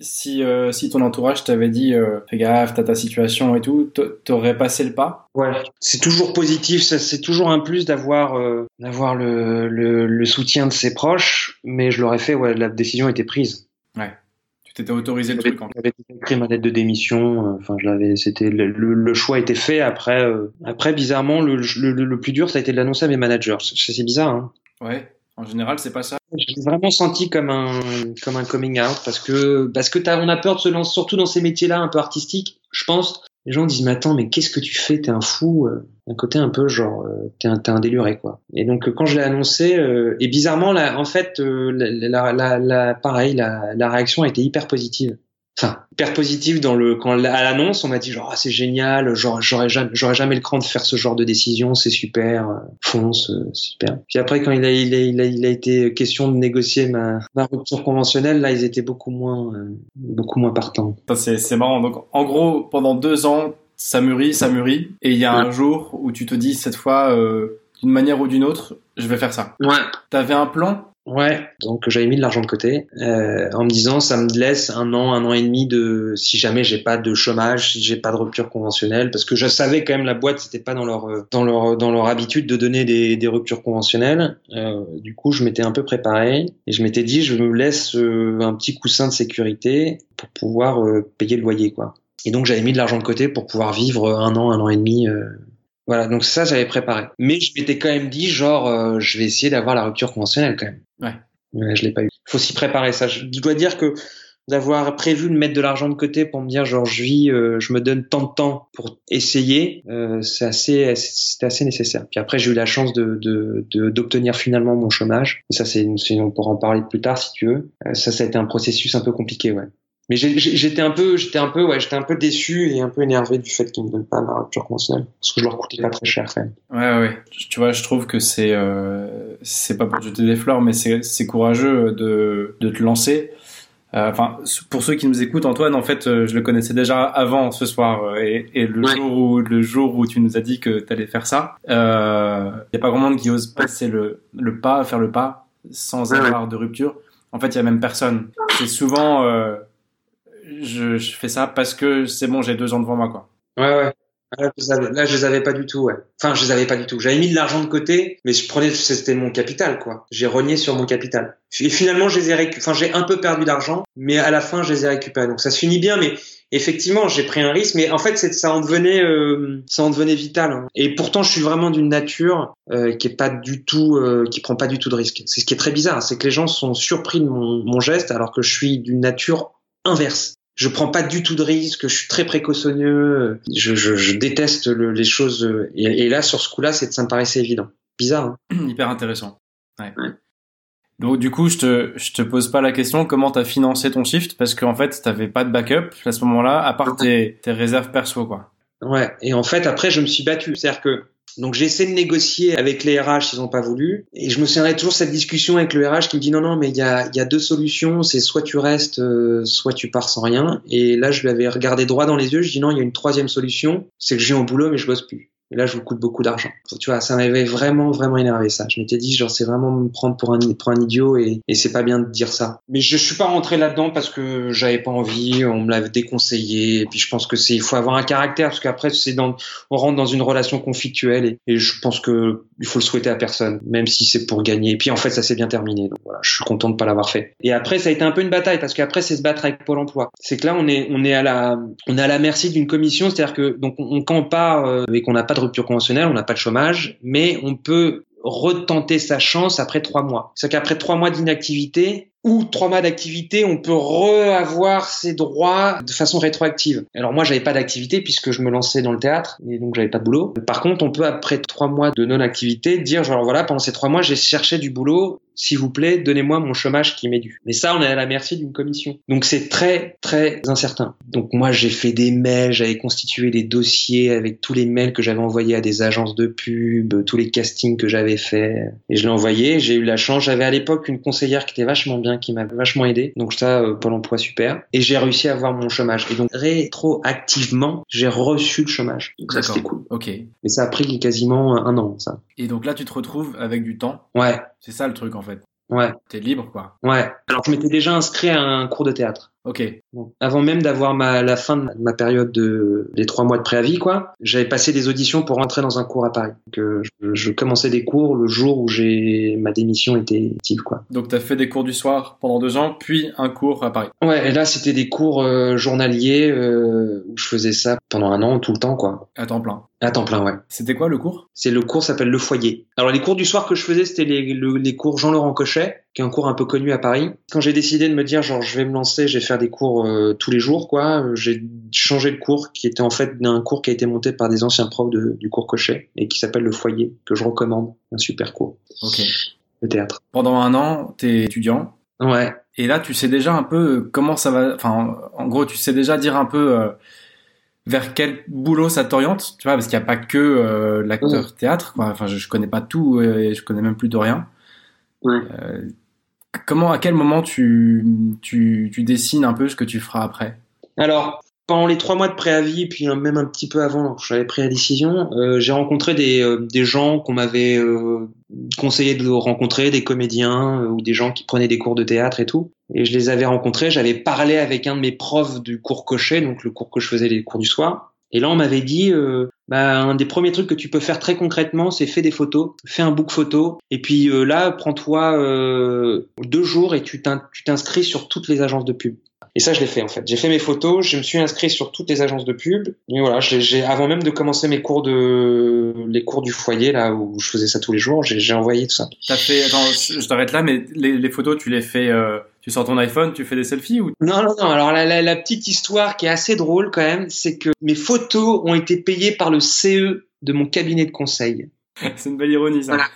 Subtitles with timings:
[0.00, 3.92] si, euh, si ton entourage t'avait dit euh, fais gaffe, t'as ta situation et tout,
[4.24, 5.28] t'aurais passé le pas?
[5.34, 10.66] Ouais, c'est toujours positif, c'est toujours un plus d'avoir euh, d'avoir le, le, le, soutien
[10.66, 13.68] de ses proches, mais je l'aurais fait, ouais, la décision était prise.
[13.98, 14.12] Ouais.
[14.64, 15.58] Tu t'étais autorisé le truc.
[15.74, 17.58] J'avais écrit ma lettre de démission.
[17.60, 18.16] Enfin, je l'avais.
[18.16, 19.80] C'était le, le, choix était fait.
[19.80, 20.26] Après,
[20.64, 23.58] après, bizarrement, le, le, plus dur, ça a été de l'annoncer à mes managers.
[23.60, 24.34] C'est bizarre.
[24.34, 24.52] Hein.
[24.80, 25.14] Ouais.
[25.36, 26.16] En général, c'est pas ça.
[26.36, 27.80] Je l'ai vraiment senti comme un
[28.22, 30.92] comme un coming out parce que parce que t'as on a peur de se lancer
[30.92, 32.60] surtout dans ces métiers-là un peu artistiques.
[32.72, 35.00] Je pense les gens disent mais attends mais qu'est-ce que tu fais?
[35.00, 35.66] T'es un fou.
[35.66, 38.40] Euh, d'un côté un peu genre euh, t'es un un déluré quoi.
[38.52, 42.58] Et donc quand je l'ai annoncé euh, et bizarrement là en fait euh, la, la,
[42.58, 45.16] la, pareil la, la réaction a été hyper positive
[45.58, 49.14] enfin hyper positif dans le quand à l'annonce on m'a dit genre ah, c'est génial
[49.14, 52.48] genre j'aurais jamais j'aurais jamais le cran de faire ce genre de décision c'est super
[52.48, 53.98] euh, fonce euh, super.
[54.08, 56.88] Puis après quand il a, il a, il a il a été question de négocier
[56.88, 60.96] ma, ma rupture conventionnelle là ils étaient beaucoup moins euh, beaucoup moins partants.
[61.14, 61.80] C'est c'est marrant.
[61.80, 65.50] Donc en gros pendant deux ans ça mûrit ça mûrit et il y a un
[65.50, 67.16] jour où tu te dis cette fois
[67.80, 69.56] d'une manière ou d'une autre je vais faire ça.
[69.60, 69.76] Ouais.
[70.10, 70.84] T'avais un plan?
[71.06, 74.70] Ouais, donc j'avais mis de l'argent de côté euh, en me disant ça me laisse
[74.70, 77.96] un an, un an et demi de si jamais j'ai pas de chômage, si j'ai
[77.96, 80.86] pas de rupture conventionnelle, parce que je savais quand même la boîte c'était pas dans
[80.86, 84.38] leur dans leur dans leur habitude de donner des, des ruptures conventionnelles.
[84.54, 87.94] Euh, du coup, je m'étais un peu préparé et je m'étais dit je me laisse
[87.96, 91.92] euh, un petit coussin de sécurité pour pouvoir euh, payer le loyer quoi.
[92.24, 94.70] Et donc j'avais mis de l'argent de côté pour pouvoir vivre un an, un an
[94.70, 95.26] et demi euh,
[95.86, 97.04] voilà, donc ça, j'avais préparé.
[97.18, 100.56] Mais je m'étais quand même dit, genre, euh, je vais essayer d'avoir la rupture conventionnelle
[100.58, 100.80] quand même.
[101.00, 101.14] Ouais.
[101.52, 102.08] Mais je l'ai pas eu.
[102.26, 103.06] Faut s'y préparer, ça.
[103.06, 103.94] Je dois dire que
[104.48, 107.60] d'avoir prévu de mettre de l'argent de côté pour me dire, genre, je vis, euh,
[107.60, 112.06] je me donne tant de temps pour essayer, euh, c'est assez, c'était assez nécessaire.
[112.10, 115.44] Puis après, j'ai eu la chance de, de, d'obtenir finalement mon chômage.
[115.50, 115.86] Et ça, c'est,
[116.18, 117.70] on pourra en parler plus tard si tu veux.
[117.92, 119.68] ça, ça a été un processus un peu compliqué, ouais.
[120.10, 123.02] Mais j'étais un peu, j'étais un peu, ouais, j'étais un peu déçu et un peu
[123.02, 125.80] énervé du fait qu'ils me donnent pas ma rupture conventionnelle parce que je leur coûtais
[125.80, 126.52] pas très cher quand même.
[126.70, 127.18] Ouais, ouais.
[127.30, 131.02] Tu vois, je trouve que c'est, euh, c'est pas pour jeter des fleurs, mais c'est,
[131.02, 133.30] c'est courageux de, de te lancer.
[133.94, 134.36] enfin,
[134.68, 138.18] pour ceux qui nous écoutent, Antoine, en fait, je le connaissais déjà avant ce soir
[138.18, 141.26] et, le jour où le jour où tu nous as dit que tu allais faire
[141.26, 145.10] ça, il n'y a pas grand monde qui ose passer le, le pas, faire le
[145.10, 146.94] pas sans avoir de rupture.
[147.32, 148.28] En fait, il y a même personne.
[148.58, 149.24] C'est souvent
[150.62, 153.28] je, je, fais ça parce que c'est bon, j'ai deux ans devant moi, quoi.
[153.56, 153.92] Ouais, ouais.
[154.38, 155.94] Là je, les avais pas du tout, ouais.
[156.20, 156.98] Enfin, je les avais pas du tout.
[156.98, 160.06] J'avais mis de l'argent de côté, mais je prenais, c'était mon capital, quoi.
[160.10, 161.36] J'ai renié sur mon capital.
[161.60, 164.62] Et finalement, je les ai enfin, j'ai un peu perdu d'argent, mais à la fin,
[164.62, 165.28] je les ai récupérés.
[165.28, 166.14] Donc, ça se finit bien, mais
[166.50, 170.14] effectivement, j'ai pris un risque, mais en fait, ça en devenait, euh, ça en devenait
[170.14, 170.52] vital.
[170.52, 170.66] Hein.
[170.74, 174.40] Et pourtant, je suis vraiment d'une nature euh, qui est pas du tout, euh, qui
[174.40, 175.22] prend pas du tout de risque.
[175.26, 177.80] C'est ce qui est très bizarre, c'est que les gens sont surpris de mon, mon
[177.80, 179.52] geste, alors que je suis d'une nature
[179.84, 184.16] inverse je prends pas du tout de risques, je suis très précautionneux, je, je, je
[184.16, 185.52] déteste le, les choses.
[185.74, 187.68] Et, et, là, sur ce coup-là, ça me paraissait évident.
[187.98, 188.36] Bizarre.
[188.50, 189.40] Hein Hyper intéressant.
[189.80, 189.92] Ouais.
[189.96, 190.10] ouais.
[191.00, 193.90] Donc du coup, je te, je te pose pas la question comment tu as financé
[193.90, 194.36] ton shift?
[194.36, 197.90] Parce qu'en fait, t'avais pas de backup à ce moment-là, à part tes, tes réserves
[197.90, 198.52] perso, quoi.
[198.80, 199.12] Ouais.
[199.22, 200.54] Et en fait, après, je me suis battu.
[200.54, 201.04] C'est-à-dire que
[201.38, 204.06] donc j'ai essayé de négocier avec les RH s'ils n'ont pas voulu.
[204.12, 206.56] Et je me souviendrai toujours cette discussion avec le RH qui me dit non, non,
[206.56, 209.90] mais il y a, y a deux solutions, c'est soit tu restes, euh, soit tu
[209.90, 210.62] pars sans rien.
[210.70, 212.80] Et là, je lui avais regardé droit dans les yeux, je dis non, il y
[212.80, 215.33] a une troisième solution, c'est que j'ai un boulot mais je bosse plus.
[215.50, 216.50] Et là, je vous coûte beaucoup d'argent.
[216.80, 218.66] Tu vois, ça m'avait vraiment, vraiment énervé ça.
[218.68, 221.54] Je m'étais dit, genre, c'est vraiment me prendre pour un, pour un idiot et, et
[221.54, 222.60] c'est pas bien de dire ça.
[222.68, 226.80] Mais je suis pas rentré là-dedans parce que j'avais pas envie, on me l'avait déconseillé.
[226.80, 229.36] Et puis je pense que c'est, il faut avoir un caractère parce qu'après, c'est dans,
[229.70, 233.10] on rentre dans une relation conflictuelle et, et je pense que il faut le souhaiter
[233.10, 234.72] à personne, même si c'est pour gagner.
[234.72, 235.88] Et puis en fait, ça s'est bien terminé.
[235.88, 237.34] Donc voilà, je suis content de pas l'avoir fait.
[237.42, 239.64] Et après, ça a été un peu une bataille parce qu'après, c'est se battre avec
[239.64, 240.10] Pôle Emploi.
[240.20, 241.58] C'est que là, on est, on est à la,
[241.88, 244.84] on est à la merci d'une commission, c'est-à-dire que donc on, quand on part euh,
[244.92, 248.04] et qu'on n'a pas de rupture conventionnelle, on n'a pas de chômage, mais on peut
[248.22, 250.32] retenter sa chance après trois mois.
[250.34, 255.92] C'est-à-dire qu'après trois mois d'inactivité, ou trois mois d'activité, on peut reavoir ses droits de
[255.92, 256.84] façon rétroactive.
[256.94, 259.90] Alors moi, j'avais pas d'activité puisque je me lançais dans le théâtre et donc j'avais
[259.90, 260.34] pas de boulot.
[260.46, 263.90] Par contre, on peut après trois mois de non-activité dire genre voilà, pendant ces trois
[263.90, 265.20] mois, j'ai cherché du boulot.
[265.34, 267.40] S'il vous plaît, donnez-moi mon chômage qui m'est dû.
[267.46, 268.98] Mais ça, on est à la merci d'une commission.
[269.08, 270.94] Donc c'est très très incertain.
[271.06, 275.02] Donc moi, j'ai fait des mails, j'avais constitué des dossiers avec tous les mails que
[275.02, 278.54] j'avais envoyés à des agences de pub, tous les castings que j'avais fait
[278.88, 279.60] et je l'ai envoyé.
[279.60, 280.24] J'ai eu la chance.
[280.24, 283.12] J'avais à l'époque une conseillère qui était vachement bien qui m'a vachement aidé.
[283.16, 284.62] Donc ça, euh, Pôle emploi super.
[284.72, 286.06] Et j'ai réussi à avoir mon chômage.
[286.10, 289.14] Et donc rétroactivement, j'ai reçu le chômage.
[289.18, 289.84] Donc ça, c'était cool.
[289.90, 290.08] Ok.
[290.08, 292.20] Et ça a pris quasiment un an, ça.
[292.38, 294.02] Et donc là, tu te retrouves avec du temps.
[294.14, 294.40] Ouais.
[294.64, 295.42] C'est ça le truc, en fait.
[295.68, 295.92] Ouais.
[296.08, 296.76] T'es libre, quoi.
[296.82, 297.10] Ouais.
[297.28, 299.30] Alors, je m'étais déjà inscrit à un cours de théâtre.
[299.44, 299.62] Ok.
[300.20, 303.76] avant même d'avoir ma, la fin de ma période de, des trois mois de préavis,
[303.76, 306.32] quoi, j'avais passé des auditions pour rentrer dans un cours à Paris.
[306.50, 310.84] Que je, je, commençais des cours le jour où j'ai ma démission était active, quoi.
[310.90, 313.88] Donc, t'as fait des cours du soir pendant deux ans, puis un cours à Paris.
[314.02, 318.22] Ouais, et là, c'était des cours euh, journaliers euh, où je faisais ça pendant un
[318.22, 319.10] an, tout le temps, quoi.
[319.14, 319.64] À temps plein.
[319.84, 320.32] À temps plein, ouais.
[320.48, 321.28] C'était quoi le cours?
[321.34, 322.66] C'est le cours s'appelle le foyer.
[322.78, 326.00] Alors les cours du soir que je faisais, c'était les, les cours Jean-Laurent Cochet, qui
[326.00, 327.10] est un cours un peu connu à Paris.
[327.30, 329.50] Quand j'ai décidé de me dire genre je vais me lancer, je vais faire des
[329.50, 333.42] cours euh, tous les jours, quoi, j'ai changé de cours qui était en fait un
[333.42, 336.18] cours qui a été monté par des anciens profs de, du cours Cochet et qui
[336.18, 338.56] s'appelle le foyer, que je recommande, un super cours.
[338.80, 339.02] Ok.
[339.60, 340.02] Le théâtre.
[340.12, 341.74] Pendant un an, t'es étudiant.
[342.00, 342.34] Ouais.
[342.56, 344.54] Et là, tu sais déjà un peu comment ça va.
[344.54, 346.58] Enfin, en gros, tu sais déjà dire un peu.
[346.58, 346.68] Euh
[347.66, 351.34] vers quel boulot ça t'oriente tu vois parce qu'il n'y a pas que euh, l'acteur
[351.34, 351.86] théâtre quoi.
[351.86, 354.26] enfin je, je, connais pas tout et je connais même plus de rien
[355.02, 355.20] ouais.
[355.40, 355.68] euh,
[356.46, 357.84] comment à quel moment tu,
[358.22, 360.38] tu tu dessines un peu ce que tu feras après?
[360.76, 364.42] Alors pendant les trois mois de préavis, puis même un petit peu avant, j'avais pris
[364.42, 368.08] la décision, euh, j'ai rencontré des, euh, des gens qu'on m'avait euh,
[368.58, 372.26] conseillé de rencontrer, des comédiens ou des gens qui prenaient des cours de théâtre et
[372.26, 372.52] tout.
[372.74, 376.22] Et je les avais rencontrés, j'avais parlé avec un de mes profs du cours Cochet,
[376.22, 377.94] donc le cours que je faisais les cours du soir.
[378.14, 381.00] Et là, on m'avait dit, euh, bah, un des premiers trucs que tu peux faire
[381.00, 385.18] très concrètement, c'est faire des photos, fais un book photo, et puis euh, là, prends-toi
[385.18, 388.96] euh, deux jours et tu t'inscris sur toutes les agences de pub.
[389.36, 390.02] Et ça, je l'ai fait en fait.
[390.06, 392.68] J'ai fait mes photos, je me suis inscrit sur toutes les agences de pub.
[392.88, 396.92] Et voilà, j'ai avant même de commencer mes cours de les cours du foyer là
[396.94, 398.88] où je faisais ça tous les jours, j'ai envoyé tout ça.
[399.08, 402.50] T'as fait attends, je t'arrête là, mais les, les, photos, tu les fais, euh, tu
[402.50, 403.90] sors ton iPhone, tu fais des selfies ou?
[404.00, 404.50] Non non non.
[404.50, 407.74] Alors la, la, la petite histoire qui est assez drôle quand même, c'est que mes
[407.74, 411.48] photos ont été payées par le CE de mon cabinet de conseil.
[411.96, 412.72] c'est une belle ironie ça.
[412.72, 412.88] Voilà.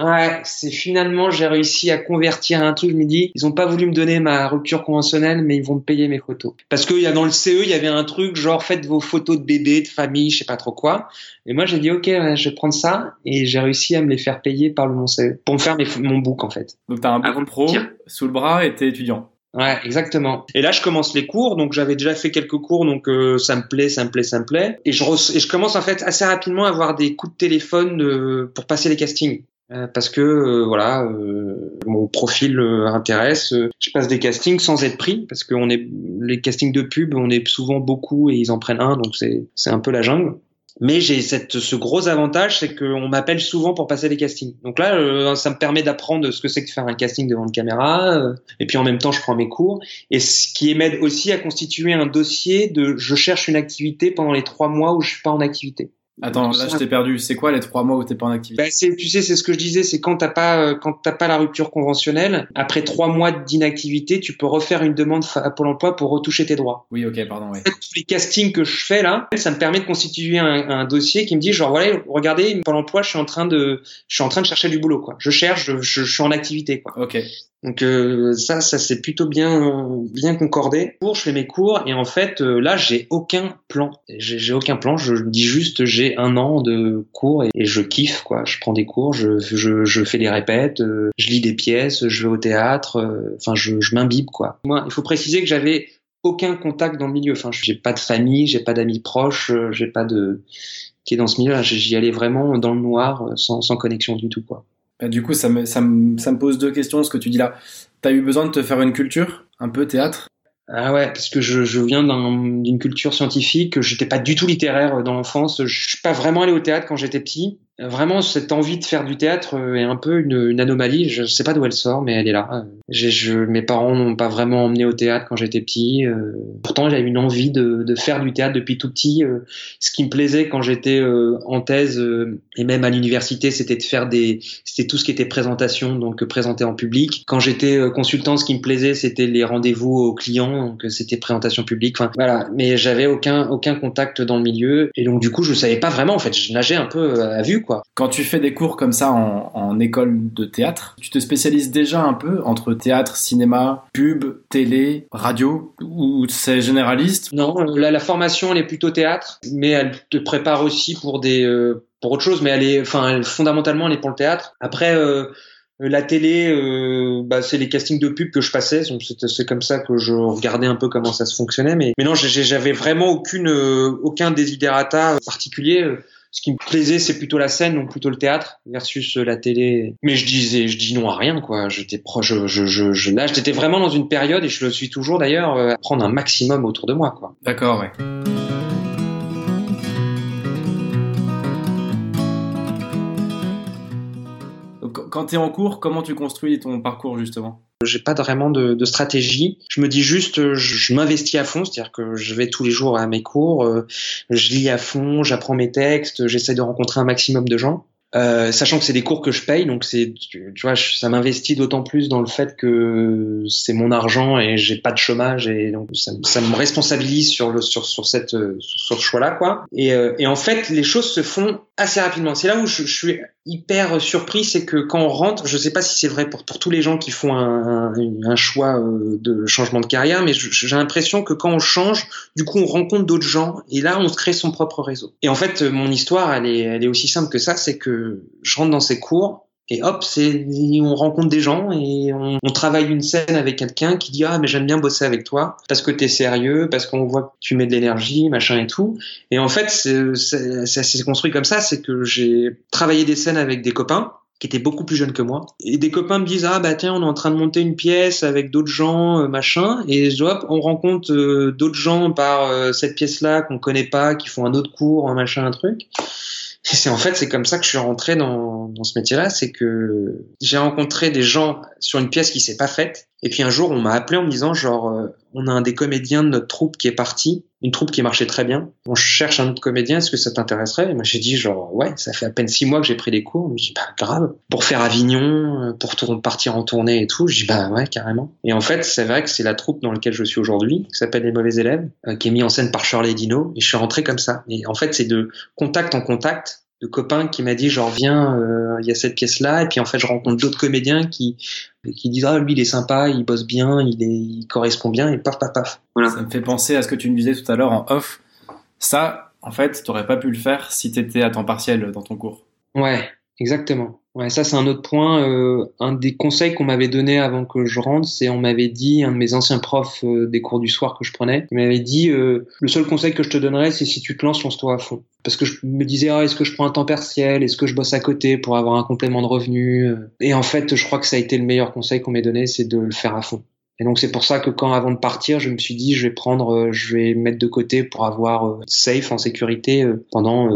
[0.00, 2.90] Ouais, c'est finalement j'ai réussi à convertir un truc.
[2.90, 5.74] Je me dis, ils ont pas voulu me donner ma rupture conventionnelle, mais ils vont
[5.74, 6.54] me payer mes photos.
[6.70, 9.00] Parce qu'il y a dans le CE, il y avait un truc genre faites vos
[9.00, 11.08] photos de bébé, de famille, je sais pas trop quoi.
[11.44, 14.18] Et moi j'ai dit ok, je vais prendre ça et j'ai réussi à me les
[14.18, 16.78] faire payer par le mon CE pour me faire mes, mon book en fait.
[16.88, 17.66] Donc t'as un book pro
[18.06, 19.28] sous le bras et t'es étudiant.
[19.52, 20.46] Ouais, exactement.
[20.54, 23.56] Et là, je commence les cours, donc j'avais déjà fait quelques cours, donc euh, ça
[23.56, 24.78] me plaît, ça me plaît, ça me plaît.
[24.84, 25.02] Et je,
[25.36, 28.66] et je commence en fait assez rapidement à avoir des coups de téléphone euh, pour
[28.66, 29.42] passer les castings.
[29.72, 31.08] Euh, parce que voilà,
[31.86, 33.54] mon profil intéresse.
[33.78, 35.86] je passe des castings sans être pris, parce que on est
[36.20, 39.46] les castings de pub, on est souvent beaucoup et ils en prennent un, donc c'est
[39.54, 40.34] c'est un peu la jungle.
[40.80, 44.54] Mais j'ai cette, ce gros avantage, c'est qu'on m'appelle souvent pour passer les castings.
[44.62, 47.44] Donc là, euh, ça me permet d'apprendre ce que c'est que faire un casting devant
[47.44, 48.16] une caméra.
[48.16, 49.80] Euh, et puis en même temps, je prends mes cours.
[50.10, 54.32] Et ce qui m'aide aussi à constituer un dossier de je cherche une activité pendant
[54.32, 55.90] les trois mois où je suis pas en activité.
[56.22, 57.18] Attends, là je t'ai perdu.
[57.18, 59.42] C'est quoi les trois mois où t'es pas en activité bah, Tu sais, c'est ce
[59.42, 62.82] que je disais, c'est quand t'as pas euh, quand t'as pas la rupture conventionnelle, après
[62.82, 66.86] trois mois d'inactivité, tu peux refaire une demande à Pôle Emploi pour retoucher tes droits.
[66.90, 67.50] Oui, ok, pardon.
[67.52, 67.60] Oui.
[67.64, 71.26] Tous les castings que je fais là, ça me permet de constituer un, un dossier
[71.26, 74.24] qui me dit genre voilà, regardez, Pôle Emploi, je suis en train de je suis
[74.24, 75.16] en train de chercher du boulot quoi.
[75.18, 76.94] Je cherche, je, je, je suis en activité quoi.
[77.02, 77.18] Ok.
[77.62, 80.96] Donc euh, ça, ça c'est plutôt bien concordé.
[81.00, 83.90] Pour je fais mes cours et en fait euh, là j'ai aucun plan.
[84.08, 84.96] J'ai aucun plan.
[84.96, 88.44] Je dis juste j'ai un an de cours et, je kiffe quoi.
[88.46, 92.32] Je prends des cours, je fais des répètes, euh, je lis des pièces, je vais
[92.32, 93.34] au théâtre.
[93.36, 94.58] Enfin je, je m'imbibe quoi.
[94.64, 95.88] Moi il faut préciser que j'avais
[96.22, 97.32] aucun contact dans le milieu.
[97.32, 100.40] Enfin j'ai pas de famille, j'ai pas d'amis proches, j'ai pas de
[101.04, 101.60] qui est dans ce milieu.
[101.62, 104.64] J'y allais vraiment dans le noir sans, sans connexion du tout quoi.
[105.02, 107.38] Du coup, ça me, ça, me, ça me pose deux questions, ce que tu dis
[107.38, 107.54] là.
[108.02, 110.28] T'as eu besoin de te faire une culture, un peu théâtre?
[110.72, 115.02] Ah ouais, parce que je, je viens d'une culture scientifique, j'étais pas du tout littéraire
[115.02, 118.76] dans l'enfance, je suis pas vraiment allé au théâtre quand j'étais petit, Vraiment, cette envie
[118.78, 121.08] de faire du théâtre euh, est un peu une, une anomalie.
[121.08, 122.66] Je sais pas d'où elle sort, mais elle est là.
[122.90, 126.04] Je, mes parents m'ont pas vraiment emmené au théâtre quand j'étais petit.
[126.04, 129.24] Euh, pourtant, j'avais une envie de, de, faire du théâtre depuis tout petit.
[129.24, 129.38] Euh,
[129.78, 131.00] ce qui me plaisait quand j'étais
[131.46, 132.02] en thèse
[132.56, 136.22] et même à l'université, c'était de faire des, c'était tout ce qui était présentation, donc
[136.24, 137.24] présenter en public.
[137.26, 141.62] Quand j'étais consultant, ce qui me plaisait, c'était les rendez-vous aux clients, donc c'était présentation
[141.62, 141.96] publique.
[141.98, 142.48] Enfin, voilà.
[142.54, 145.90] Mais j'avais aucun aucun contact dans le milieu et donc du coup, je savais pas
[145.90, 146.14] vraiment.
[146.14, 147.64] En fait, je nageais un peu à vue.
[147.94, 152.02] Quand tu fais des cours comme ça en, école de théâtre, tu te spécialises déjà
[152.02, 157.32] un peu entre théâtre, cinéma, pub, télé, radio, ou c'est généraliste?
[157.32, 161.44] Non, la, la formation elle est plutôt théâtre, mais elle te prépare aussi pour des
[161.44, 164.54] euh, pour autre chose, mais elle est, enfin, fondamentalement elle est pour le théâtre.
[164.60, 164.94] Après.
[164.94, 165.26] Euh,
[165.82, 168.82] la télé, euh, bah, c'est les castings de pub que je passais.
[168.84, 171.74] C'est comme ça que je regardais un peu comment ça se fonctionnait.
[171.74, 175.96] Mais, mais non, j'avais vraiment aucune, aucun desiderata particulier
[176.30, 179.36] ce qui me plaisait, c'est plutôt la scène, donc plutôt le théâtre versus euh, la
[179.36, 179.94] télé.
[180.02, 181.68] Mais je disais, je dis non à rien, quoi.
[181.68, 185.18] J'étais proche, je, je, là, j'étais vraiment dans une période et je le suis toujours
[185.18, 187.34] d'ailleurs, euh, à prendre un maximum autour de moi, quoi.
[187.42, 187.90] D'accord, ouais.
[195.10, 197.62] Quand tu es en cours, comment tu construis ton parcours justement?
[197.84, 199.58] J'ai pas vraiment de, stratégie.
[199.70, 202.98] Je me dis juste, je, m'investis à fond, c'est-à-dire que je vais tous les jours
[202.98, 203.86] à mes cours, euh,
[204.28, 207.86] je lis à fond, j'apprends mes textes, j'essaie de rencontrer un maximum de gens.
[208.16, 211.54] Euh, sachant que c'est des cours que je paye, donc c'est, tu, vois, ça m'investit
[211.54, 215.70] d'autant plus dans le fait que c'est mon argent et j'ai pas de chômage et
[215.70, 219.64] donc ça, me responsabilise sur le sur sur cette sur, ce choix-là quoi.
[219.72, 222.34] Et, euh, et en fait, les choses se font assez rapidement.
[222.34, 225.82] C'est là où je suis hyper surpris, c'est que quand on rentre, je sais pas
[225.82, 229.86] si c'est vrai pour tous les gens qui font un, choix euh, de changement de
[229.86, 233.80] carrière, mais j'ai l'impression que quand on change, du coup, on rencontre d'autres gens et
[233.80, 235.14] là, on se crée son propre réseau.
[235.22, 238.70] Et en fait, mon histoire, elle est aussi simple que ça, c'est que je rentre
[238.70, 240.46] dans ces cours et hop, c'est
[240.82, 244.48] on rencontre des gens et on, travaille une scène avec quelqu'un qui dit ah mais
[244.48, 247.66] j'aime bien bosser avec toi parce que t'es sérieux, parce qu'on voit que tu mets
[247.66, 248.98] de l'énergie, machin et tout.
[249.30, 253.62] Et en fait, ça s'est construit comme ça, c'est que j'ai travaillé des scènes avec
[253.62, 255.46] des copains qui étaient beaucoup plus jeunes que moi.
[255.60, 257.76] Et des copains me disent ah bah tiens on est en train de monter une
[257.76, 262.72] pièce avec d'autres gens euh, machin et hop on rencontre euh, d'autres gens par euh,
[262.72, 265.88] cette pièce là qu'on connaît pas qui font un autre cours un machin un truc
[266.62, 269.50] c'est en fait c'est comme ça que je suis rentré dans, dans ce métier-là, c'est
[269.50, 273.50] que j'ai rencontré des gens sur une pièce qui s'est pas faite, et puis un
[273.50, 276.28] jour on m'a appelé en me disant genre euh, on a un des comédiens de
[276.28, 279.60] notre troupe qui est parti, une troupe qui marchait très bien, on cherche un autre
[279.60, 280.90] comédien, est-ce que ça t'intéresserait?
[280.90, 283.10] Et moi j'ai dit genre ouais, ça fait à peine six mois que j'ai pris
[283.10, 287.06] des cours, je dis bah grave, pour faire Avignon, euh, pour partir en tournée et
[287.06, 288.32] tout, je dis bah ouais carrément.
[288.44, 290.98] Et en fait c'est vrai que c'est la troupe dans laquelle je suis aujourd'hui, qui
[290.98, 293.66] s'appelle Les Mauvais Élèves, euh, qui est mis en scène par Shirley Dino, et je
[293.66, 294.44] suis rentré comme ça.
[294.48, 298.38] Et en fait c'est de contact en contact de copains qui m'a dit genre viens
[298.38, 301.06] euh, il y a cette pièce là et puis en fait je rencontre d'autres comédiens
[301.06, 301.36] qui
[301.96, 305.12] qui disent ah lui il est sympa il bosse bien il est il correspond bien
[305.12, 305.82] et paf paf paf.
[305.94, 306.10] Voilà.
[306.10, 308.20] Ça me fait penser à ce que tu me disais tout à l'heure en off.
[308.78, 312.16] Ça en fait t'aurais pas pu le faire si t'étais à temps partiel dans ton
[312.16, 312.44] cours.
[312.74, 315.22] Ouais exactement Ouais, ça c'est un autre point.
[315.22, 319.04] Euh, un des conseils qu'on m'avait donné avant que je rentre, c'est on m'avait dit,
[319.04, 321.78] un de mes anciens profs euh, des cours du soir que je prenais, il m'avait
[321.78, 324.74] dit euh, le seul conseil que je te donnerais, c'est si tu te lances, lance-toi
[324.74, 325.04] à fond.
[325.22, 327.68] Parce que je me disais, ah, est-ce que je prends un temps partiel, est-ce que
[327.68, 329.94] je bosse à côté pour avoir un complément de revenu?
[330.18, 332.48] Et en fait, je crois que ça a été le meilleur conseil qu'on m'ait donné,
[332.48, 333.44] c'est de le faire à fond.
[333.80, 336.06] Et donc c'est pour ça que quand avant de partir, je me suis dit je
[336.06, 340.04] vais prendre, euh, je vais mettre de côté pour avoir euh, safe en sécurité euh,
[340.12, 340.50] pendant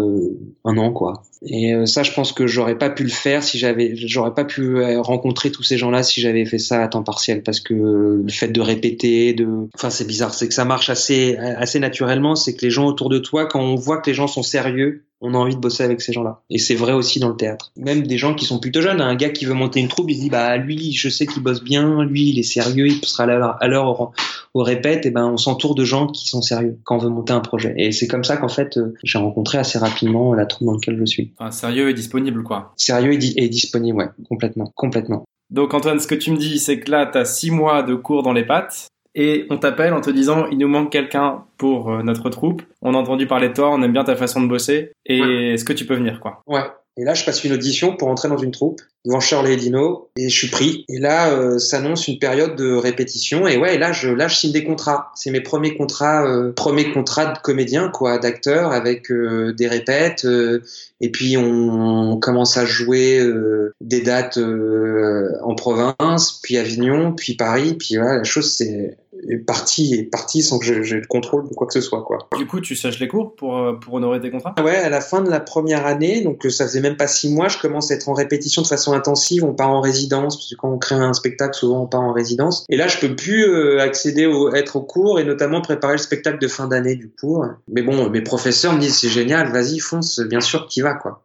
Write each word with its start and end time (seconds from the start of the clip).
un 0.64 0.76
an 0.76 0.92
quoi. 0.92 1.22
Et 1.46 1.74
ça, 1.84 2.02
je 2.02 2.12
pense 2.12 2.32
que 2.32 2.46
j'aurais 2.46 2.78
pas 2.78 2.88
pu 2.88 3.02
le 3.02 3.10
faire 3.10 3.42
si 3.42 3.58
j'avais, 3.58 3.94
j'aurais 3.96 4.32
pas 4.32 4.44
pu 4.44 4.82
rencontrer 5.00 5.50
tous 5.50 5.62
ces 5.62 5.76
gens-là 5.76 6.02
si 6.02 6.22
j'avais 6.22 6.46
fait 6.46 6.58
ça 6.58 6.82
à 6.82 6.88
temps 6.88 7.02
partiel, 7.02 7.42
parce 7.42 7.60
que 7.60 7.74
le 7.74 8.30
fait 8.30 8.48
de 8.48 8.62
répéter, 8.62 9.34
de, 9.34 9.46
enfin 9.74 9.90
c'est 9.90 10.06
bizarre, 10.06 10.32
c'est 10.32 10.48
que 10.48 10.54
ça 10.54 10.64
marche 10.64 10.88
assez 10.88 11.36
assez 11.36 11.80
naturellement, 11.80 12.34
c'est 12.34 12.54
que 12.54 12.64
les 12.64 12.70
gens 12.70 12.86
autour 12.86 13.10
de 13.10 13.18
toi, 13.18 13.44
quand 13.44 13.60
on 13.60 13.74
voit 13.74 13.98
que 13.98 14.08
les 14.08 14.14
gens 14.14 14.26
sont 14.26 14.42
sérieux, 14.42 15.04
on 15.24 15.34
a 15.34 15.38
envie 15.38 15.56
de 15.56 15.60
bosser 15.60 15.82
avec 15.82 16.00
ces 16.00 16.12
gens-là. 16.12 16.42
Et 16.50 16.58
c'est 16.58 16.74
vrai 16.74 16.92
aussi 16.92 17.18
dans 17.18 17.30
le 17.30 17.36
théâtre. 17.36 17.72
Même 17.76 18.06
des 18.06 18.18
gens 18.18 18.34
qui 18.34 18.44
sont 18.44 18.60
plutôt 18.60 18.80
jeunes, 18.80 19.00
un 19.00 19.14
gars 19.14 19.30
qui 19.30 19.46
veut 19.46 19.54
monter 19.54 19.80
une 19.80 19.88
troupe, 19.88 20.10
il 20.10 20.16
se 20.16 20.20
dit 20.20 20.30
bah 20.30 20.56
lui, 20.56 20.92
je 20.92 21.08
sais 21.08 21.26
qu'il 21.26 21.42
bosse 21.42 21.64
bien, 21.64 22.04
lui, 22.04 22.28
il 22.30 22.38
est 22.38 22.42
sérieux, 22.42 22.86
il 22.86 23.04
sera 23.04 23.24
à 23.24 23.66
l'heure 23.68 24.00
au, 24.00 24.12
au 24.54 24.62
répète, 24.62 25.06
et 25.06 25.10
ben 25.10 25.26
on 25.26 25.36
s'entoure 25.36 25.74
de 25.74 25.84
gens 25.84 26.06
qui 26.06 26.28
sont 26.28 26.42
sérieux 26.42 26.78
quand 26.84 26.96
on 26.96 26.98
veut 26.98 27.08
monter 27.08 27.32
un 27.32 27.40
projet. 27.40 27.74
Et 27.76 27.92
c'est 27.92 28.06
comme 28.06 28.24
ça 28.24 28.36
qu'en 28.36 28.48
fait 28.48 28.76
euh, 28.76 28.94
j'ai 29.02 29.18
rencontré 29.18 29.58
assez 29.58 29.78
rapidement 29.78 30.34
la 30.34 30.46
troupe 30.46 30.66
dans 30.66 30.74
laquelle 30.74 30.98
je 30.98 31.06
suis. 31.06 31.32
sérieux 31.50 31.88
et 31.88 31.94
disponible 31.94 32.42
quoi. 32.42 32.72
Sérieux 32.76 33.12
et, 33.14 33.48
disponible, 33.48 33.98
ouais, 33.98 34.08
complètement, 34.28 34.72
complètement. 34.74 35.24
Donc 35.50 35.74
Antoine, 35.74 36.00
ce 36.00 36.06
que 36.06 36.14
tu 36.14 36.30
me 36.30 36.36
dis, 36.36 36.58
c'est 36.58 36.80
que 36.80 36.90
là, 36.90 37.06
tu 37.10 37.18
as 37.18 37.24
six 37.24 37.50
mois 37.50 37.82
de 37.82 37.94
cours 37.94 38.22
dans 38.22 38.32
les 38.32 38.44
pattes 38.44 38.88
et 39.14 39.46
on 39.50 39.58
t'appelle 39.58 39.92
en 39.92 40.00
te 40.00 40.10
disant 40.10 40.46
il 40.50 40.58
nous 40.58 40.68
manque 40.68 40.90
quelqu'un 40.90 41.44
pour 41.56 41.90
euh, 41.90 42.02
notre 42.02 42.30
troupe. 42.30 42.62
On 42.82 42.94
a 42.94 42.98
entendu 42.98 43.26
parler 43.26 43.48
de 43.48 43.54
toi, 43.54 43.70
on 43.70 43.82
aime 43.82 43.92
bien 43.92 44.04
ta 44.04 44.16
façon 44.16 44.42
de 44.42 44.48
bosser 44.48 44.92
et 45.06 45.52
est-ce 45.54 45.64
que 45.64 45.72
tu 45.72 45.86
peux 45.86 45.94
venir 45.94 46.20
quoi? 46.20 46.42
Ouais. 46.46 46.62
Et 46.96 47.02
là, 47.02 47.14
je 47.14 47.24
passe 47.24 47.42
une 47.42 47.52
audition 47.52 47.96
pour 47.96 48.06
entrer 48.08 48.28
dans 48.28 48.38
une 48.38 48.52
troupe 48.52 48.80
devant 49.04 49.18
Shirley 49.18 49.54
et 49.54 49.56
Dino 49.56 50.10
et 50.16 50.28
je 50.28 50.38
suis 50.38 50.48
pris. 50.48 50.84
Et 50.88 50.98
là, 50.98 51.32
euh, 51.32 51.58
s'annonce 51.58 52.06
une 52.06 52.20
période 52.20 52.54
de 52.54 52.72
répétition 52.72 53.48
et 53.48 53.58
ouais, 53.58 53.78
là, 53.78 53.90
je 53.90 54.10
là, 54.10 54.28
je 54.28 54.36
signe 54.36 54.52
des 54.52 54.62
contrats. 54.62 55.10
C'est 55.16 55.32
mes 55.32 55.40
premiers 55.40 55.76
contrats, 55.76 56.24
euh, 56.24 56.52
premiers 56.52 56.92
contrats 56.92 57.32
de 57.32 57.38
comédien 57.40 57.90
quoi, 57.92 58.18
d'acteur 58.18 58.70
avec 58.70 59.10
euh, 59.10 59.52
des 59.52 59.66
répètes. 59.66 60.24
et 61.00 61.10
puis 61.10 61.36
on, 61.36 62.16
commence 62.18 62.56
à 62.56 62.64
jouer 62.64 63.20
des 63.80 64.00
dates 64.00 64.38
en 64.38 65.54
province, 65.56 66.40
puis 66.42 66.56
Avignon, 66.58 67.12
puis 67.12 67.34
Paris. 67.34 67.74
Puis 67.74 67.96
voilà, 67.96 68.18
la 68.18 68.24
chose 68.24 68.54
c'est 68.56 68.96
est 69.28 69.38
parti 69.38 69.94
est 69.94 70.04
parti 70.04 70.42
sans 70.42 70.58
que 70.58 70.82
j'ai 70.82 70.96
le 70.96 71.06
contrôle 71.06 71.48
de 71.48 71.54
quoi 71.54 71.66
que 71.66 71.72
ce 71.72 71.80
soit 71.80 72.02
quoi. 72.02 72.28
Du 72.36 72.46
coup, 72.46 72.60
tu 72.60 72.76
saches 72.76 73.00
les 73.00 73.08
cours 73.08 73.34
pour 73.34 73.58
euh, 73.58 73.72
pour 73.74 73.94
honorer 73.94 74.20
tes 74.20 74.30
contrats? 74.30 74.54
Ouais, 74.62 74.76
à 74.76 74.88
la 74.88 75.00
fin 75.00 75.22
de 75.22 75.30
la 75.30 75.40
première 75.40 75.86
année, 75.86 76.22
donc 76.22 76.44
euh, 76.46 76.50
ça 76.50 76.66
faisait 76.66 76.80
même 76.80 76.96
pas 76.96 77.06
six 77.06 77.32
mois, 77.32 77.48
je 77.48 77.58
commence 77.58 77.90
à 77.90 77.94
être 77.94 78.08
en 78.08 78.12
répétition 78.12 78.62
de 78.62 78.66
façon 78.66 78.92
intensive. 78.92 79.44
On 79.44 79.54
part 79.54 79.70
en 79.70 79.80
résidence 79.80 80.36
parce 80.36 80.50
que 80.50 80.56
quand 80.56 80.70
on 80.70 80.78
crée 80.78 80.94
un 80.94 81.12
spectacle, 81.12 81.54
souvent 81.54 81.82
on 81.82 81.86
part 81.86 82.02
en 82.02 82.12
résidence. 82.12 82.64
Et 82.68 82.76
là, 82.76 82.88
je 82.88 82.98
peux 82.98 83.14
plus 83.14 83.44
euh, 83.44 83.80
accéder 83.80 84.26
au 84.26 84.52
être 84.54 84.76
au 84.76 84.82
cours 84.82 85.20
et 85.20 85.24
notamment 85.24 85.60
préparer 85.60 85.94
le 85.94 85.98
spectacle 85.98 86.38
de 86.38 86.48
fin 86.48 86.66
d'année 86.66 86.96
du 86.96 87.10
cours. 87.10 87.46
Mais 87.68 87.82
bon, 87.82 88.10
mes 88.10 88.22
professeurs 88.22 88.72
me 88.72 88.80
disent 88.80 88.98
c'est 88.98 89.08
génial, 89.08 89.52
vas-y 89.52 89.78
fonce, 89.78 90.20
bien 90.20 90.40
sûr 90.40 90.66
qu'il 90.66 90.82
va 90.82 90.94
quoi. 90.94 91.24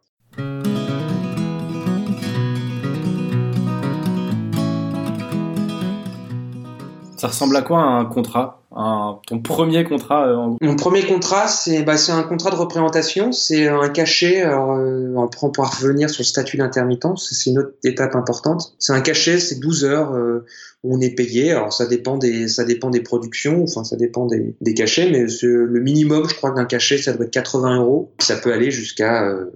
Ça 7.20 7.28
ressemble 7.28 7.54
à 7.56 7.60
quoi 7.60 7.82
un 7.82 8.06
contrat 8.06 8.62
un, 8.74 9.18
Ton 9.26 9.40
premier 9.40 9.84
contrat 9.84 10.26
euh, 10.26 10.56
Mon 10.62 10.76
premier 10.76 11.04
contrat, 11.04 11.48
c'est 11.48 11.82
bah, 11.82 11.96
un 12.08 12.22
contrat 12.22 12.50
de 12.50 12.56
représentation, 12.56 13.30
c'est 13.30 13.68
un 13.68 13.90
cachet. 13.90 14.40
Alors, 14.40 14.72
euh, 14.72 15.12
on 15.16 15.50
pourra 15.50 15.68
revenir 15.68 16.08
sur 16.08 16.22
le 16.22 16.26
statut 16.26 16.56
d'intermittence, 16.56 17.28
c'est 17.30 17.50
une 17.50 17.58
autre 17.58 17.74
étape 17.84 18.16
importante. 18.16 18.74
C'est 18.78 18.94
un 18.94 19.02
cachet, 19.02 19.38
c'est 19.38 19.60
12 19.60 19.84
heures 19.84 20.14
euh, 20.14 20.46
où 20.82 20.96
on 20.96 21.00
est 21.02 21.14
payé. 21.14 21.50
Alors 21.50 21.74
ça 21.74 21.86
dépend 21.86 22.16
des 22.16 22.48
ça 22.48 22.64
dépend 22.64 22.88
des 22.88 23.02
productions, 23.02 23.64
enfin 23.64 23.84
ça 23.84 23.96
dépend 23.96 24.24
des, 24.24 24.54
des 24.62 24.72
cachets, 24.72 25.10
mais 25.10 25.26
le 25.42 25.80
minimum, 25.80 26.26
je 26.26 26.34
crois, 26.34 26.52
d'un 26.52 26.64
cachet, 26.64 26.96
ça 26.96 27.12
doit 27.12 27.26
être 27.26 27.32
80 27.32 27.82
euros. 27.82 28.14
Ça 28.20 28.36
peut 28.36 28.50
aller 28.50 28.70
jusqu'à 28.70 29.26
euh, 29.26 29.50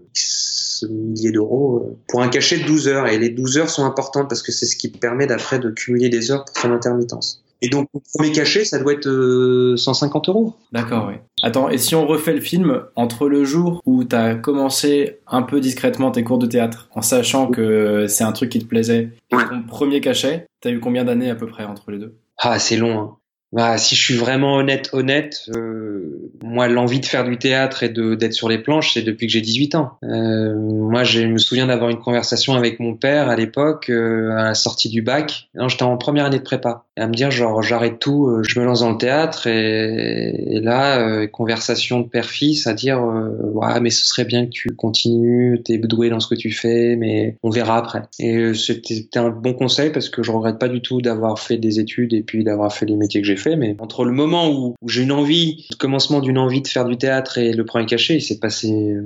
milliers 0.89 1.33
d'euros 1.33 1.79
euh, 1.79 1.97
pour 2.09 2.23
un 2.23 2.29
cachet 2.29 2.59
de 2.59 2.65
12 2.65 2.89
heures. 2.89 3.07
Et 3.07 3.19
les 3.19 3.31
12 3.31 3.59
heures 3.59 3.71
sont 3.71 3.85
importantes 3.85 4.29
parce 4.29 4.43
que 4.43 4.53
c'est 4.53 4.67
ce 4.67 4.77
qui 4.77 4.89
permet 4.89 5.27
d'après 5.27 5.59
de 5.59 5.71
cumuler 5.71 6.09
des 6.09 6.31
heures 6.31 6.45
pour 6.45 6.57
son 6.57 6.73
intermittence. 6.73 7.43
Et 7.63 7.69
donc, 7.69 7.89
le 7.95 8.01
premier 8.15 8.33
cachet, 8.33 8.65
ça 8.65 8.79
doit 8.79 8.93
être 8.93 9.75
150 9.77 10.29
euh, 10.29 10.33
euros. 10.33 10.55
D'accord, 10.73 11.07
oui. 11.09 11.15
Attends, 11.43 11.69
et 11.69 11.79
si 11.79 11.95
on 11.95 12.07
refait 12.07 12.33
le 12.33 12.41
film, 12.41 12.83
entre 12.97 13.29
le 13.29 13.45
jour 13.45 13.83
où 13.87 14.05
tu 14.05 14.15
as 14.17 14.35
commencé 14.35 15.19
un 15.27 15.43
peu 15.43 15.61
discrètement 15.61 16.11
tes 16.11 16.25
cours 16.25 16.39
de 16.39 16.47
théâtre, 16.47 16.89
en 16.95 17.03
sachant 17.03 17.49
que 17.49 18.07
c'est 18.09 18.25
un 18.25 18.33
truc 18.33 18.51
qui 18.51 18.59
te 18.59 18.67
plaisait, 18.67 19.11
et 19.33 19.37
ton 19.37 19.63
premier 19.63 20.01
cachet, 20.01 20.47
tu 20.61 20.69
as 20.69 20.71
eu 20.71 20.81
combien 20.81 21.05
d'années 21.05 21.31
à 21.31 21.35
peu 21.35 21.47
près 21.47 21.65
entre 21.65 21.91
les 21.91 21.99
deux? 21.99 22.15
Ah, 22.39 22.59
c'est 22.59 22.77
long. 22.77 22.99
Hein. 22.99 23.17
Bah, 23.55 23.79
si 23.79 23.95
je 23.95 24.03
suis 24.03 24.17
vraiment 24.17 24.57
honnête, 24.57 24.91
honnête, 24.93 25.49
euh, 25.55 26.33
moi, 26.43 26.67
l'envie 26.67 26.99
de 26.99 27.07
faire 27.07 27.23
du 27.23 27.39
théâtre 27.39 27.85
et 27.85 27.89
de 27.89 28.17
d'être 28.17 28.33
sur 28.33 28.49
les 28.49 28.59
planches, 28.59 28.95
c'est 28.95 29.03
depuis 29.03 29.29
que 29.29 29.33
j'ai 29.33 29.43
18 29.43 29.77
ans. 29.77 29.93
Euh, 30.03 30.57
moi, 30.57 31.05
je 31.05 31.21
me 31.21 31.39
souviens 31.39 31.69
d'avoir 31.69 31.89
une 31.91 32.01
conversation 32.01 32.55
avec 32.55 32.81
mon 32.81 32.95
père 32.95 33.29
à 33.29 33.37
l'époque, 33.37 33.91
euh, 33.91 34.33
à 34.33 34.43
la 34.43 34.55
sortie 34.55 34.89
du 34.89 35.03
bac. 35.03 35.49
Non, 35.55 35.69
j'étais 35.69 35.85
en 35.85 35.97
première 35.97 36.25
année 36.25 36.39
de 36.39 36.43
prépa. 36.43 36.87
Et 36.97 37.01
à 37.01 37.09
me 37.09 37.15
dire, 37.15 37.31
genre, 37.31 37.61
j'arrête 37.63 37.99
tout, 37.99 38.29
euh, 38.29 38.43
je 38.45 38.61
me 38.61 38.65
lance 38.65 38.81
dans 38.81 38.93
le 38.93 38.99
théâtre. 38.99 39.47
Et, 39.49 40.57
et 40.57 40.61
là, 40.61 41.01
euh, 41.01 41.27
conversation 41.27 42.01
de 42.01 42.09
père-fils 42.09 42.67
à 42.67 42.75
dire, 42.75 43.03
ouais, 43.03 43.81
mais 43.81 43.91
ce 43.91 44.07
serait 44.07 44.25
bien 44.25 44.47
que 44.47 44.51
tu 44.51 44.77
continues, 44.77 45.61
t'es 45.65 45.79
doué 45.79 46.09
dans 46.09 46.21
ce 46.21 46.29
que 46.29 46.37
tu 46.37 46.53
fais, 46.53 46.95
mais 46.97 47.37
on 47.43 47.51
verra 47.51 47.79
après. 47.79 48.03
Et 48.21 48.55
c'était 48.55 49.19
un 49.19 49.31
bon 49.31 49.55
conseil 49.55 49.91
parce 49.91 50.09
que 50.09 50.23
je 50.23 50.31
regrette 50.31 50.59
pas 50.59 50.69
du 50.69 50.83
tout 50.83 51.01
d'avoir 51.01 51.39
fait 51.39 51.57
des 51.57 51.81
études 51.81 52.15
et 52.15 52.23
puis 52.23 52.45
d'avoir 52.45 52.73
fait 52.73 52.87
les 52.87 52.97
métiers 52.97 53.21
que 53.21 53.27
j'ai 53.27 53.37
fait 53.37 53.57
mais 53.57 53.77
entre 53.79 54.05
le 54.05 54.13
moment 54.13 54.51
où, 54.51 54.75
j'ai 54.87 55.03
une 55.03 55.13
envie, 55.13 55.67
le 55.71 55.77
commencement 55.77 56.21
d'une 56.21 56.39
envie 56.39 56.63
de 56.63 56.69
faire 56.69 56.85
du 56.85 56.97
théâtre 56.97 57.39
et 57.39 57.53
le 57.53 57.65
premier 57.65 57.87
cachet, 57.87 58.17
il 58.17 58.23
s'est 58.23 58.39
passé 58.39 58.97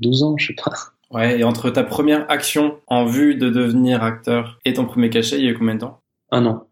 12 0.00 0.22
ans, 0.22 0.36
je 0.38 0.48
sais 0.48 0.54
pas. 0.54 0.72
Ouais, 1.10 1.38
et 1.38 1.44
entre 1.44 1.70
ta 1.70 1.84
première 1.84 2.30
action 2.30 2.78
en 2.86 3.04
vue 3.04 3.36
de 3.36 3.50
devenir 3.50 4.02
acteur 4.02 4.58
et 4.64 4.72
ton 4.72 4.84
premier 4.84 5.10
cachet, 5.10 5.38
il 5.38 5.44
y 5.44 5.48
a 5.48 5.50
eu 5.50 5.58
combien 5.58 5.74
de 5.74 5.80
temps? 5.80 6.00
Un 6.30 6.46
an. 6.46 6.66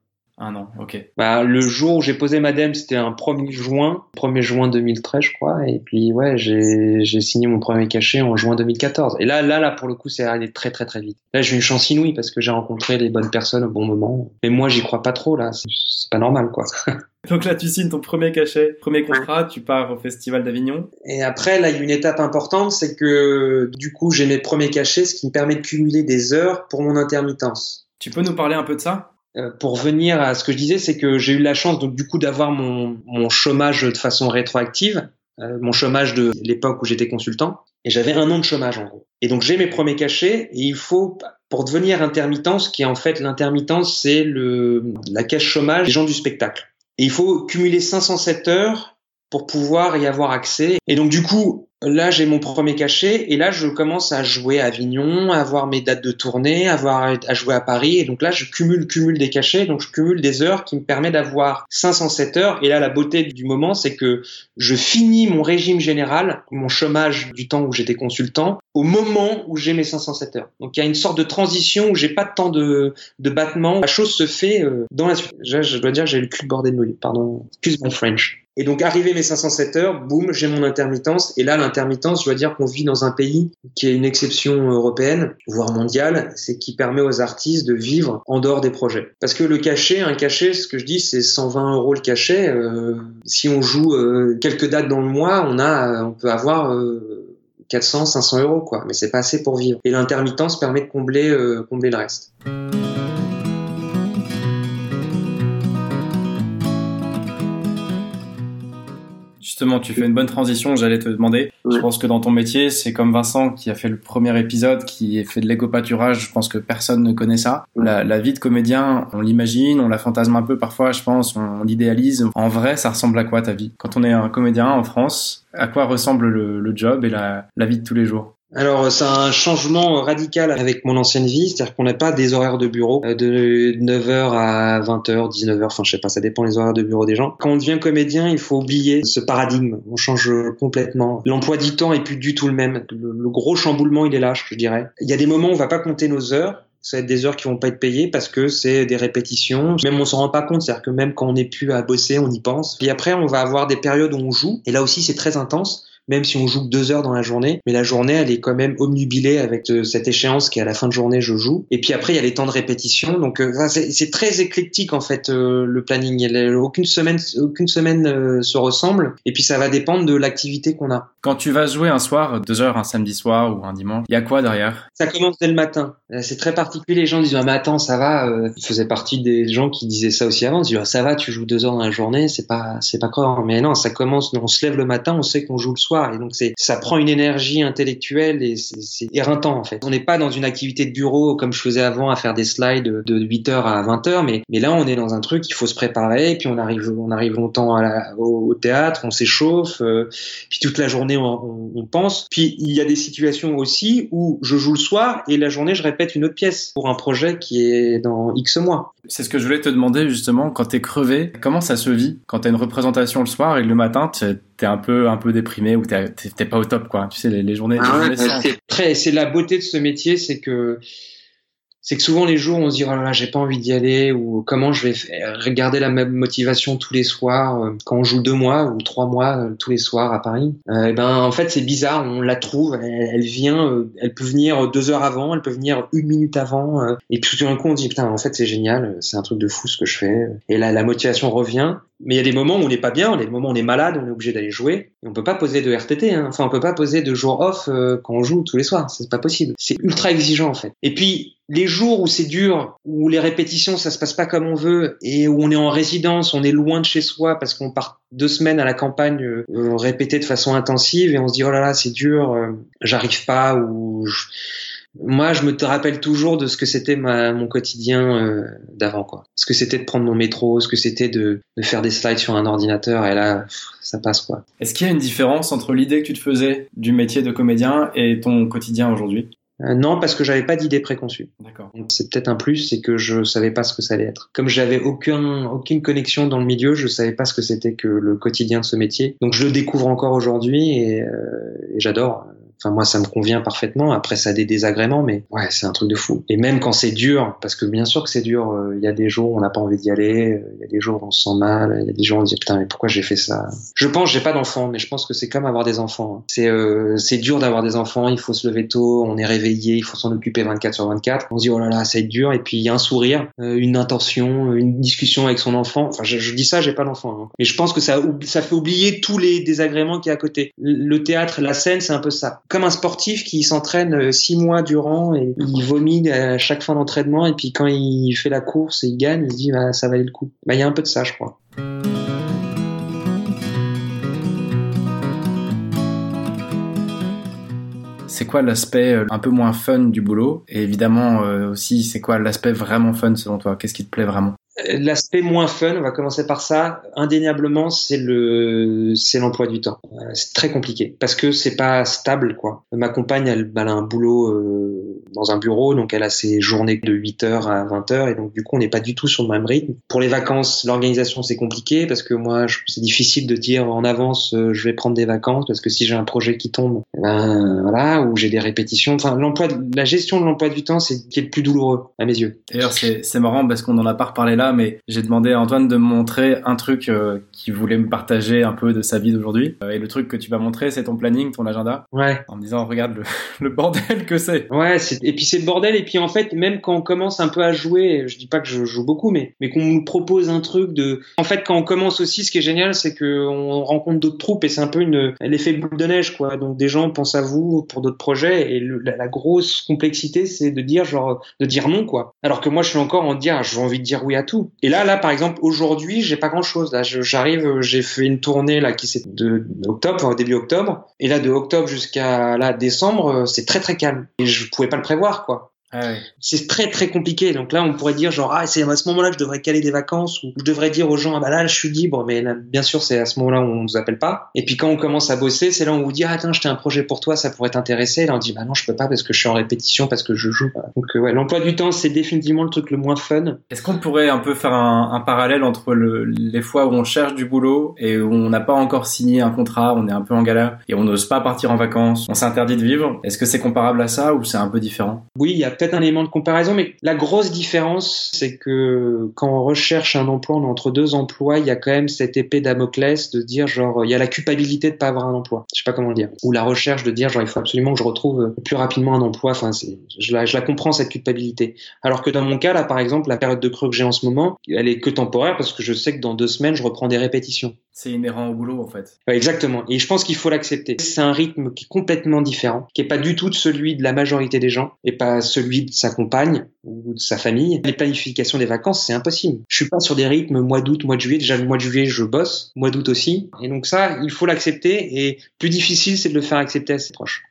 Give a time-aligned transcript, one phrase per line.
[0.44, 0.96] Un an, ok.
[1.16, 5.22] Bah, le jour où j'ai posé ma dème, c'était un 1er juin, 1er juin 2013,
[5.22, 5.68] je crois.
[5.68, 9.18] Et puis, ouais, j'ai signé mon premier cachet en juin 2014.
[9.20, 11.16] Et là, là, là, pour le coup, c'est allé très, très, très vite.
[11.33, 14.33] Là, j'ai une chance inouïe parce que j'ai rencontré les bonnes personnes au bon moment.
[14.42, 15.52] Mais moi, j'y crois pas trop, là.
[15.52, 16.64] C'est pas normal, quoi.
[17.31, 20.90] Donc là, tu signes ton premier cachet, premier contrat, tu pars au Festival d'Avignon.
[21.05, 24.38] Et après, là, il y a une étape importante, c'est que du coup, j'ai mes
[24.38, 27.87] premiers cachets, ce qui me permet de cumuler des heures pour mon intermittence.
[28.00, 29.12] Tu peux nous parler un peu de ça?
[29.59, 32.07] Pour venir à ce que je disais, c'est que j'ai eu la chance donc du
[32.07, 35.09] coup d'avoir mon, mon chômage de façon rétroactive,
[35.40, 38.85] euh, mon chômage de l'époque où j'étais consultant, et j'avais un an de chômage en
[38.85, 39.07] gros.
[39.23, 41.18] Et donc j'ai mes premiers cachets, et il faut
[41.49, 46.05] pour devenir intermittence, qui est en fait l'intermittence, c'est le la caisse chômage des gens
[46.05, 46.68] du spectacle.
[46.99, 48.97] Et il faut cumuler 507 heures
[49.33, 50.77] pour pouvoir y avoir accès.
[50.87, 54.61] Et donc du coup, là j'ai mon premier cachet et là je commence à jouer
[54.61, 58.05] à Avignon, à avoir mes dates de tournée, à, avoir, à jouer à Paris et
[58.05, 61.11] donc là je cumule cumule des cachets donc je cumule des heures qui me permet
[61.11, 64.23] d'avoir 507 heures et là la beauté du moment c'est que
[64.59, 69.57] je finis mon régime général, mon chômage du temps où j'étais consultant au moment où
[69.57, 70.51] j'ai mes 507 heures.
[70.61, 73.31] Donc il y a une sorte de transition où j'ai pas de temps de, de
[73.31, 75.33] battement, la chose se fait euh, dans la suite.
[75.42, 78.41] Je, je dois dire j'ai le cul bordé de nouilles, pardon, excuse my French.
[78.56, 81.32] Et donc, arrivé mes 507 heures, boum, j'ai mon intermittence.
[81.38, 84.70] Et là, l'intermittence, je dois dire qu'on vit dans un pays qui est une exception
[84.70, 89.12] européenne, voire mondiale, c'est qui permet aux artistes de vivre en dehors des projets.
[89.20, 92.48] Parce que le cachet, un cachet, ce que je dis, c'est 120 euros le cachet.
[92.48, 96.78] Euh, si on joue euh, quelques dates dans le mois, on a, on peut avoir
[97.68, 98.84] 400, 500 euros, quoi.
[98.86, 99.78] Mais c'est pas assez pour vivre.
[99.84, 101.34] Et l'intermittence permet de combler,
[101.70, 102.32] combler le reste.
[109.62, 111.53] Justement, tu fais une bonne transition, j'allais te demander.
[111.70, 114.85] Je pense que dans ton métier, c'est comme Vincent qui a fait le premier épisode,
[114.85, 117.64] qui a fait de l'éco-pâturage, je pense que personne ne connaît ça.
[117.77, 121.62] La, vie de comédien, on l'imagine, on la fantasme un peu parfois, je pense, on,
[121.62, 122.27] l'idéalise.
[122.35, 123.70] En vrai, ça ressemble à quoi ta vie?
[123.79, 127.79] Quand on est un comédien en France, à quoi ressemble le, job et la vie
[127.79, 128.32] de tous les jours?
[128.54, 132.58] Alors c'est un changement radical avec mon ancienne vie, c'est-à-dire qu'on n'a pas des horaires
[132.58, 136.58] de bureau euh, de 9h à 20h, 19h, enfin je sais pas, ça dépend les
[136.58, 137.34] horaires de bureau des gens.
[137.38, 141.22] Quand on devient comédien, il faut oublier ce paradigme, on change complètement.
[141.24, 142.84] L'emploi du temps est plus du tout le même.
[142.90, 144.88] Le, gros chamboulement, il est là, je dirais.
[145.00, 147.06] Il y a des moments où on va pas compter nos heures, ça va être
[147.06, 149.76] des heures qui vont pas être payées parce que c'est des répétitions.
[149.84, 152.18] Même on s'en rend pas compte, c'est-à-dire que même quand on n'est plus à bosser,
[152.18, 152.76] on y pense.
[152.76, 155.36] Puis après, on va avoir des périodes où on joue, et là aussi c'est très
[155.36, 157.60] intense même si on joue que deux heures dans la journée.
[157.66, 160.64] Mais la journée, elle est quand même omnubilée avec euh, cette échéance qui est à
[160.64, 161.66] la fin de journée, je joue.
[161.70, 163.18] Et puis après, il y a les temps de répétition.
[163.18, 166.54] Donc, euh, c'est très éclectique en fait euh, le planning.
[166.56, 169.14] aucune semaine, aucune semaine se ressemble.
[169.24, 171.10] Et puis ça va dépendre de l'activité qu'on a.
[171.20, 174.12] Quand tu vas jouer un soir, deux heures un samedi soir ou un dimanche, il
[174.12, 174.88] y a quoi derrière?
[174.94, 175.94] Ça commence dès le matin.
[176.20, 177.00] C'est très particulier.
[177.00, 178.28] Les gens disent ah mais attends, ça va.
[178.56, 180.62] Il faisait partie des gens qui disaient ça aussi avant.
[180.62, 182.98] Ils disent ah, ça va, tu joues deux heures dans la journée, c'est pas c'est
[182.98, 183.44] pas grave.
[183.44, 184.34] Mais non, ça commence.
[184.34, 186.98] On se lève le matin, on sait qu'on joue le soir et donc ça prend
[186.98, 189.81] une énergie intellectuelle et c'est éreintant en fait.
[189.85, 192.44] On n'est pas dans une activité de bureau comme je faisais avant à faire des
[192.44, 195.66] slides de 8h à 20h, mais mais là on est dans un truc il faut
[195.66, 200.09] se préparer, puis on arrive on arrive longtemps à la, au, théâtre, on s'échauffe, euh,
[200.50, 202.26] puis toute la journée on, on, pense.
[202.31, 205.74] Puis il y a des situations aussi où je joue le soir et la journée
[205.74, 208.94] je répète une autre pièce pour un projet qui est dans X mois.
[209.08, 212.20] C'est ce que je voulais te demander justement quand t'es crevé, comment ça se vit
[212.26, 214.10] quand t'as une représentation le soir et le matin
[214.56, 217.08] t'es un peu un peu déprimé ou t'es pas au top quoi.
[217.10, 217.78] Tu sais les, journées.
[217.80, 220.78] Ah c'est très, c'est la beauté de ce métier, c'est que
[221.83, 223.73] c'est que souvent les jours on se dit oh là là j'ai pas envie d'y
[223.73, 224.95] aller ou comment je vais
[225.45, 229.07] regarder la même motivation tous les soirs euh, quand on joue deux mois ou trois
[229.07, 232.21] mois euh, tous les soirs à Paris euh, et ben en fait c'est bizarre on
[232.21, 236.37] la trouve elle, vient elle peut venir deux heures avant elle peut venir une minute
[236.37, 239.23] avant et puis tout d'un coup on dit putain en fait c'est génial c'est un
[239.23, 242.21] truc de fou ce que je fais et là la motivation revient mais il y
[242.21, 244.09] a des moments où on n'est pas bien, des moments où on est malade, on
[244.09, 244.90] est obligé d'aller jouer.
[245.05, 246.27] Et on peut pas poser de RTT, hein.
[246.29, 247.66] enfin on peut pas poser de jour off
[248.03, 249.55] quand on joue tous les soirs, c'est pas possible.
[249.57, 250.73] C'est ultra exigeant en fait.
[250.83, 254.46] Et puis les jours où c'est dur, où les répétitions ça se passe pas comme
[254.46, 257.52] on veut et où on est en résidence, on est loin de chez soi parce
[257.52, 259.44] qu'on part deux semaines à la campagne euh,
[259.76, 263.26] répéter de façon intensive et on se dit oh là là c'est dur, euh, j'arrive
[263.26, 264.06] pas ou
[264.98, 269.24] moi je me rappelle toujours de ce que c'était mon quotidien euh, d'avant quoi.
[269.36, 272.18] Ce que c'était de prendre mon métro, ce que c'était de, de, faire des slides
[272.18, 273.44] sur un ordinateur et là
[273.82, 274.46] ça passe quoi.
[274.58, 277.30] Est-ce qu'il y a une différence entre l'idée que tu te faisais du métier de
[277.30, 279.28] comédien et ton quotidien aujourd'hui?
[279.62, 281.31] Euh, non, parce que j'avais pas d'idée préconçue.
[281.40, 281.70] D'accord.
[281.88, 284.31] C'est peut-être un plus, c'est que je savais pas ce que ça allait être.
[284.33, 287.88] Comme j'avais aucun, aucune connexion dans le milieu, je savais pas ce que c'était que
[287.88, 289.16] le quotidien de ce métier.
[289.20, 292.27] Donc je le découvre encore aujourd'hui et, euh, et j'adore.
[292.62, 293.92] Enfin, moi, ça me convient parfaitement.
[293.92, 296.25] Après, ça a des désagréments, mais ouais, c'est un truc de fou.
[296.29, 298.87] Et même quand c'est dur, parce que bien sûr que c'est dur, euh, il y
[298.87, 300.81] a des jours où on n'a pas envie d'y aller, euh, il y a des
[300.81, 302.38] jours où on se sent mal, il y a des jours où on se dit
[302.38, 303.48] putain, mais pourquoi j'ai fait ça?
[303.75, 306.18] Je pense, j'ai pas d'enfants, mais je pense que c'est comme avoir des enfants.
[306.18, 306.25] Hein.
[306.29, 309.75] C'est euh, c'est dur d'avoir des enfants, il faut se lever tôt, on est réveillé,
[309.75, 311.27] il faut s'en occuper 24 sur 24.
[311.33, 312.75] On se dit oh là là, ça va être dur, et puis il y a
[312.75, 315.88] un sourire, une intention, une discussion avec son enfant.
[315.88, 317.29] Enfin, je, dis ça, j'ai pas d'enfant, hein.
[317.38, 320.16] mais je pense que ça ça fait oublier tous les désagréments qui y a à
[320.16, 320.53] côté.
[320.59, 322.42] Le théâtre, la scène, c'est un peu ça.
[322.52, 326.74] Comme un sportif qui s'entraîne euh, six mois durant et il vomit à chaque fin
[326.74, 329.88] d'entraînement et puis quand il fait la course et il gagne, il dit bah, ça
[329.88, 330.30] valait le coup.
[330.44, 331.40] Bah, il y a un peu de ça, je crois.
[338.06, 340.44] c'est quoi l'aspect euh, un peu moins fun du boulot?
[340.46, 343.56] Et évidemment euh, aussi, c'est quoi l'aspect vraiment fun selon toi?
[343.56, 344.34] Qu'est-ce qui te plaît vraiment?
[344.68, 346.82] L'aspect moins fun, on va commencer par ça.
[346.94, 349.78] Indéniablement, c'est le, c'est l'emploi du temps.
[349.94, 352.64] Euh, c'est très compliqué parce que c'est pas stable, quoi.
[352.70, 356.76] Ma compagne, elle, a un boulot euh, dans un bureau, donc elle a ses journées
[356.76, 359.09] de 8 heures à 20 heures, et donc du coup, on n'est pas du tout
[359.09, 359.72] sur le même rythme.
[359.88, 364.34] Pour les vacances, l'organisation c'est compliqué parce que moi, c'est difficile de dire en avance,
[364.34, 367.00] euh, je vais prendre des vacances parce que si j'ai un projet qui tombe, eh
[367.00, 368.94] ben voilà, ou j'ai des répétitions.
[368.94, 372.05] Enfin, l'emploi, la gestion de l'emploi du temps, c'est qui est le plus douloureux à
[372.05, 372.42] mes yeux.
[372.53, 375.40] D'ailleurs, c'est marrant parce qu'on en a pas reparlé là là, mais j'ai demandé à
[375.40, 378.99] Antoine de me montrer un truc euh, qu'il voulait me partager un peu de sa
[378.99, 379.57] vie d'aujourd'hui.
[379.62, 381.86] Euh, et le truc que tu vas montrer, c'est ton planning, ton agenda.
[381.93, 382.20] Ouais.
[382.28, 383.03] En me disant, regarde le,
[383.40, 384.51] le bordel que c'est.
[384.51, 385.76] Ouais, et puis c'est le bordel.
[385.76, 388.40] Et puis en fait, même quand on commence un peu à jouer, je dis pas
[388.40, 391.01] que je joue beaucoup, mais, mais qu'on nous propose un truc de.
[391.16, 394.45] En fait, quand on commence aussi, ce qui est génial, c'est qu'on rencontre d'autres troupes
[394.45, 396.36] et c'est un peu une l'effet boule de neige, quoi.
[396.36, 400.51] Donc des gens pensent à vous pour d'autres projets et la, la, grosse complexité, c'est
[400.51, 402.14] de dire genre de dire non, quoi.
[402.22, 404.32] Alors que moi, je suis encore en dire, j'ai envie de dire oui à tout.
[404.62, 406.72] Et là, là, par exemple, aujourd'hui, j'ai pas grand chose.
[406.72, 411.18] Là, j'arrive, j'ai fait une tournée là qui c'est de, octobre, début octobre, et là
[411.18, 414.07] de octobre jusqu'à là décembre, c'est très très calme.
[414.18, 415.51] Et je pouvais pas le prévoir, quoi.
[415.73, 417.33] Ah c'est très très compliqué.
[417.33, 419.61] Donc là, on pourrait dire genre ah c'est à ce moment-là que je devrais caler
[419.61, 422.05] des vacances ou je devrais dire aux gens ah bah là je suis libre.
[422.07, 424.31] Mais bien sûr c'est à ce moment-là où on nous appelle pas.
[424.35, 426.33] Et puis quand on commence à bosser, c'est là où on vous dit ah tiens
[426.33, 428.07] j'ai un projet pour toi, ça pourrait t'intéresser.
[428.07, 430.03] Là on dit bah non je peux pas parce que je suis en répétition parce
[430.03, 430.51] que je joue.
[430.77, 433.39] Donc euh, ouais l'emploi du temps c'est définitivement le truc le moins fun.
[433.51, 436.85] Est-ce qu'on pourrait un peu faire un, un parallèle entre le, les fois où on
[436.85, 440.03] cherche du boulot et où on n'a pas encore signé un contrat, on est un
[440.03, 443.01] peu en galère et on n'ose pas partir en vacances, on s'interdit de vivre?
[443.05, 445.07] Est-ce que c'est comparable à ça ou c'est un peu différent?
[445.18, 449.12] Oui il y a peut-être un élément de comparaison, mais la grosse différence, c'est que
[449.14, 451.88] quand on recherche un emploi, on est entre deux emplois, il y a quand même
[451.88, 455.14] cette épée Damoclès de dire genre, il y a la culpabilité de pas avoir un
[455.14, 455.46] emploi.
[455.54, 456.08] Je sais pas comment le dire.
[456.24, 459.02] Ou la recherche de dire genre, il faut absolument que je retrouve plus rapidement un
[459.02, 459.30] emploi.
[459.30, 461.54] Enfin, je la, je la comprends cette culpabilité.
[461.82, 463.92] Alors que dans mon cas, là, par exemple, la période de creux que j'ai en
[463.92, 466.64] ce moment, elle est que temporaire parce que je sais que dans deux semaines, je
[466.64, 467.54] reprends des répétitions.
[467.75, 468.99] C'est inhérent au boulot, en fait.
[469.09, 469.64] exactement.
[469.68, 470.77] Et je pense qu'il faut l'accepter.
[470.79, 473.83] C'est un rythme qui est complètement différent, qui est pas du tout de celui de
[473.83, 477.62] la majorité des gens et pas celui de sa compagne ou de sa famille.
[477.64, 479.43] Les planifications des vacances, c'est impossible.
[479.49, 481.18] Je suis pas sur des rythmes mois d'août, mois de juillet.
[481.18, 482.53] Déjà, le mois de juillet, je bosse.
[482.57, 483.31] Mois d'août aussi.
[483.43, 485.07] Et donc ça, il faut l'accepter.
[485.07, 487.23] Et plus difficile, c'est de le faire accepter à ses proches.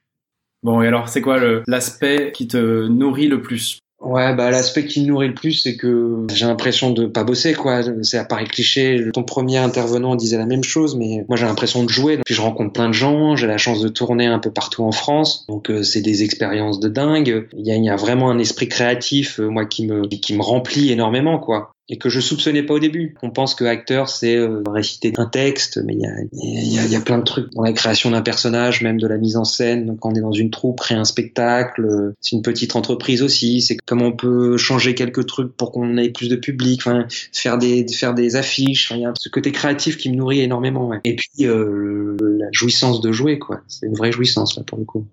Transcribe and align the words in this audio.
Bon, 0.64 0.82
et 0.82 0.88
alors, 0.88 1.10
c'est 1.10 1.22
quoi 1.22 1.40
l'aspect 1.68 2.32
qui 2.34 2.48
te 2.48 2.88
nourrit 2.88 3.28
le 3.28 3.42
plus? 3.42 3.80
Ouais, 4.02 4.34
bah 4.34 4.50
l'aspect 4.50 4.86
qui 4.86 5.02
me 5.02 5.08
nourrit 5.08 5.28
le 5.28 5.36
plus, 5.36 5.54
c'est 5.54 5.76
que 5.76 6.26
j'ai 6.34 6.48
l'impression 6.48 6.90
de 6.90 7.06
pas 7.06 7.24
bosser, 7.24 7.54
quoi. 7.54 7.82
C'est 8.02 8.18
à 8.18 8.26
Paris 8.26 8.46
cliché. 8.46 9.10
Ton 9.14 9.24
premier 9.24 9.58
intervenant 9.58 10.16
disait 10.16 10.38
la 10.38 10.48
même 10.48 10.64
chose, 10.64 10.96
mais 10.96 11.24
moi 11.30 11.38
j'ai 11.38 11.46
l'impression 11.46 11.84
de 11.84 11.90
jouer. 11.90 12.18
Puis 12.26 12.34
je 12.34 12.42
rencontre 12.42 12.74
plein 12.74 12.88
de 12.88 12.94
gens. 12.94 13.36
J'ai 13.36 13.46
la 13.46 13.60
chance 13.60 13.80
de 13.80 13.90
tourner 13.90 14.26
un 14.26 14.40
peu 14.40 14.50
partout 14.50 14.84
en 14.84 14.92
France, 14.92 15.46
donc 15.48 15.70
euh, 15.70 15.84
c'est 15.84 16.02
des 16.02 16.24
expériences 16.24 16.80
de 16.80 16.90
dingue. 16.90 17.48
Il 17.56 17.68
y 17.68 17.90
a, 17.90 17.96
vraiment 17.96 18.32
un 18.32 18.40
esprit 18.40 18.68
créatif, 18.68 19.40
euh, 19.40 19.48
moi 19.48 19.66
qui 19.66 19.86
me 19.86 20.08
qui 20.08 20.36
me 20.36 20.42
remplit 20.42 20.92
énormément, 20.92 21.38
quoi 21.38 21.72
et 21.90 21.98
que 21.98 22.10
je 22.10 22.20
soupçonnais 22.20 22.64
pas 22.64 22.76
au 22.76 22.80
début. 22.80 23.16
On 23.22 23.32
pense 23.32 23.56
que 23.56 23.66
acteur 23.66 24.10
c'est 24.10 24.36
euh, 24.36 24.64
réciter 24.68 25.14
un 25.18 25.26
texte, 25.26 25.80
mais 25.86 25.94
il 25.94 26.02
y 26.02 26.06
a, 26.06 26.12
y, 26.32 26.80
a, 26.80 26.86
y 26.86 26.96
a, 26.96 27.02
plein 27.02 27.18
de 27.18 27.24
trucs 27.24 27.52
dans 27.54 27.64
la 27.64 27.74
création 27.74 28.12
d'un 28.12 28.22
personnage, 28.22 28.82
même 28.82 29.00
de 29.00 29.08
la 29.08 29.18
mise 29.18 29.36
en 29.36 29.44
scène. 29.44 29.86
Donc, 29.86 30.00
quand 30.00 30.12
on 30.12 30.16
est 30.16 30.22
dans 30.22 30.32
une 30.32 30.52
troupe, 30.52 30.80
créer 30.80 30.98
un 30.98 31.04
spectacle, 31.04 31.86
euh, 31.86 32.14
c'est 32.22 32.36
une 32.36 32.42
petite 32.42 32.76
entreprise 32.76 33.24
aussi. 33.24 33.62
C'est 33.62 33.78
comment 33.86 34.08
on 34.08 34.16
peut 34.16 34.58
changer 34.58 34.96
quelques 34.96 35.26
trucs 35.26 35.56
pour 35.56 35.72
qu'on 35.72 35.98
ait 35.98 36.10
plus 36.10 36.30
de 36.30 36.36
public, 36.36 36.82
enfin 36.82 37.08
faire 37.34 37.58
des 37.58 37.86
faire 37.88 38.14
des 38.14 38.36
affiches. 38.36 38.92
il 38.96 39.02
y 39.02 39.06
a 39.06 39.14
ce 39.16 39.30
côté 39.30 39.52
créatif 39.52 39.98
qui 39.98 40.10
me 40.10 40.16
nourrit 40.16 40.42
énormément. 40.42 40.88
Ouais. 40.88 41.02
Et 41.04 41.16
puis 41.16 41.46
euh, 41.46 42.16
la 42.22 42.48
jouissance 42.52 43.02
de 43.02 43.12
jouer, 43.12 43.40
quoi. 43.40 43.62
C'est 43.68 43.88
une 43.88 43.96
vraie 43.96 44.12
jouissance 44.12 44.58
là 44.58 44.64
pour 44.64 44.78
le 44.78 44.86
coup. 44.86 45.06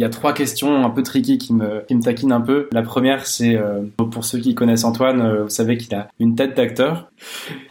Il 0.00 0.02
y 0.02 0.06
a 0.06 0.08
trois 0.08 0.32
questions 0.32 0.82
un 0.82 0.88
peu 0.88 1.02
tricky 1.02 1.36
qui 1.36 1.52
me, 1.52 1.84
qui 1.86 1.94
me 1.94 2.00
taquinent 2.00 2.32
un 2.32 2.40
peu. 2.40 2.70
La 2.72 2.80
première, 2.80 3.26
c'est 3.26 3.54
euh, 3.54 3.82
pour 3.96 4.24
ceux 4.24 4.38
qui 4.38 4.54
connaissent 4.54 4.84
Antoine, 4.84 5.20
euh, 5.20 5.42
vous 5.42 5.50
savez 5.50 5.76
qu'il 5.76 5.94
a 5.94 6.08
une 6.18 6.36
tête 6.36 6.56
d'acteur. 6.56 7.10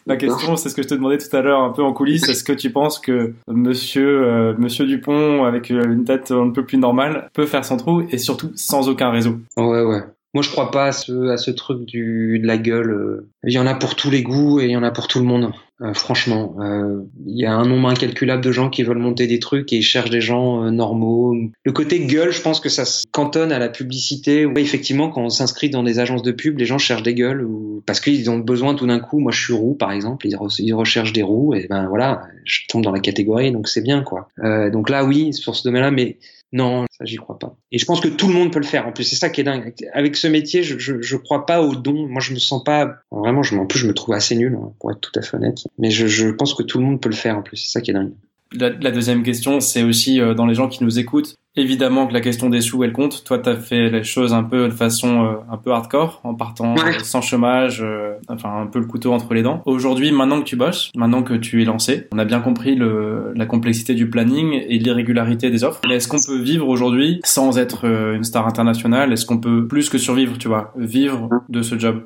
La 0.05 0.15
question, 0.15 0.55
c'est 0.55 0.69
ce 0.69 0.75
que 0.75 0.83
je 0.83 0.87
te 0.89 0.93
demandais 0.93 1.17
tout 1.17 1.35
à 1.35 1.41
l'heure 1.41 1.61
un 1.63 1.71
peu 1.71 1.81
en 1.81 1.91
coulisses. 1.91 2.29
Est-ce 2.29 2.43
que 2.43 2.53
tu 2.53 2.69
penses 2.69 2.99
que 2.99 3.33
Monsieur 3.47 4.27
euh, 4.27 4.53
Monsieur 4.59 4.85
Dupont, 4.85 5.43
avec 5.43 5.71
une 5.71 6.03
tête 6.03 6.29
un 6.29 6.51
peu 6.51 6.63
plus 6.63 6.77
normale, 6.77 7.31
peut 7.33 7.47
faire 7.47 7.65
son 7.65 7.77
trou 7.77 8.03
et 8.11 8.19
surtout 8.19 8.51
sans 8.53 8.89
aucun 8.89 9.09
réseau? 9.09 9.39
Ouais, 9.57 9.81
ouais. 9.81 10.03
Moi, 10.33 10.43
je 10.43 10.49
crois 10.49 10.71
pas 10.71 10.87
à 10.87 10.91
ce, 10.91 11.29
à 11.29 11.37
ce 11.37 11.51
truc 11.51 11.85
du, 11.85 12.39
de 12.39 12.47
la 12.47 12.57
gueule. 12.57 13.25
Il 13.43 13.53
y 13.53 13.59
en 13.59 13.67
a 13.67 13.75
pour 13.75 13.95
tous 13.95 14.11
les 14.11 14.23
goûts 14.23 14.59
et 14.59 14.65
il 14.65 14.71
y 14.71 14.77
en 14.77 14.83
a 14.83 14.91
pour 14.91 15.07
tout 15.07 15.19
le 15.19 15.25
monde. 15.25 15.51
Euh, 15.81 15.93
franchement, 15.93 16.55
euh, 16.59 17.03
il 17.25 17.39
y 17.39 17.45
a 17.45 17.53
un 17.53 17.65
nombre 17.65 17.87
incalculable 17.87 18.43
de 18.43 18.51
gens 18.51 18.69
qui 18.69 18.83
veulent 18.83 18.97
monter 18.97 19.27
des 19.27 19.39
trucs 19.39 19.71
et 19.71 19.77
ils 19.77 19.83
cherchent 19.83 20.09
des 20.09 20.19
gens 20.19 20.65
euh, 20.65 20.71
normaux. 20.71 21.33
Le 21.63 21.71
côté 21.71 22.05
gueule, 22.05 22.31
je 22.31 22.41
pense 22.41 22.59
que 22.59 22.67
ça 22.67 22.83
se 22.83 23.05
cantonne 23.11 23.53
à 23.53 23.59
la 23.59 23.69
publicité. 23.69 24.45
Effectivement, 24.57 25.09
quand 25.09 25.21
on 25.21 25.29
s'inscrit 25.29 25.69
dans 25.69 25.83
des 25.83 25.99
agences 25.99 26.21
de 26.21 26.33
pub, 26.33 26.57
les 26.57 26.65
gens 26.65 26.79
cherchent 26.79 27.03
des 27.03 27.13
gueules 27.13 27.45
ou 27.45 27.81
parce 27.85 28.01
qu'ils 28.01 28.29
ont 28.29 28.39
besoin 28.39 28.75
tout 28.75 28.87
d'un 28.87 28.99
coup. 28.99 29.19
Moi, 29.19 29.31
je 29.31 29.41
suis 29.41 29.53
roux, 29.53 29.73
par 29.73 29.93
exemple, 29.93 30.27
ils, 30.27 30.73
recherchent 30.75 31.13
des 31.13 31.23
roues 31.23 31.53
et 31.55 31.67
ben 31.69 31.87
voilà, 31.87 32.23
je 32.43 32.61
tombe 32.67 32.83
dans 32.83 32.91
la 32.91 32.99
catégorie, 32.99 33.51
donc 33.51 33.69
c'est 33.69 33.81
bien 33.81 34.03
quoi. 34.03 34.27
donc 34.71 34.89
là, 34.89 35.05
oui, 35.05 35.33
sur 35.33 35.55
ce 35.55 35.63
domaine-là, 35.63 35.91
mais 35.91 36.17
non, 36.51 36.85
ça 36.89 37.05
j'y 37.05 37.17
crois 37.17 37.37
pas. 37.37 37.55
Et 37.71 37.77
je 37.77 37.85
pense 37.85 38.01
que 38.01 38.07
tout 38.07 38.27
le 38.27 38.33
monde 38.33 38.51
peut 38.51 38.59
le 38.59 38.65
faire. 38.65 38.87
En 38.87 38.91
plus, 38.91 39.03
c'est 39.03 39.15
ça 39.15 39.29
qui 39.29 39.41
est 39.41 39.43
dingue. 39.43 39.73
Avec 39.93 40.15
ce 40.15 40.27
métier, 40.27 40.63
je, 40.63 40.79
je, 40.79 41.01
je 41.01 41.15
crois 41.15 41.45
pas 41.45 41.61
au 41.61 41.75
don. 41.75 42.07
Moi, 42.07 42.21
je 42.21 42.33
me 42.33 42.39
sens 42.39 42.63
pas 42.63 42.95
vraiment. 43.11 43.43
Je, 43.43 43.55
en 43.55 43.67
plus, 43.67 43.79
je 43.79 43.87
me 43.87 43.93
trouve 43.93 44.15
assez 44.15 44.35
nul 44.35 44.57
hein, 44.59 44.73
pour 44.79 44.91
être 44.91 44.99
tout 44.99 45.11
à 45.15 45.21
fait 45.21 45.37
honnête. 45.37 45.67
Mais 45.77 45.91
je, 45.91 46.07
je 46.07 46.29
pense 46.29 46.55
que 46.55 46.63
tout 46.63 46.79
le 46.79 46.85
monde 46.85 47.01
peut 47.01 47.09
le 47.09 47.15
faire. 47.15 47.37
En 47.37 47.43
plus, 47.43 47.57
c'est 47.57 47.71
ça 47.71 47.81
qui 47.81 47.91
est 47.91 47.93
dingue. 47.93 48.13
La, 48.51 48.69
la 48.69 48.89
deuxième 48.89 49.21
question, 49.21 49.59
c'est 49.59 49.83
aussi 49.83 50.19
euh, 50.19 50.33
dans 50.33 50.47
les 50.47 50.55
gens 50.55 50.67
qui 50.67 50.83
nous 50.83 50.97
écoutent. 50.97 51.35
Évidemment 51.55 52.07
que 52.07 52.13
la 52.13 52.21
question 52.21 52.49
des 52.49 52.61
sous, 52.61 52.83
elle 52.83 52.93
compte. 52.93 53.23
Toi, 53.23 53.39
tu 53.39 53.49
as 53.49 53.55
fait 53.55 53.89
les 53.89 54.03
choses 54.03 54.33
un 54.33 54.43
peu 54.43 54.67
de 54.67 54.73
façon 54.73 55.25
euh, 55.25 55.33
un 55.51 55.57
peu 55.57 55.71
hardcore, 55.71 56.21
en 56.23 56.35
partant 56.35 56.75
sans 57.03 57.21
chômage, 57.21 57.81
euh, 57.81 58.13
enfin 58.29 58.61
un 58.61 58.67
peu 58.67 58.79
le 58.79 58.85
couteau 58.85 59.11
entre 59.13 59.33
les 59.33 59.41
dents. 59.41 59.61
Aujourd'hui, 59.65 60.11
maintenant 60.11 60.39
que 60.39 60.45
tu 60.45 60.55
bosses, 60.55 60.91
maintenant 60.95 61.23
que 61.23 61.33
tu 61.33 61.61
es 61.61 61.65
lancé, 61.65 62.07
on 62.11 62.19
a 62.19 62.25
bien 62.25 62.39
compris 62.39 62.75
le, 62.75 63.33
la 63.35 63.45
complexité 63.45 63.95
du 63.95 64.09
planning 64.09 64.61
et 64.67 64.77
l'irrégularité 64.77 65.49
des 65.49 65.63
offres. 65.63 65.81
Mais 65.87 65.95
est-ce 65.95 66.07
qu'on 66.07 66.21
peut 66.21 66.39
vivre 66.39 66.67
aujourd'hui 66.67 67.19
sans 67.25 67.57
être 67.57 67.87
euh, 67.87 68.15
une 68.15 68.23
star 68.23 68.47
internationale? 68.47 69.11
Est-ce 69.11 69.25
qu'on 69.25 69.39
peut 69.39 69.67
plus 69.67 69.89
que 69.89 69.97
survivre, 69.97 70.37
tu 70.37 70.47
vois, 70.47 70.71
vivre 70.77 71.29
de 71.49 71.61
ce 71.61 71.77
job? 71.77 72.03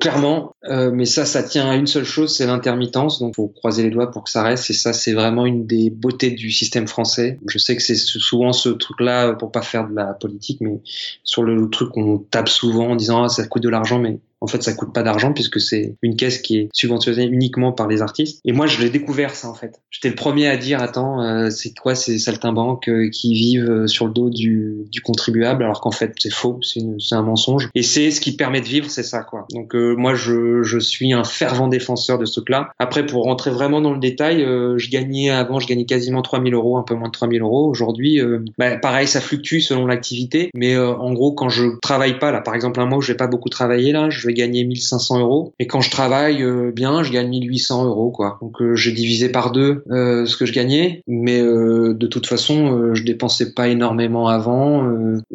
Clairement, 0.00 0.52
mais 0.68 1.04
ça, 1.04 1.24
ça 1.24 1.42
tient 1.42 1.68
à 1.68 1.76
une 1.76 1.86
seule 1.86 2.04
chose, 2.04 2.34
c'est 2.34 2.46
l'intermittence. 2.46 3.20
Donc, 3.20 3.36
faut 3.36 3.48
croiser 3.48 3.82
les 3.82 3.90
doigts 3.90 4.10
pour 4.10 4.24
que 4.24 4.30
ça 4.30 4.42
reste. 4.42 4.70
Et 4.70 4.72
ça, 4.72 4.92
c'est 4.92 5.12
vraiment 5.12 5.46
une 5.46 5.66
des 5.66 5.90
beautés 5.90 6.30
du 6.30 6.50
système 6.50 6.86
français. 6.86 7.38
Je 7.46 7.58
sais 7.58 7.76
que 7.76 7.82
c'est 7.82 7.96
souvent 7.96 8.52
ce 8.52 8.70
truc-là 8.88 9.34
pour 9.34 9.52
pas 9.52 9.62
faire 9.62 9.88
de 9.88 9.94
la 9.94 10.14
politique, 10.14 10.60
mais 10.60 10.80
sur 11.24 11.42
le 11.42 11.68
truc 11.70 11.90
qu'on 11.90 12.18
tape 12.18 12.48
souvent 12.48 12.90
en 12.90 12.96
disant 12.96 13.24
ah, 13.24 13.28
ça 13.28 13.46
coûte 13.46 13.62
de 13.62 13.68
l'argent, 13.68 13.98
mais 13.98 14.18
en 14.40 14.46
fait, 14.46 14.62
ça 14.62 14.72
coûte 14.72 14.92
pas 14.92 15.02
d'argent 15.02 15.32
puisque 15.32 15.60
c'est 15.60 15.96
une 16.02 16.16
caisse 16.16 16.38
qui 16.38 16.58
est 16.58 16.68
subventionnée 16.72 17.26
uniquement 17.26 17.72
par 17.72 17.88
les 17.88 18.02
artistes. 18.02 18.40
Et 18.44 18.52
moi, 18.52 18.66
je 18.66 18.80
l'ai 18.80 18.90
découvert 18.90 19.34
ça 19.34 19.48
en 19.48 19.54
fait. 19.54 19.80
J'étais 19.90 20.08
le 20.08 20.14
premier 20.14 20.46
à 20.48 20.56
dire 20.56 20.80
attends, 20.80 21.22
euh, 21.22 21.50
c'est 21.50 21.76
quoi 21.76 21.94
ces 21.94 22.18
saltimbanques 22.18 22.88
euh, 22.88 23.08
qui 23.10 23.34
vivent 23.34 23.70
euh, 23.70 23.86
sur 23.86 24.06
le 24.06 24.12
dos 24.12 24.30
du, 24.30 24.84
du 24.90 25.00
contribuable 25.00 25.64
alors 25.64 25.80
qu'en 25.80 25.90
fait 25.90 26.12
c'est 26.18 26.32
faux, 26.32 26.60
c'est 26.62 27.14
un 27.14 27.22
mensonge. 27.22 27.68
Et 27.74 27.82
c'est 27.82 28.10
ce 28.10 28.20
qui 28.20 28.36
permet 28.36 28.60
de 28.60 28.66
vivre, 28.66 28.88
c'est 28.90 29.02
ça 29.02 29.22
quoi. 29.22 29.46
Donc 29.52 29.74
moi, 29.74 30.14
je, 30.14 30.62
je 30.62 30.78
suis 30.78 31.12
un 31.12 31.24
fervent 31.24 31.68
défenseur 31.68 32.18
de 32.18 32.24
ce 32.24 32.32
truc-là. 32.32 32.70
Après, 32.78 33.04
pour 33.04 33.24
rentrer 33.24 33.50
vraiment 33.50 33.80
dans 33.80 33.92
le 33.92 33.98
détail, 33.98 34.40
je 34.40 34.90
gagnais 34.90 35.30
avant, 35.30 35.60
je 35.60 35.66
gagnais 35.66 35.84
quasiment 35.84 36.22
3000 36.22 36.54
euros, 36.54 36.76
un 36.76 36.82
peu 36.82 36.94
moins 36.94 37.08
de 37.08 37.12
3000 37.12 37.42
euros. 37.42 37.68
Aujourd'hui, 37.68 38.20
bah, 38.56 38.76
pareil, 38.76 39.06
ça 39.06 39.20
fluctue 39.20 39.60
selon 39.60 39.86
l'activité. 39.86 40.50
Mais 40.54 40.76
en 40.78 41.12
gros, 41.12 41.32
quand 41.32 41.48
je 41.48 41.78
travaille 41.80 42.18
pas 42.18 42.30
là, 42.30 42.40
par 42.40 42.54
exemple 42.54 42.80
un 42.80 42.86
mois 42.86 42.98
où 42.98 43.02
je 43.02 43.12
vais 43.12 43.16
pas 43.16 43.26
beaucoup 43.26 43.48
travailler 43.48 43.92
là, 43.92 44.10
vais 44.28 44.34
gagner 44.34 44.64
1500 44.64 45.20
euros. 45.20 45.54
Et 45.58 45.66
quand 45.66 45.80
je 45.80 45.90
travaille 45.90 46.44
bien, 46.72 47.02
je 47.02 47.12
gagne 47.12 47.28
1800 47.28 47.86
euros, 47.86 48.10
quoi. 48.10 48.38
Donc 48.40 48.56
j'ai 48.74 48.92
divisé 48.92 49.28
par 49.28 49.52
deux 49.52 49.82
ce 49.88 50.36
que 50.36 50.46
je 50.46 50.52
gagnais, 50.52 51.02
mais 51.06 51.40
de 51.42 52.06
toute 52.06 52.26
façon, 52.26 52.94
je 52.94 53.02
dépensais 53.02 53.52
pas 53.52 53.68
énormément 53.68 54.28
avant. 54.28 54.84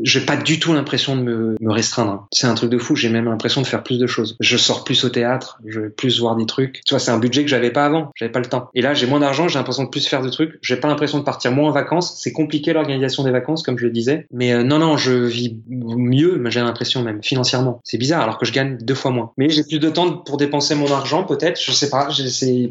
j'ai 0.01 0.21
pas 0.21 0.37
du 0.37 0.59
tout 0.59 0.73
l'impression 0.73 1.15
de 1.15 1.21
me, 1.21 1.55
me 1.59 1.71
restreindre. 1.71 2.27
C'est 2.31 2.47
un 2.47 2.55
truc 2.55 2.69
de 2.69 2.77
fou. 2.77 2.95
J'ai 2.95 3.09
même 3.09 3.25
l'impression 3.25 3.61
de 3.61 3.67
faire 3.67 3.83
plus 3.83 3.99
de 3.99 4.07
choses. 4.07 4.35
Je 4.39 4.57
sors 4.57 4.83
plus 4.83 5.03
au 5.03 5.09
théâtre, 5.09 5.59
je 5.65 5.81
vais 5.81 5.89
plus 5.89 6.19
voir 6.19 6.35
des 6.35 6.45
trucs. 6.45 6.81
Tu 6.85 6.93
vois, 6.93 6.99
c'est 6.99 7.11
un 7.11 7.19
budget 7.19 7.43
que 7.43 7.49
j'avais 7.49 7.71
pas 7.71 7.85
avant. 7.85 8.11
J'avais 8.15 8.31
pas 8.31 8.39
le 8.39 8.45
temps. 8.45 8.69
Et 8.73 8.81
là, 8.81 8.93
j'ai 8.93 9.07
moins 9.07 9.19
d'argent, 9.19 9.47
j'ai 9.47 9.57
l'impression 9.57 9.83
de 9.83 9.89
plus 9.89 10.07
faire 10.07 10.21
de 10.21 10.29
trucs. 10.29 10.57
J'ai 10.61 10.77
pas 10.77 10.87
l'impression 10.87 11.17
de 11.19 11.23
partir 11.23 11.51
moins 11.51 11.69
en 11.69 11.71
vacances. 11.71 12.19
C'est 12.19 12.31
compliqué 12.31 12.73
l'organisation 12.73 13.23
des 13.23 13.31
vacances, 13.31 13.63
comme 13.63 13.77
je 13.77 13.85
le 13.85 13.91
disais. 13.91 14.27
Mais 14.31 14.53
euh, 14.53 14.63
non, 14.63 14.79
non, 14.79 14.97
je 14.97 15.11
vis 15.11 15.57
mieux, 15.67 16.41
j'ai 16.53 16.59
l'impression 16.59 17.01
même 17.01 17.23
financièrement. 17.23 17.81
C'est 17.83 17.97
bizarre, 17.97 18.21
alors 18.21 18.37
que 18.37 18.45
je 18.45 18.53
gagne 18.53 18.77
deux 18.83 18.95
fois 18.95 19.11
moins. 19.11 19.31
Mais 19.37 19.49
j'ai 19.49 19.63
plus 19.63 19.79
de 19.79 19.89
temps 19.89 20.11
pour 20.11 20.37
dépenser 20.37 20.75
mon 20.75 20.91
argent, 20.91 21.23
peut-être. 21.23 21.59
Je 21.61 21.71
sais 21.71 21.89
pas. 21.89 22.09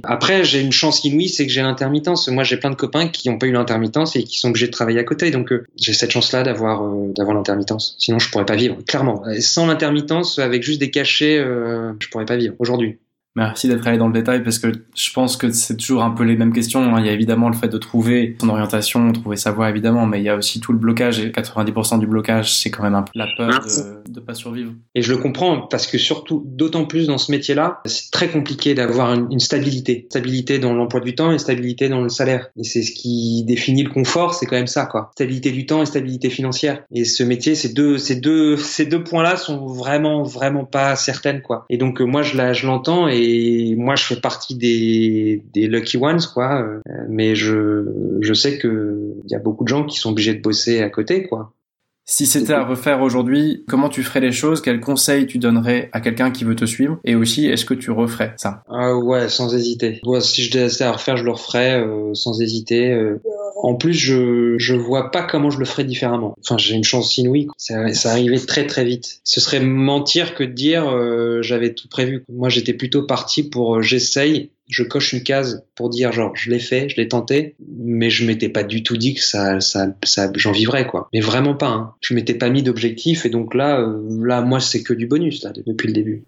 Après, 0.05 0.45
j'ai 0.45 0.61
une 0.61 0.73
chance 0.73 1.05
inouïe, 1.05 1.29
c'est 1.29 1.47
que 1.47 1.53
j'ai 1.53 1.63
l'intermittence. 1.63 2.29
Moi, 2.29 2.45
j'ai 2.45 2.57
plein 2.57 2.71
de 2.71 2.77
copains 2.77 3.09
qui 3.09 3.29
n'ont 3.29 3.39
pas 3.39 3.47
eu 3.47 3.53
l'intermittence 3.53 4.17
et 4.17 4.25
qui 4.25 4.39
sont 4.39 4.49
obligés 4.49 4.67
de 4.67 4.73
travailler 4.73 4.99
à 4.99 5.05
côté. 5.05 5.31
Donc, 5.31 5.53
euh, 5.53 5.67
j'ai 5.77 5.93
cette 5.93 6.11
chance-là 6.11 6.43
d'avoir 6.43 6.85
euh, 6.85 7.13
d'avoir 7.15 7.37
l'intermittence. 7.37 7.97
Sinon, 7.99 8.19
je 8.19 8.31
pourrais 8.31 8.47
pas 8.47 8.57
vivre. 8.57 8.77
Clairement, 8.87 9.23
sans 9.41 9.67
l'intermittence, 9.67 10.39
avec 10.39 10.63
juste 10.63 10.81
des 10.81 10.91
cachets, 10.91 11.39
je 11.39 12.09
pourrais 12.09 12.27
pas 12.27 12.37
vivre 12.37 12.55
aujourd'hui. 12.59 12.99
Merci 13.35 13.69
d'être 13.69 13.87
allé 13.87 13.99
dans 13.99 14.09
le 14.09 14.13
détail 14.13 14.43
parce 14.43 14.59
que 14.59 14.69
je 14.95 15.13
pense 15.13 15.37
que 15.37 15.51
c'est 15.51 15.77
toujours 15.77 16.03
un 16.03 16.11
peu 16.11 16.25
les 16.25 16.37
mêmes 16.37 16.53
questions. 16.53 16.95
Hein. 16.95 17.01
Il 17.01 17.07
y 17.07 17.09
a 17.09 17.13
évidemment 17.13 17.49
le 17.49 17.55
fait 17.55 17.69
de 17.69 17.79
trouver 17.79 18.37
son 18.41 18.49
orientation, 18.51 19.11
trouver 19.13 19.37
sa 19.37 19.53
voie 19.53 19.71
évidemment, 19.71 20.07
mais 20.07 20.21
il 20.21 20.25
y 20.25 20.29
a 20.29 20.37
aussi 20.37 20.61
tout 20.61 20.73
le 20.73 20.79
blocage 20.79 21.21
et 21.21 21.31
90% 21.31 21.99
du 21.99 22.07
blocage, 22.07 22.55
c'est 22.59 22.71
quand 22.71 22.83
même 22.83 22.95
un 22.95 23.03
peu 23.03 23.13
la 23.15 23.27
peur 23.37 23.65
de, 24.09 24.21
pas 24.21 24.35
survivre. 24.35 24.73
Et 24.95 25.03
je 25.03 25.13
le 25.13 25.19
comprends 25.19 25.63
parce 25.63 25.87
que 25.87 25.99
surtout, 25.99 26.43
d'autant 26.47 26.85
plus 26.85 27.07
dans 27.07 27.19
ce 27.19 27.33
métier-là, 27.33 27.81
c'est 27.87 28.11
très 28.11 28.29
compliqué 28.29 28.75
d'avoir 28.75 29.15
une, 29.15 29.41
stabilité, 29.41 30.07
stabilité 30.11 30.59
dans 30.59 30.75
l'emploi 30.75 31.01
du 31.01 31.15
temps 31.15 31.33
et 31.33 31.39
stabilité 31.39 31.89
dans 31.89 32.03
le 32.03 32.09
salaire. 32.09 32.49
Et 32.59 32.65
c'est 32.65 32.83
ce 32.83 32.93
qui 32.93 33.45
définit 33.45 33.83
le 33.83 33.91
confort, 33.91 34.35
c'est 34.35 34.47
quand 34.47 34.57
même 34.57 34.67
ça, 34.67 34.87
quoi. 34.87 35.11
Stabilité 35.15 35.51
du 35.51 35.67
temps 35.67 35.83
et 35.83 35.87
stabilité 35.87 36.31
financière. 36.31 36.83
Et 36.93 37.05
ce 37.05 37.23
métier, 37.23 37.55
ces 37.55 37.73
deux, 37.73 37.99
ces 37.99 38.17
deux, 38.17 38.57
ces 38.57 38.87
deux 38.87 39.03
points-là 39.03 39.37
sont 39.37 39.67
vraiment, 39.67 40.23
vraiment 40.23 40.65
pas 40.65 40.97
certaines, 40.97 41.43
quoi. 41.43 41.65
Et 41.71 41.79
donc 41.79 42.01
moi, 42.01 42.23
je 42.23 42.33
je 42.53 42.67
l'entends 42.67 43.09
et 43.09 43.22
et 43.23 43.75
moi 43.77 43.95
je 43.97 44.05
fais 44.05 44.21
partie 44.21 44.55
des, 44.57 45.43
lucky 45.55 45.97
ones 45.97 46.21
quoi. 46.33 46.63
Euh, 46.63 46.81
mais 47.09 47.35
je 47.35 48.19
je 48.21 48.35
sais 48.35 48.59
que 48.59 49.15
il 49.25 49.31
y 49.31 49.35
a 49.35 49.39
beaucoup 49.39 49.65
de 49.65 49.69
gens 49.69 49.85
qui 49.85 49.99
sont 49.99 50.11
obligés 50.11 50.35
de 50.35 50.43
bosser 50.43 50.81
à 50.81 50.91
côté 50.91 51.27
quoi 51.27 51.53
si 52.13 52.27
c'était 52.27 52.53
à 52.53 52.63
refaire 52.63 53.01
aujourd'hui, 53.01 53.65
comment 53.67 53.89
tu 53.89 54.03
ferais 54.03 54.21
les 54.21 54.33
choses? 54.33 54.61
Quels 54.61 54.81
conseils 54.81 55.27
tu 55.27 55.39
donnerais 55.39 55.89
à 55.93 56.03
quelqu'un 56.03 56.31
qui 56.31 56.45
veut 56.45 56.55
te 56.55 56.67
suivre? 56.67 56.99
Et 57.05 57.15
aussi, 57.15 57.47
est-ce 57.47 57.65
que 57.65 57.73
tu 57.73 57.91
referais 57.91 58.35
ça? 58.37 58.63
Ah 58.69 58.95
ouais, 58.95 59.31
sans 59.31 59.55
hésiter. 59.55 60.03
si 60.21 60.43
je 60.43 60.51
devais 60.51 60.83
à 60.83 60.93
refaire, 60.93 61.17
je 61.17 61.25
le 61.25 61.31
referais 61.31 61.81
euh, 61.81 62.13
sans 62.13 62.43
hésiter. 62.43 62.93
Euh. 62.93 63.19
En 63.63 63.77
plus, 63.77 63.95
je 63.95 64.57
je 64.59 64.75
vois 64.75 65.11
pas 65.11 65.23
comment 65.23 65.49
je 65.49 65.59
le 65.59 65.65
ferais 65.65 65.85
différemment. 65.85 66.37
Enfin, 66.45 66.59
j'ai 66.59 66.75
une 66.75 66.85
chance 66.85 67.17
inouïe. 67.17 67.49
Ça, 67.57 67.95
ça 67.95 68.11
arrivait 68.11 68.39
très 68.39 68.67
très 68.67 68.85
vite. 68.85 69.23
Ce 69.25 69.41
serait 69.41 69.61
mentir 69.61 70.35
que 70.35 70.45
de 70.45 70.53
dire 70.53 70.95
j'avais 71.41 71.73
tout 71.73 71.89
prévu. 71.89 72.25
Moi, 72.29 72.51
j'étais 72.51 72.75
plutôt 72.75 73.05
parti 73.05 73.43
pour 73.43 73.81
j'essaye 73.81 74.51
je 74.69 74.83
coche 74.83 75.13
une 75.13 75.23
case 75.23 75.67
pour 75.75 75.91
dire 75.91 76.13
genre 76.13 76.33
je 76.35 76.51
l'ai 76.51 76.59
fait, 76.59 76.89
je 76.89 76.97
l'ai 76.97 77.09
tenté, 77.09 77.57
mais 77.79 78.11
je 78.11 78.27
m'étais 78.27 78.49
pas 78.49 78.63
du 78.63 78.83
tout 78.83 78.97
dit 78.97 79.15
que 79.15 79.21
ça, 79.21 79.61
ça, 79.61 79.89
ça 80.05 80.31
j'en 80.37 80.53
vivrais 80.53 80.87
quoi. 80.87 81.09
Mais 81.13 81.21
vraiment 81.21 81.55
pas. 81.55 81.69
Hein. 81.69 81.95
Je 82.01 82.15
m'étais 82.15 82.35
pas 82.35 82.49
mis 82.49 82.63
d'objectif 82.63 83.27
et 83.27 83.29
donc 83.29 83.55
là, 83.55 83.81
euh, 83.81 84.01
là 84.25 84.41
moi 84.43 84.61
c'est 84.61 84.83
que 84.83 84.95
du 84.95 85.07
bonus 85.07 85.43
là 85.43 85.53
depuis 85.67 85.89
le 85.89 85.93
début. 85.93 86.25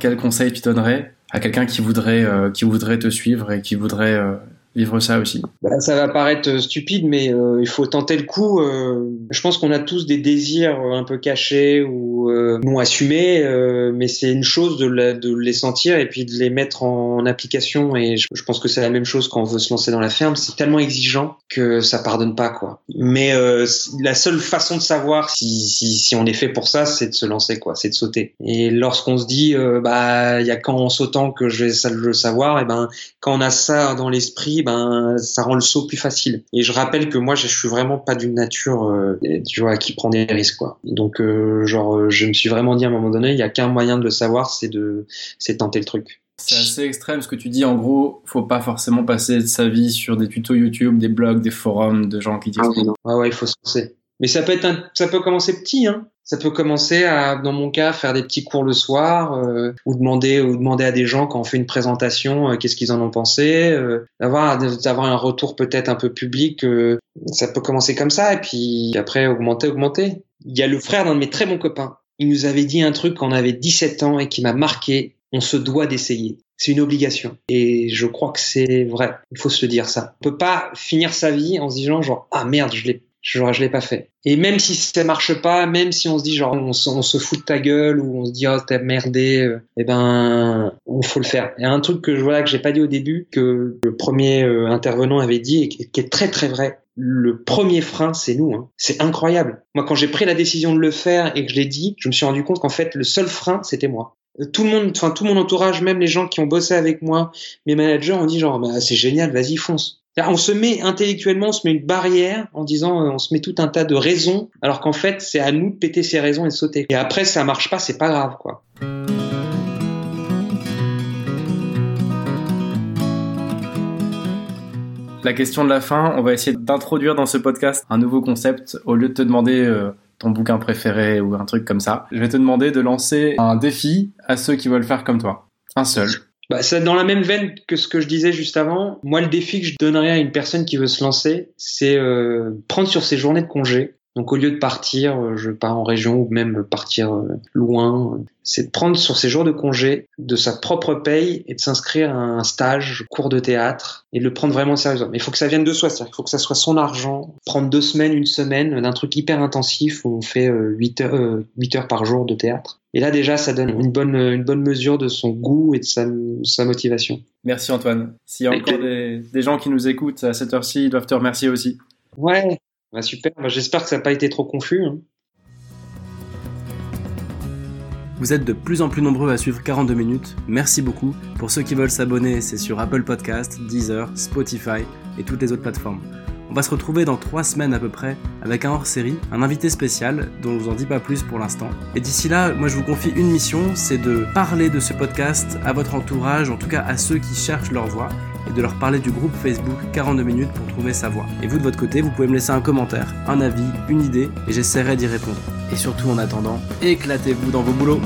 Quel 0.00 0.16
conseil 0.16 0.52
tu 0.52 0.62
donnerais 0.62 1.14
à 1.30 1.40
quelqu'un 1.40 1.66
qui 1.66 1.80
voudrait 1.80 2.24
euh, 2.24 2.50
qui 2.50 2.64
voudrait 2.64 2.98
te 2.98 3.08
suivre 3.08 3.52
et 3.52 3.62
qui 3.62 3.74
voudrait 3.76 4.14
euh, 4.14 4.34
vivre 4.74 5.00
ça 5.00 5.18
aussi 5.18 5.42
bah, 5.62 5.80
Ça 5.80 5.94
va 5.94 6.08
paraître 6.08 6.48
euh, 6.48 6.58
stupide, 6.58 7.06
mais 7.06 7.32
euh, 7.32 7.58
il 7.60 7.68
faut 7.68 7.86
tenter 7.86 8.16
le 8.16 8.24
coup. 8.24 8.60
Euh, 8.60 9.10
je 9.30 9.40
pense 9.40 9.58
qu'on 9.58 9.70
a 9.70 9.78
tous 9.78 10.06
des 10.06 10.18
désirs 10.18 10.78
un 10.80 11.04
peu 11.04 11.18
cachés 11.18 11.82
ou 11.82 12.30
non 12.64 12.78
assumés, 12.78 13.42
mais 13.92 14.06
c'est 14.06 14.30
une 14.30 14.44
chose 14.44 14.78
de, 14.78 14.86
les 14.86 15.52
sentir 15.52 15.98
et 15.98 16.08
puis 16.08 16.24
de 16.24 16.32
les 16.32 16.50
mettre 16.50 16.82
en 16.82 17.26
application. 17.26 17.96
Et 17.96 18.16
je, 18.16 18.44
pense 18.44 18.60
que 18.60 18.68
c'est 18.68 18.80
la 18.80 18.90
même 18.90 19.04
chose 19.04 19.28
quand 19.28 19.40
on 19.40 19.44
veut 19.44 19.58
se 19.58 19.72
lancer 19.72 19.90
dans 19.90 20.00
la 20.00 20.08
ferme. 20.08 20.36
C'est 20.36 20.56
tellement 20.56 20.78
exigeant 20.78 21.36
que 21.48 21.80
ça 21.80 21.98
pardonne 21.98 22.34
pas, 22.34 22.50
quoi. 22.50 22.82
Mais 22.94 23.32
la 24.00 24.14
seule 24.14 24.38
façon 24.38 24.76
de 24.76 24.82
savoir 24.82 25.30
si, 25.30 26.14
on 26.16 26.26
est 26.26 26.32
fait 26.32 26.48
pour 26.48 26.68
ça, 26.68 26.86
c'est 26.86 27.08
de 27.08 27.14
se 27.14 27.26
lancer, 27.26 27.58
quoi. 27.58 27.74
C'est 27.74 27.88
de 27.88 27.94
sauter. 27.94 28.34
Et 28.44 28.70
lorsqu'on 28.70 29.18
se 29.18 29.26
dit, 29.26 29.54
bah, 29.82 30.40
il 30.40 30.46
y 30.46 30.52
a 30.52 30.56
qu'en 30.56 30.88
sautant 30.88 31.32
que 31.32 31.48
je 31.48 31.64
vais 31.64 31.90
le 31.90 32.12
savoir, 32.12 32.60
et 32.60 32.64
ben, 32.64 32.88
quand 33.20 33.34
on 33.36 33.40
a 33.40 33.50
ça 33.50 33.94
dans 33.94 34.08
l'esprit, 34.08 34.61
ben 34.62 35.16
ça 35.18 35.42
rend 35.42 35.54
le 35.54 35.60
saut 35.60 35.86
plus 35.86 35.96
facile. 35.96 36.44
Et 36.52 36.62
je 36.62 36.72
rappelle 36.72 37.08
que 37.08 37.18
moi 37.18 37.34
je 37.34 37.46
suis 37.46 37.68
vraiment 37.68 37.98
pas 37.98 38.14
d'une 38.14 38.34
nature 38.34 38.84
euh, 38.84 39.18
tu 39.46 39.60
vois 39.60 39.76
qui 39.76 39.94
prend 39.94 40.10
des 40.10 40.24
risques 40.24 40.56
quoi. 40.56 40.78
Donc 40.84 41.20
euh, 41.20 41.66
genre 41.66 41.96
euh, 41.96 42.10
je 42.10 42.26
me 42.26 42.32
suis 42.32 42.48
vraiment 42.48 42.76
dit 42.76 42.84
à 42.84 42.88
un 42.88 42.90
moment 42.90 43.10
donné, 43.10 43.32
il 43.32 43.38
y 43.38 43.42
a 43.42 43.48
qu'un 43.48 43.68
moyen 43.68 43.98
de 43.98 44.04
le 44.04 44.10
savoir, 44.10 44.50
c'est 44.50 44.68
de 44.68 45.06
c'est 45.38 45.58
tenter 45.58 45.78
le 45.78 45.84
truc. 45.84 46.22
C'est 46.38 46.56
assez 46.56 46.82
extrême 46.82 47.22
ce 47.22 47.28
que 47.28 47.36
tu 47.36 47.50
dis. 47.50 47.64
En 47.64 47.76
gros, 47.76 48.22
faut 48.24 48.42
pas 48.42 48.60
forcément 48.60 49.04
passer 49.04 49.46
sa 49.46 49.68
vie 49.68 49.92
sur 49.92 50.16
des 50.16 50.28
tutos 50.28 50.54
YouTube, 50.54 50.98
des 50.98 51.08
blogs, 51.08 51.40
des 51.40 51.52
forums 51.52 52.08
de 52.08 52.20
gens 52.20 52.40
qui 52.40 52.50
disent. 52.50 52.62
Ah, 53.04 53.16
ouais, 53.16 53.28
il 53.28 53.34
faut 53.34 53.46
se 53.46 53.54
lancer. 53.64 53.94
Mais 54.22 54.28
ça 54.28 54.42
peut 54.42 54.52
être 54.52 54.90
ça 54.94 55.08
peut 55.08 55.20
commencer 55.20 55.60
petit, 55.60 55.86
hein. 55.86 56.06
Ça 56.24 56.36
peut 56.36 56.52
commencer 56.52 57.02
à, 57.02 57.34
dans 57.34 57.52
mon 57.52 57.70
cas, 57.70 57.92
faire 57.92 58.12
des 58.12 58.22
petits 58.22 58.44
cours 58.44 58.62
le 58.62 58.72
soir, 58.72 59.34
euh, 59.34 59.72
ou 59.84 59.96
demander, 59.96 60.40
ou 60.40 60.56
demander 60.56 60.84
à 60.84 60.92
des 60.92 61.04
gens 61.04 61.26
quand 61.26 61.40
on 61.40 61.44
fait 61.44 61.56
une 61.56 61.66
présentation, 61.66 62.48
euh, 62.48 62.56
qu'est-ce 62.56 62.76
qu'ils 62.76 62.92
en 62.92 63.00
ont 63.00 63.10
pensé, 63.10 63.72
euh, 63.72 64.06
d'avoir, 64.20 64.56
d'avoir 64.56 65.06
un 65.06 65.16
retour 65.16 65.56
peut-être 65.56 65.88
un 65.88 65.96
peu 65.96 66.12
public. 66.12 66.64
ça 67.26 67.48
peut 67.48 67.60
commencer 67.60 67.96
comme 67.96 68.10
ça, 68.10 68.34
et 68.34 68.40
puis 68.40 68.92
après 68.96 69.26
augmenter, 69.26 69.66
augmenter. 69.66 70.22
Il 70.44 70.56
y 70.56 70.62
a 70.62 70.68
le 70.68 70.78
frère 70.78 71.04
d'un 71.04 71.14
de 71.14 71.18
mes 71.18 71.30
très 71.30 71.44
bons 71.44 71.58
copains. 71.58 71.96
Il 72.20 72.28
nous 72.28 72.44
avait 72.44 72.64
dit 72.64 72.82
un 72.82 72.92
truc 72.92 73.14
quand 73.16 73.28
on 73.28 73.32
avait 73.32 73.52
17 73.52 74.04
ans 74.04 74.18
et 74.20 74.28
qui 74.28 74.42
m'a 74.42 74.52
marqué. 74.52 75.16
On 75.32 75.40
se 75.40 75.56
doit 75.56 75.86
d'essayer. 75.86 76.38
C'est 76.56 76.72
une 76.72 76.80
obligation. 76.80 77.36
Et 77.48 77.88
je 77.88 78.06
crois 78.06 78.30
que 78.32 78.38
c'est 78.38 78.84
vrai. 78.84 79.16
Il 79.32 79.38
faut 79.38 79.48
se 79.48 79.64
le 79.64 79.70
dire 79.70 79.88
ça. 79.88 80.14
On 80.20 80.30
peut 80.30 80.36
pas 80.36 80.70
finir 80.74 81.14
sa 81.14 81.32
vie 81.32 81.58
en 81.58 81.68
se 81.70 81.76
disant 81.76 82.02
genre 82.02 82.28
ah 82.30 82.44
merde 82.44 82.72
je 82.72 82.84
l'ai 82.84 83.02
je, 83.22 83.40
je 83.52 83.60
l'ai 83.60 83.68
pas 83.68 83.80
fait. 83.80 84.10
Et 84.24 84.36
même 84.36 84.58
si 84.58 84.74
ça 84.74 85.04
marche 85.04 85.40
pas, 85.40 85.66
même 85.66 85.92
si 85.92 86.08
on 86.08 86.18
se 86.18 86.24
dit 86.24 86.36
genre 86.36 86.52
on, 86.54 86.72
se 86.72 87.18
fout 87.18 87.38
de 87.38 87.44
ta 87.44 87.58
gueule 87.58 88.00
ou 88.00 88.20
on 88.20 88.26
se 88.26 88.32
dit 88.32 88.46
oh 88.48 88.58
t'as 88.66 88.78
merdé, 88.78 89.42
euh, 89.42 89.62
eh 89.76 89.84
ben 89.84 90.74
on 90.86 91.02
faut 91.02 91.20
le 91.20 91.24
faire. 91.24 91.52
Et 91.58 91.64
un 91.64 91.80
truc 91.80 92.02
que 92.02 92.16
je 92.16 92.22
vois 92.22 92.42
que 92.42 92.50
j'ai 92.50 92.58
pas 92.58 92.72
dit 92.72 92.80
au 92.80 92.86
début 92.86 93.28
que 93.30 93.78
le 93.82 93.96
premier 93.96 94.42
euh, 94.42 94.66
intervenant 94.66 95.20
avait 95.20 95.38
dit 95.38 95.62
et 95.62 95.68
qui 95.68 96.00
est 96.00 96.12
très 96.12 96.28
très 96.28 96.48
vrai. 96.48 96.80
Le 96.94 97.42
premier 97.42 97.80
frein, 97.80 98.12
c'est 98.12 98.34
nous. 98.34 98.52
Hein. 98.52 98.68
C'est 98.76 99.00
incroyable. 99.00 99.62
Moi, 99.74 99.84
quand 99.86 99.94
j'ai 99.94 100.08
pris 100.08 100.26
la 100.26 100.34
décision 100.34 100.74
de 100.74 100.78
le 100.78 100.90
faire 100.90 101.34
et 101.34 101.46
que 101.46 101.50
je 101.50 101.56
l'ai 101.56 101.64
dit, 101.64 101.96
je 101.98 102.08
me 102.08 102.12
suis 102.12 102.26
rendu 102.26 102.44
compte 102.44 102.60
qu'en 102.60 102.68
fait, 102.68 102.94
le 102.94 103.04
seul 103.04 103.28
frein, 103.28 103.62
c'était 103.62 103.88
moi 103.88 104.16
tout 104.52 104.64
le 104.64 104.70
monde, 104.70 104.92
enfin 104.96 105.10
tout 105.10 105.24
mon 105.24 105.36
entourage, 105.36 105.82
même 105.82 105.98
les 105.98 106.06
gens 106.06 106.26
qui 106.26 106.40
ont 106.40 106.46
bossé 106.46 106.74
avec 106.74 107.02
moi, 107.02 107.32
mes 107.66 107.74
managers 107.74 108.14
ont 108.14 108.26
dit 108.26 108.38
genre 108.38 108.58
bah, 108.58 108.80
c'est 108.80 108.96
génial, 108.96 109.30
vas-y 109.32 109.56
fonce. 109.56 110.01
On 110.18 110.36
se 110.36 110.52
met 110.52 110.82
intellectuellement, 110.82 111.48
on 111.48 111.52
se 111.52 111.66
met 111.66 111.72
une 111.72 111.86
barrière 111.86 112.46
en 112.52 112.64
disant, 112.64 113.02
euh, 113.02 113.10
on 113.10 113.18
se 113.18 113.32
met 113.32 113.40
tout 113.40 113.54
un 113.56 113.68
tas 113.68 113.84
de 113.84 113.94
raisons, 113.94 114.50
alors 114.60 114.80
qu'en 114.80 114.92
fait, 114.92 115.22
c'est 115.22 115.40
à 115.40 115.52
nous 115.52 115.70
de 115.70 115.76
péter 115.76 116.02
ces 116.02 116.20
raisons 116.20 116.44
et 116.44 116.48
de 116.48 116.52
sauter. 116.52 116.84
Et 116.90 116.94
après, 116.94 117.24
ça 117.24 117.44
marche 117.44 117.70
pas, 117.70 117.78
c'est 117.78 117.96
pas 117.96 118.10
grave, 118.10 118.36
quoi. 118.38 118.62
La 125.24 125.32
question 125.32 125.64
de 125.64 125.70
la 125.70 125.80
fin, 125.80 126.14
on 126.18 126.22
va 126.22 126.34
essayer 126.34 126.56
d'introduire 126.58 127.14
dans 127.14 127.26
ce 127.26 127.38
podcast 127.38 127.86
un 127.88 127.96
nouveau 127.96 128.20
concept. 128.20 128.76
Au 128.84 128.96
lieu 128.96 129.08
de 129.08 129.14
te 129.14 129.22
demander 129.22 129.64
euh, 129.64 129.92
ton 130.18 130.28
bouquin 130.28 130.58
préféré 130.58 131.20
ou 131.20 131.34
un 131.36 131.46
truc 131.46 131.64
comme 131.64 131.80
ça, 131.80 132.06
je 132.12 132.18
vais 132.18 132.28
te 132.28 132.36
demander 132.36 132.70
de 132.70 132.80
lancer 132.80 133.36
un 133.38 133.56
défi 133.56 134.12
à 134.26 134.36
ceux 134.36 134.56
qui 134.56 134.68
veulent 134.68 134.84
faire 134.84 135.04
comme 135.04 135.18
toi. 135.18 135.48
Un 135.74 135.84
seul. 135.84 136.10
Bah, 136.52 136.62
c'est 136.62 136.84
dans 136.84 136.94
la 136.94 137.04
même 137.04 137.22
veine 137.22 137.54
que 137.66 137.76
ce 137.76 137.88
que 137.88 137.98
je 137.98 138.06
disais 138.06 138.30
juste 138.30 138.58
avant. 138.58 138.98
Moi, 139.02 139.22
le 139.22 139.28
défi 139.28 139.62
que 139.62 139.66
je 139.66 139.74
donnerais 139.80 140.10
à 140.10 140.18
une 140.18 140.32
personne 140.32 140.66
qui 140.66 140.76
veut 140.76 140.86
se 140.86 141.02
lancer, 141.02 141.48
c'est 141.56 141.96
euh, 141.96 142.50
prendre 142.68 142.86
sur 142.86 143.04
ses 143.04 143.16
journées 143.16 143.40
de 143.40 143.46
congé. 143.46 143.94
Donc 144.16 144.30
au 144.34 144.36
lieu 144.36 144.50
de 144.50 144.58
partir, 144.58 145.18
euh, 145.18 145.36
je 145.38 145.50
pars 145.50 145.78
en 145.78 145.82
région 145.82 146.16
ou 146.16 146.28
même 146.30 146.62
partir 146.70 147.14
euh, 147.14 147.40
loin, 147.54 148.20
c'est 148.42 148.64
de 148.64 148.70
prendre 148.70 148.98
sur 148.98 149.16
ses 149.16 149.30
jours 149.30 149.44
de 149.44 149.50
congé 149.50 150.08
de 150.18 150.36
sa 150.36 150.52
propre 150.52 150.92
paye 150.92 151.42
et 151.46 151.54
de 151.54 151.60
s'inscrire 151.60 152.10
à 152.10 152.20
un 152.20 152.44
stage, 152.44 153.06
cours 153.10 153.30
de 153.30 153.38
théâtre 153.38 154.04
et 154.12 154.18
de 154.18 154.24
le 154.24 154.34
prendre 154.34 154.52
vraiment 154.52 154.76
sérieusement. 154.76 155.08
Mais 155.10 155.16
il 155.16 155.22
faut 155.22 155.30
que 155.30 155.38
ça 155.38 155.48
vienne 155.48 155.64
de 155.64 155.72
soi, 155.72 155.88
il 155.88 156.14
faut 156.14 156.22
que 156.22 156.28
ça 156.28 156.36
soit 156.36 156.54
son 156.54 156.76
argent. 156.76 157.34
Prendre 157.46 157.70
deux 157.70 157.80
semaines, 157.80 158.12
une 158.12 158.26
semaine 158.26 158.78
d'un 158.78 158.92
truc 158.92 159.16
hyper 159.16 159.40
intensif 159.40 160.04
où 160.04 160.18
on 160.18 160.20
fait 160.20 160.48
8 160.48 161.00
heures, 161.00 161.38
8 161.56 161.76
heures 161.76 161.88
par 161.88 162.04
jour 162.04 162.26
de 162.26 162.34
théâtre 162.34 162.81
et 162.94 163.00
là, 163.00 163.10
déjà, 163.10 163.36
ça 163.36 163.52
donne 163.52 163.70
une 163.70 163.90
bonne, 163.90 164.14
une 164.14 164.44
bonne 164.44 164.62
mesure 164.62 164.98
de 164.98 165.08
son 165.08 165.30
goût 165.30 165.74
et 165.74 165.78
de 165.78 165.84
sa, 165.84 166.06
sa 166.44 166.64
motivation. 166.64 167.20
Merci 167.44 167.72
Antoine. 167.72 168.14
S'il 168.26 168.44
y 168.44 168.48
a 168.48 168.52
encore 168.52 168.78
des, 168.78 169.22
des, 169.32 169.42
gens 169.42 169.58
qui 169.58 169.70
nous 169.70 169.88
écoutent 169.88 170.24
à 170.24 170.34
cette 170.34 170.52
heure-ci, 170.52 170.84
ils 170.84 170.90
doivent 170.90 171.06
te 171.06 171.14
remercier 171.14 171.48
aussi. 171.48 171.78
Ouais, 172.16 172.58
Bah, 172.92 173.00
super, 173.00 173.32
bah, 173.36 173.48
j'espère 173.48 173.82
que 173.82 173.88
ça 173.88 173.96
n'a 173.96 174.02
pas 174.02 174.12
été 174.12 174.28
trop 174.28 174.44
confus. 174.44 174.84
Hein. 174.84 174.98
Vous 178.18 178.32
êtes 178.32 178.44
de 178.44 178.52
plus 178.52 178.82
en 178.82 178.88
plus 178.88 179.02
nombreux 179.02 179.32
à 179.32 179.36
suivre 179.36 179.62
42 179.62 179.94
minutes, 179.94 180.36
merci 180.46 180.80
beaucoup. 180.80 181.16
Pour 181.38 181.50
ceux 181.50 181.62
qui 181.62 181.74
veulent 181.74 181.90
s'abonner, 181.90 182.40
c'est 182.40 182.58
sur 182.58 182.78
Apple 182.78 183.02
Podcast, 183.02 183.58
Deezer, 183.68 184.08
Spotify 184.16 184.84
et 185.18 185.24
toutes 185.24 185.42
les 185.42 185.50
autres 185.50 185.62
plateformes. 185.62 186.00
On 186.52 186.54
va 186.54 186.62
se 186.62 186.68
retrouver 186.68 187.06
dans 187.06 187.16
3 187.16 187.44
semaines 187.44 187.72
à 187.72 187.78
peu 187.78 187.88
près 187.88 188.14
avec 188.42 188.66
un 188.66 188.72
hors-série, 188.72 189.18
un 189.32 189.40
invité 189.40 189.70
spécial 189.70 190.28
dont 190.42 190.58
je 190.58 190.64
vous 190.64 190.68
en 190.68 190.74
dis 190.74 190.84
pas 190.84 191.00
plus 191.00 191.22
pour 191.22 191.38
l'instant. 191.38 191.70
Et 191.94 192.00
d'ici 192.00 192.28
là, 192.28 192.52
moi 192.52 192.68
je 192.68 192.76
vous 192.76 192.82
confie 192.82 193.08
une 193.08 193.30
mission, 193.30 193.70
c'est 193.74 193.96
de 193.96 194.26
parler 194.34 194.68
de 194.68 194.78
ce 194.78 194.92
podcast 194.92 195.58
à 195.64 195.72
votre 195.72 195.94
entourage, 195.94 196.50
en 196.50 196.58
tout 196.58 196.68
cas 196.68 196.84
à 196.86 196.98
ceux 196.98 197.16
qui 197.16 197.34
cherchent 197.34 197.70
leur 197.70 197.86
voix 197.86 198.10
et 198.46 198.52
de 198.52 198.60
leur 198.60 198.74
parler 198.74 198.98
du 198.98 199.10
groupe 199.10 199.32
Facebook 199.42 199.78
42 199.94 200.22
minutes 200.24 200.52
pour 200.52 200.66
trouver 200.66 200.92
sa 200.92 201.08
voix. 201.08 201.24
Et 201.42 201.46
vous 201.46 201.56
de 201.56 201.62
votre 201.62 201.78
côté, 201.78 202.02
vous 202.02 202.10
pouvez 202.10 202.28
me 202.28 202.34
laisser 202.34 202.50
un 202.50 202.60
commentaire, 202.60 203.14
un 203.26 203.40
avis, 203.40 203.64
une 203.88 204.02
idée, 204.02 204.28
et 204.46 204.52
j'essaierai 204.52 204.96
d'y 204.96 205.06
répondre. 205.06 205.40
Et 205.72 205.76
surtout 205.76 206.10
en 206.10 206.18
attendant, 206.18 206.60
éclatez-vous 206.82 207.50
dans 207.50 207.62
vos 207.62 207.72
boulots 207.72 208.00